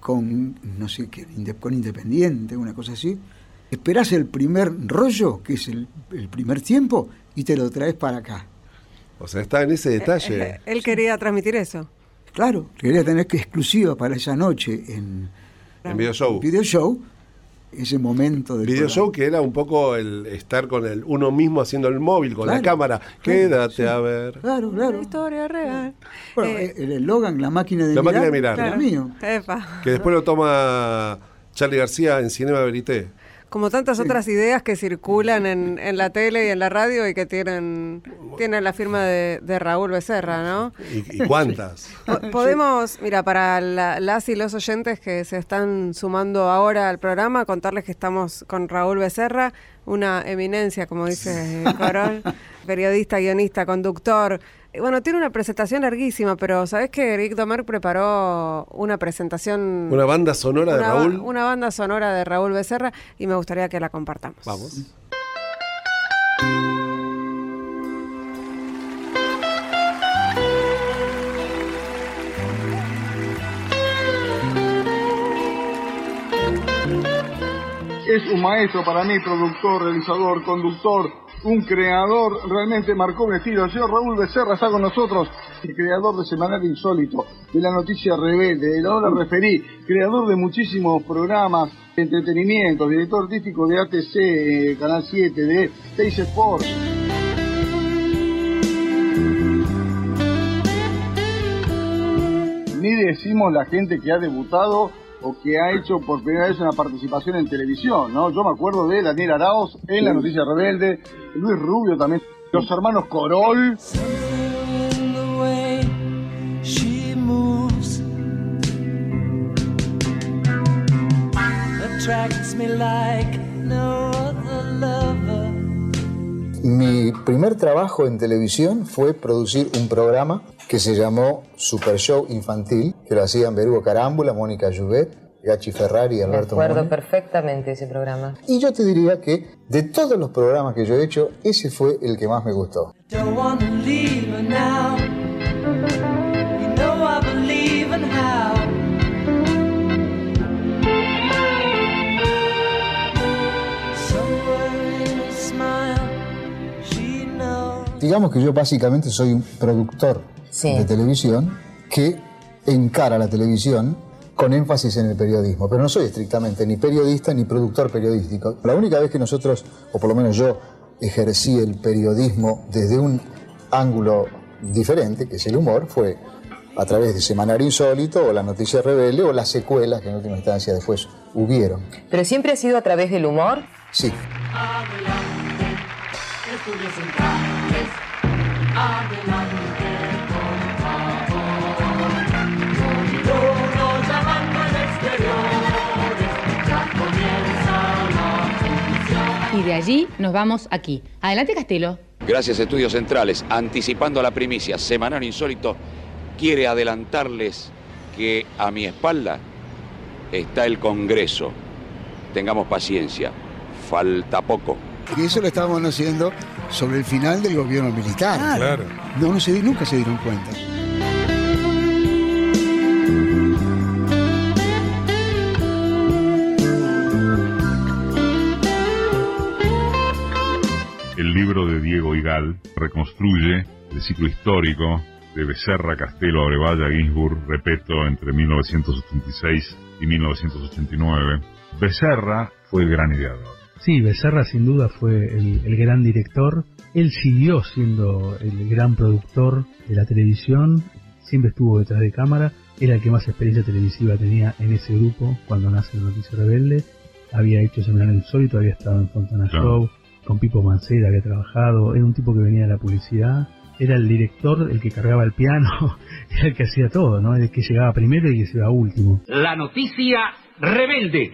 con, 0.00 0.58
no 0.78 0.88
sé 0.88 1.08
qué, 1.08 1.26
con 1.58 1.74
Independiente, 1.74 2.56
una 2.56 2.74
cosa 2.74 2.92
así. 2.92 3.18
Esperás 3.70 4.12
el 4.12 4.26
primer 4.26 4.72
rollo, 4.86 5.42
que 5.42 5.54
es 5.54 5.68
el, 5.68 5.88
el 6.12 6.28
primer 6.28 6.60
tiempo, 6.60 7.08
y 7.34 7.42
te 7.44 7.56
lo 7.56 7.70
traes 7.70 7.94
para 7.94 8.18
acá. 8.18 8.46
O 9.18 9.26
sea, 9.26 9.40
está 9.42 9.62
en 9.62 9.72
ese 9.72 9.90
detalle. 9.90 10.42
Eh, 10.42 10.60
Él 10.66 10.82
quería 10.82 11.16
transmitir 11.18 11.56
eso. 11.56 11.88
Claro, 12.32 12.70
quería 12.76 13.04
tener 13.04 13.26
que 13.26 13.36
exclusiva 13.38 13.94
para 13.96 14.16
esa 14.16 14.36
noche 14.36 14.84
en, 14.88 15.28
En 15.84 15.96
video 15.96 16.12
show. 16.12 16.40
video 16.40 16.62
show, 16.62 17.00
ese 17.78 17.98
momento 17.98 18.56
del 18.56 18.66
Video 18.66 18.86
programa. 18.86 18.94
show 18.94 19.12
que 19.12 19.24
era 19.26 19.40
un 19.40 19.52
poco 19.52 19.96
el 19.96 20.26
estar 20.26 20.68
con 20.68 20.86
el 20.86 21.02
uno 21.06 21.30
mismo 21.30 21.60
haciendo 21.60 21.88
el 21.88 22.00
móvil, 22.00 22.34
con 22.34 22.46
la 22.46 22.60
cámara. 22.62 22.98
claro, 22.98 23.12
Quédate 23.22 23.74
sí. 23.74 23.82
a 23.82 23.98
ver. 24.00 24.38
Claro, 24.40 24.70
claro. 24.70 25.00
Historia 25.00 25.48
real. 25.48 25.94
Bueno, 26.34 26.58
Eh, 26.58 26.74
el 26.78 26.92
eslogan, 26.92 27.40
la 27.40 27.50
máquina 27.50 27.86
de 27.86 27.94
La 27.94 28.02
mirar, 28.02 28.14
máquina 28.14 28.24
de 28.26 28.32
mirar. 28.32 28.54
claro. 28.56 28.76
mío. 28.76 29.10
Epa. 29.22 29.80
Que 29.82 29.90
después 29.90 30.14
lo 30.14 30.22
toma 30.22 31.18
Charlie 31.54 31.78
García 31.78 32.20
en 32.20 32.30
Cinema 32.30 32.60
Verité. 32.60 33.08
Como 33.54 33.70
tantas 33.70 34.00
otras 34.00 34.26
ideas 34.26 34.64
que 34.64 34.74
circulan 34.74 35.46
en, 35.46 35.78
en 35.78 35.96
la 35.96 36.10
tele 36.10 36.46
y 36.46 36.50
en 36.50 36.58
la 36.58 36.70
radio 36.70 37.06
y 37.06 37.14
que 37.14 37.24
tienen, 37.24 38.02
tienen 38.36 38.64
la 38.64 38.72
firma 38.72 39.04
de, 39.04 39.38
de 39.42 39.60
Raúl 39.60 39.92
Becerra, 39.92 40.42
¿no? 40.42 40.72
¿Y, 40.92 41.22
y 41.22 41.26
cuántas? 41.28 41.88
Po- 42.04 42.18
Podemos, 42.32 42.98
mira, 43.00 43.22
para 43.22 43.60
la- 43.60 44.00
las 44.00 44.28
y 44.28 44.34
los 44.34 44.54
oyentes 44.54 44.98
que 44.98 45.24
se 45.24 45.38
están 45.38 45.94
sumando 45.94 46.50
ahora 46.50 46.88
al 46.90 46.98
programa, 46.98 47.44
contarles 47.44 47.84
que 47.84 47.92
estamos 47.92 48.44
con 48.48 48.68
Raúl 48.68 48.98
Becerra, 48.98 49.52
una 49.86 50.22
eminencia, 50.26 50.86
como 50.86 51.06
dice 51.06 51.64
Corol, 51.78 52.22
periodista, 52.66 53.18
guionista, 53.18 53.66
conductor. 53.66 54.40
Y 54.72 54.80
Bueno, 54.80 55.02
tiene 55.02 55.18
una 55.18 55.30
presentación 55.30 55.82
larguísima, 55.82 56.36
pero 56.36 56.66
¿sabés 56.66 56.90
que 56.90 57.14
Eric 57.14 57.34
Domer 57.34 57.64
preparó 57.64 58.66
una 58.72 58.98
presentación... 58.98 59.88
Una 59.90 60.04
banda 60.04 60.34
sonora 60.34 60.72
de 60.72 60.78
una 60.78 60.88
Raúl. 60.88 61.20
Una 61.20 61.44
banda 61.44 61.70
sonora 61.70 62.12
de 62.14 62.24
Raúl 62.24 62.52
Becerra 62.52 62.92
y 63.18 63.26
me 63.26 63.36
gustaría 63.36 63.68
que 63.68 63.78
la 63.78 63.88
compartamos. 63.88 64.44
Vamos. 64.44 64.82
Es 78.14 78.30
un 78.30 78.42
maestro 78.42 78.84
para 78.84 79.02
mí, 79.02 79.18
productor, 79.18 79.82
realizador, 79.82 80.44
conductor, 80.44 81.10
un 81.42 81.62
creador, 81.62 82.48
realmente 82.48 82.94
marcó 82.94 83.24
un 83.24 83.34
estilo. 83.34 83.64
El 83.64 83.72
señor 83.72 83.90
Raúl 83.90 84.16
Becerra 84.16 84.54
está 84.54 84.70
con 84.70 84.82
nosotros, 84.82 85.28
el 85.64 85.74
creador 85.74 86.18
de 86.18 86.24
Semanal 86.24 86.64
Insólito, 86.64 87.26
de 87.52 87.60
la 87.60 87.72
Noticia 87.72 88.14
Rebelde, 88.14 88.68
de 88.68 88.82
la 88.82 88.94
Hora 88.94 89.10
Referí, 89.10 89.60
creador 89.84 90.28
de 90.28 90.36
muchísimos 90.36 91.02
programas 91.02 91.72
de 91.96 92.02
entretenimiento, 92.02 92.88
director 92.88 93.24
artístico 93.24 93.66
de 93.66 93.80
ATC, 93.80 94.14
eh, 94.14 94.76
Canal 94.78 95.02
7, 95.02 95.42
de 95.42 95.70
Teis 95.96 96.16
Sports. 96.16 96.68
Ni 102.80 102.94
decimos 102.94 103.52
la 103.52 103.64
gente 103.64 103.98
que 103.98 104.12
ha 104.12 104.18
debutado 104.18 104.92
o 105.24 105.34
que 105.42 105.58
ha 105.58 105.72
hecho 105.72 105.98
por 106.00 106.22
primera 106.22 106.48
vez 106.48 106.60
una 106.60 106.72
participación 106.72 107.36
en 107.36 107.48
televisión, 107.48 108.12
¿no? 108.12 108.30
Yo 108.30 108.44
me 108.44 108.50
acuerdo 108.50 108.86
de 108.86 109.02
Daniel 109.02 109.32
Arauz 109.32 109.76
en 109.88 110.04
La 110.04 110.12
Noticia 110.12 110.42
Rebelde, 110.44 111.00
Luis 111.34 111.58
Rubio 111.58 111.96
también, 111.96 112.22
los 112.52 112.70
hermanos 112.70 113.06
Corol. 113.06 113.76
attracts 122.04 122.54
me 122.54 122.68
like 122.68 123.38
no 123.56 124.10
other 124.10 124.62
lover. 124.72 125.43
Mi 126.64 127.12
primer 127.26 127.56
trabajo 127.56 128.06
en 128.06 128.16
televisión 128.16 128.86
fue 128.86 129.12
producir 129.12 129.70
un 129.78 129.86
programa 129.86 130.44
que 130.66 130.78
se 130.78 130.94
llamó 130.94 131.42
Super 131.56 131.98
Show 131.98 132.24
Infantil, 132.30 132.94
que 133.06 133.14
lo 133.14 133.22
hacían 133.22 133.54
Berugo 133.54 133.82
Carámbula, 133.82 134.32
Mónica 134.32 134.70
Juvet, 134.74 135.14
Gachi 135.42 135.72
Ferrari 135.72 136.14
y 136.14 136.18
Me 136.20 136.24
Alberto 136.24 136.54
acuerdo 136.54 136.76
Moni. 136.76 136.88
perfectamente 136.88 137.72
ese 137.72 137.86
programa. 137.86 138.38
Y 138.48 138.60
yo 138.60 138.72
te 138.72 138.82
diría 138.82 139.20
que 139.20 139.46
de 139.68 139.82
todos 139.82 140.16
los 140.18 140.30
programas 140.30 140.74
que 140.74 140.86
yo 140.86 140.94
he 140.94 141.04
hecho, 141.04 141.32
ese 141.42 141.70
fue 141.70 141.98
el 142.00 142.16
que 142.16 142.28
más 142.28 142.42
me 142.46 142.54
gustó. 142.54 142.94
Don't 143.10 143.36
Digamos 158.04 158.30
que 158.30 158.42
yo 158.42 158.52
básicamente 158.52 159.08
soy 159.08 159.32
un 159.32 159.40
productor 159.40 160.20
de 160.62 160.84
televisión 160.84 161.56
que 161.88 162.20
encara 162.66 163.16
la 163.16 163.28
televisión 163.28 163.96
con 164.34 164.52
énfasis 164.52 164.98
en 164.98 165.06
el 165.06 165.16
periodismo, 165.16 165.70
pero 165.70 165.80
no 165.80 165.88
soy 165.88 166.04
estrictamente 166.04 166.66
ni 166.66 166.76
periodista 166.76 167.32
ni 167.32 167.46
productor 167.46 167.90
periodístico. 167.90 168.58
La 168.62 168.74
única 168.74 169.00
vez 169.00 169.10
que 169.10 169.18
nosotros, 169.18 169.64
o 169.90 169.98
por 169.98 170.10
lo 170.10 170.14
menos 170.14 170.36
yo, 170.36 170.60
ejercí 171.00 171.58
el 171.58 171.76
periodismo 171.76 172.66
desde 172.70 172.98
un 172.98 173.22
ángulo 173.70 174.26
diferente, 174.60 175.26
que 175.26 175.36
es 175.36 175.46
el 175.46 175.56
humor, 175.56 175.86
fue 175.88 176.18
a 176.76 176.84
través 176.84 177.14
de 177.14 177.22
Semanario 177.22 177.64
Insólito 177.64 178.26
o 178.26 178.34
La 178.34 178.42
Noticia 178.42 178.82
Rebelde 178.82 179.22
o 179.22 179.32
las 179.32 179.48
secuelas 179.48 180.02
que 180.02 180.10
en 180.10 180.16
última 180.16 180.36
instancia 180.36 180.74
después 180.74 181.08
hubieron. 181.32 181.80
¿Pero 182.10 182.22
siempre 182.26 182.52
ha 182.52 182.56
sido 182.56 182.76
a 182.76 182.82
través 182.82 183.10
del 183.10 183.24
humor? 183.24 183.62
Sí. 183.92 184.12
Adelante, 184.52 185.64
Y 199.52 199.62
de 199.62 199.72
allí 199.72 200.08
nos 200.18 200.32
vamos 200.32 200.66
aquí. 200.70 201.02
Adelante, 201.20 201.54
Castelo. 201.54 201.98
Gracias 202.26 202.58
Estudios 202.58 202.92
Centrales, 202.92 203.44
anticipando 203.50 204.22
la 204.22 204.30
primicia, 204.30 204.78
Semanario 204.78 205.26
Insólito 205.26 205.76
quiere 206.38 206.66
adelantarles 206.66 207.70
que 208.16 208.46
a 208.58 208.70
mi 208.70 208.86
espalda 208.86 209.38
está 210.32 210.66
el 210.66 210.78
Congreso. 210.78 211.52
Tengamos 212.32 212.66
paciencia, 212.66 213.30
falta 213.88 214.42
poco. 214.42 214.76
Y 215.16 215.24
eso 215.24 215.40
lo 215.40 215.48
estábamos 215.48 215.82
haciendo 215.84 216.32
sobre 216.70 216.98
el 216.98 217.04
final 217.04 217.42
del 217.42 217.56
gobierno 217.56 217.90
militar. 217.90 218.38
Claro. 218.56 218.84
No, 219.20 219.32
no 219.32 219.40
se, 219.40 219.62
nunca 219.62 219.84
se 219.84 219.96
dieron 219.96 220.16
cuenta. 220.18 220.50
El 231.16 231.32
libro 231.32 231.66
de 231.66 231.80
Diego 231.80 232.14
Igal 232.16 232.58
reconstruye 232.74 233.64
el 233.92 234.02
ciclo 234.02 234.26
histórico 234.26 235.00
de 235.34 235.44
Becerra, 235.44 235.96
Castelo, 235.96 236.42
Abrevaya, 236.42 236.90
Ginsburg, 236.90 237.46
Repeto, 237.46 238.06
entre 238.06 238.32
1986 238.32 239.76
y 240.00 240.06
1989. 240.06 241.40
Becerra 241.80 242.50
fue 242.70 242.82
el 242.82 242.90
gran 242.90 243.12
ideador. 243.12 243.63
Sí, 243.80 244.00
Becerra 244.00 244.44
sin 244.44 244.64
duda 244.64 244.88
fue 244.88 245.26
el, 245.26 245.60
el 245.64 245.76
gran 245.76 246.02
director. 246.02 246.64
Él 246.94 247.10
siguió 247.10 247.62
siendo 247.62 248.36
el 248.40 248.68
gran 248.68 248.94
productor 248.94 249.64
de 249.88 249.94
la 249.96 250.06
televisión, 250.06 250.82
siempre 251.20 251.50
estuvo 251.50 251.78
detrás 251.78 252.00
de 252.00 252.12
cámara. 252.12 252.52
Era 252.80 252.94
el 252.94 253.02
que 253.02 253.10
más 253.10 253.26
experiencia 253.28 253.64
televisiva 253.64 254.16
tenía 254.16 254.54
en 254.58 254.72
ese 254.72 254.96
grupo 254.96 255.36
cuando 255.46 255.70
nace 255.70 255.96
la 255.96 256.04
Noticia 256.04 256.38
Rebelde. 256.38 256.84
Había 257.32 257.62
hecho 257.62 257.82
Seminario 257.82 258.14
Insólito, 258.14 258.58
había 258.58 258.72
estado 258.72 259.00
en 259.00 259.08
Fontana 259.08 259.48
Claro. 259.48 259.64
Show, 259.64 259.90
con 260.24 260.38
Pipo 260.38 260.62
Mancera 260.62 261.08
había 261.08 261.22
trabajado. 261.22 261.94
Era 261.94 262.04
un 262.04 262.14
tipo 262.14 262.32
que 262.32 262.40
venía 262.40 262.62
de 262.62 262.72
la 262.72 262.78
publicidad. 262.78 263.48
Era 263.78 263.96
el 263.96 264.06
director, 264.06 264.70
el 264.70 264.80
que 264.80 264.90
cargaba 264.90 265.24
el 265.24 265.32
piano, 265.32 265.96
era 266.30 266.48
el 266.48 266.54
que 266.54 266.62
hacía 266.62 266.88
todo, 266.88 267.20
¿no? 267.20 267.34
El 267.34 267.50
que 267.50 267.60
llegaba 267.60 267.92
primero 267.92 268.28
y 268.28 268.38
el 268.38 268.46
que 268.46 268.52
se 268.52 268.58
iba 268.58 268.70
último. 268.70 269.20
La 269.26 269.56
noticia 269.56 270.18
rebelde. 270.58 271.32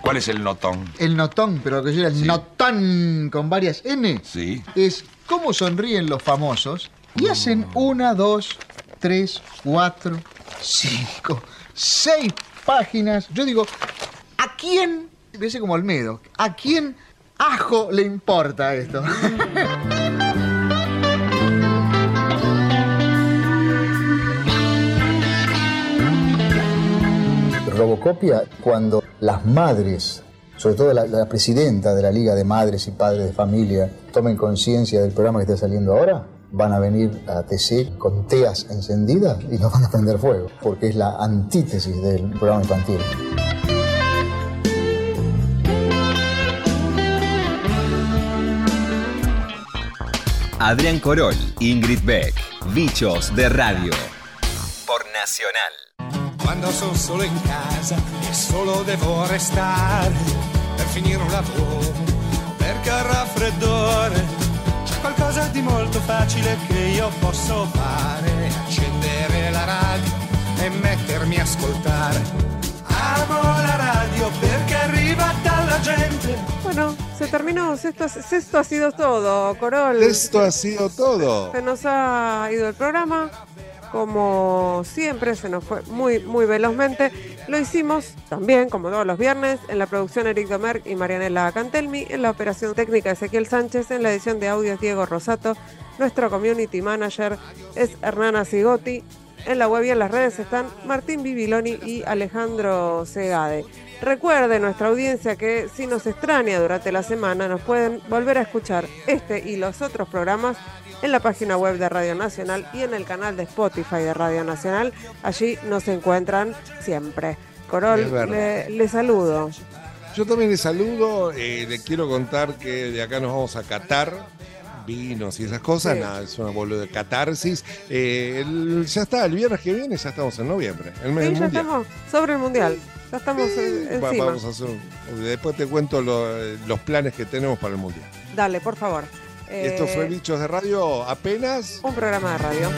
¿Cuál 0.00 0.16
es 0.18 0.28
el 0.28 0.42
notón? 0.42 0.84
El 0.98 1.16
notón, 1.16 1.60
pero 1.62 1.82
que 1.82 1.92
yo 1.94 2.00
era 2.00 2.08
el 2.08 2.26
notón 2.26 3.28
con 3.30 3.50
varias 3.50 3.84
N, 3.84 4.20
Sí. 4.22 4.62
es 4.74 5.04
cómo 5.26 5.52
sonríen 5.52 6.08
los 6.08 6.22
famosos 6.22 6.90
y 7.16 7.28
hacen 7.28 7.66
una, 7.74 8.14
dos, 8.14 8.58
tres, 9.00 9.42
cuatro, 9.64 10.16
cinco, 10.60 11.42
seis 11.74 12.32
páginas. 12.64 13.28
Yo 13.30 13.44
digo, 13.44 13.66
¿a 14.38 14.54
quién, 14.56 15.08
dice 15.32 15.58
como 15.60 15.74
Olmedo, 15.74 16.20
a 16.38 16.54
quién 16.54 16.96
ajo 17.38 17.88
le 17.90 18.02
importa 18.02 18.74
esto? 18.74 19.02
Robocopia 27.76 28.44
cuando 28.62 29.02
las 29.20 29.44
madres, 29.44 30.22
sobre 30.56 30.74
todo 30.74 30.92
la, 30.92 31.06
la 31.06 31.28
presidenta 31.28 31.94
de 31.94 32.02
la 32.02 32.10
Liga 32.10 32.34
de 32.34 32.44
Madres 32.44 32.88
y 32.88 32.92
Padres 32.92 33.26
de 33.26 33.32
Familia, 33.32 33.90
tomen 34.12 34.36
conciencia 34.36 35.00
del 35.00 35.12
programa 35.12 35.40
que 35.40 35.44
está 35.52 35.56
saliendo 35.56 35.92
ahora, 35.92 36.26
van 36.52 36.72
a 36.72 36.78
venir 36.78 37.22
a 37.28 37.42
TC 37.42 37.98
con 37.98 38.26
teas 38.26 38.66
encendidas 38.70 39.38
y 39.50 39.58
nos 39.58 39.72
van 39.72 39.84
a 39.84 39.90
prender 39.90 40.18
fuego, 40.18 40.48
porque 40.62 40.88
es 40.88 40.96
la 40.96 41.16
antítesis 41.16 42.00
del 42.02 42.30
programa 42.30 42.62
infantil. 42.62 43.00
Adrián 50.58 50.98
Corol, 51.00 51.34
Ingrid 51.60 52.00
Beck, 52.04 52.34
Bichos 52.72 53.34
de 53.36 53.48
Radio. 53.48 53.92
Por 54.86 55.04
Nacional. 55.12 55.85
Quando 56.46 56.70
sono 56.70 56.94
solo 56.94 57.24
in 57.24 57.42
casa 57.42 57.96
e 58.20 58.32
solo 58.32 58.84
devo 58.84 59.26
restare 59.26 60.14
per 60.76 60.86
finire 60.86 61.20
un 61.20 61.28
lavoro, 61.28 61.92
perché 62.56 62.88
al 62.88 63.02
raffreddore 63.02 64.24
c'è 64.84 65.00
qualcosa 65.00 65.48
di 65.48 65.60
molto 65.60 65.98
facile 65.98 66.56
che 66.68 66.78
io 66.78 67.10
posso 67.18 67.66
fare, 67.72 68.30
accendere 68.64 69.50
la 69.50 69.64
radio 69.64 70.12
e 70.60 70.68
mettermi 70.68 71.36
a 71.36 71.42
ascoltare. 71.42 72.22
Amo 72.84 73.42
la 73.42 73.76
radio 73.76 74.30
perché 74.38 74.74
arriva 74.76 75.34
dalla 75.42 75.80
gente. 75.80 76.38
Bueno, 76.62 76.94
se 77.18 77.28
terminó. 77.28 77.74
Esto, 77.74 78.04
esto 78.04 78.58
ha 78.58 78.62
sido 78.62 78.92
todo, 78.92 79.56
Corol. 79.58 80.00
Esto 80.00 80.38
ha 80.38 80.52
sido 80.52 80.88
todo. 80.90 81.50
Se 81.52 81.60
nos 81.60 81.80
ha 81.84 82.48
ido 82.52 82.68
el 82.68 82.74
programa. 82.74 83.28
Como 83.92 84.82
siempre, 84.84 85.36
se 85.36 85.48
nos 85.48 85.64
fue 85.64 85.82
muy, 85.82 86.18
muy 86.20 86.46
velozmente. 86.46 87.12
Lo 87.48 87.58
hicimos 87.58 88.14
también, 88.28 88.68
como 88.68 88.90
todos 88.90 89.06
los 89.06 89.18
viernes, 89.18 89.60
en 89.68 89.78
la 89.78 89.86
producción 89.86 90.26
Eric 90.26 90.48
Domer 90.48 90.82
y 90.84 90.94
Marianela 90.96 91.52
Cantelmi, 91.52 92.06
en 92.08 92.22
la 92.22 92.30
operación 92.30 92.74
técnica 92.74 93.12
Ezequiel 93.12 93.46
Sánchez, 93.46 93.90
en 93.90 94.02
la 94.02 94.12
edición 94.12 94.40
de 94.40 94.48
audios 94.48 94.80
Diego 94.80 95.06
Rosato. 95.06 95.56
Nuestro 95.98 96.28
community 96.30 96.82
manager 96.82 97.38
es 97.74 97.96
Hernana 98.02 98.44
Sigotti. 98.44 99.02
En 99.46 99.60
la 99.60 99.68
web 99.68 99.84
y 99.84 99.90
en 99.90 100.00
las 100.00 100.10
redes 100.10 100.38
están 100.40 100.66
Martín 100.84 101.22
Bibiloni 101.22 101.78
y 101.84 102.02
Alejandro 102.04 103.06
Segade. 103.06 103.64
Recuerde 104.02 104.58
nuestra 104.60 104.88
audiencia 104.88 105.36
que 105.36 105.68
si 105.74 105.86
nos 105.86 106.06
extraña 106.06 106.60
durante 106.60 106.92
la 106.92 107.02
semana 107.02 107.48
nos 107.48 107.60
pueden 107.62 108.00
volver 108.08 108.38
a 108.38 108.42
escuchar 108.42 108.86
este 109.06 109.38
y 109.38 109.56
los 109.56 109.80
otros 109.82 110.08
programas 110.08 110.56
en 111.02 111.12
la 111.12 111.20
página 111.20 111.56
web 111.56 111.78
de 111.78 111.88
Radio 111.88 112.14
Nacional 112.14 112.68
y 112.74 112.82
en 112.82 112.94
el 112.94 113.04
canal 113.04 113.36
de 113.36 113.44
Spotify 113.44 113.96
de 113.96 114.14
Radio 114.14 114.44
Nacional. 114.44 114.92
Allí 115.22 115.58
nos 115.68 115.88
encuentran 115.88 116.54
siempre. 116.80 117.36
Corol, 117.70 118.10
le, 118.30 118.70
le 118.70 118.88
saludo. 118.88 119.50
Yo 120.14 120.24
también 120.24 120.50
les 120.50 120.60
saludo, 120.60 121.32
eh, 121.32 121.66
les 121.68 121.82
quiero 121.82 122.08
contar 122.08 122.54
que 122.54 122.90
de 122.90 123.02
acá 123.02 123.18
nos 123.18 123.32
vamos 123.32 123.56
a 123.56 123.62
Qatar 123.62 124.12
vinos 124.86 125.40
y 125.40 125.44
esas 125.44 125.58
cosas, 125.60 125.94
Sí. 125.94 126.00
nada, 126.00 126.22
es 126.22 126.38
una 126.38 126.50
boludo 126.50 126.80
de 126.80 126.88
catarsis. 126.88 127.64
Eh, 127.90 128.42
el- 128.46 128.86
ya 128.86 129.02
está, 129.02 129.24
el 129.24 129.32
viernes 129.34 129.60
que 129.60 129.72
viene 129.74 129.96
ya 129.96 130.10
estamos 130.10 130.38
en 130.38 130.46
noviembre, 130.48 130.92
el 131.02 131.12
mes 131.12 131.24
Sí, 131.24 131.30
del 131.30 131.34
ya 131.34 131.40
mundial. 131.44 131.64
estamos 131.66 131.86
sobre 132.10 132.32
el 132.34 132.38
mundial. 132.38 132.78
Ya 133.10 133.18
estamos 133.18 133.48
en- 133.50 134.02
Va- 134.02 134.08
encima. 134.08 134.24
vamos 134.26 134.44
a 134.44 134.48
hacer 134.48 134.66
un- 134.66 135.22
después 135.24 135.56
te 135.56 135.66
cuento 135.66 136.00
lo- 136.02 136.36
los 136.66 136.80
planes 136.80 137.14
que 137.14 137.24
tenemos 137.24 137.58
para 137.58 137.74
el 137.74 137.80
mundial. 137.80 138.04
Dale, 138.34 138.60
por 138.60 138.76
favor. 138.76 139.04
Esto 139.48 139.84
Eh, 139.84 139.92
fue 139.94 140.06
Bichos 140.08 140.40
de 140.40 140.48
Radio 140.48 141.04
apenas. 141.04 141.78
un 141.84 141.94
programa 141.94 142.32
de 142.32 142.38
radio. 142.38 142.68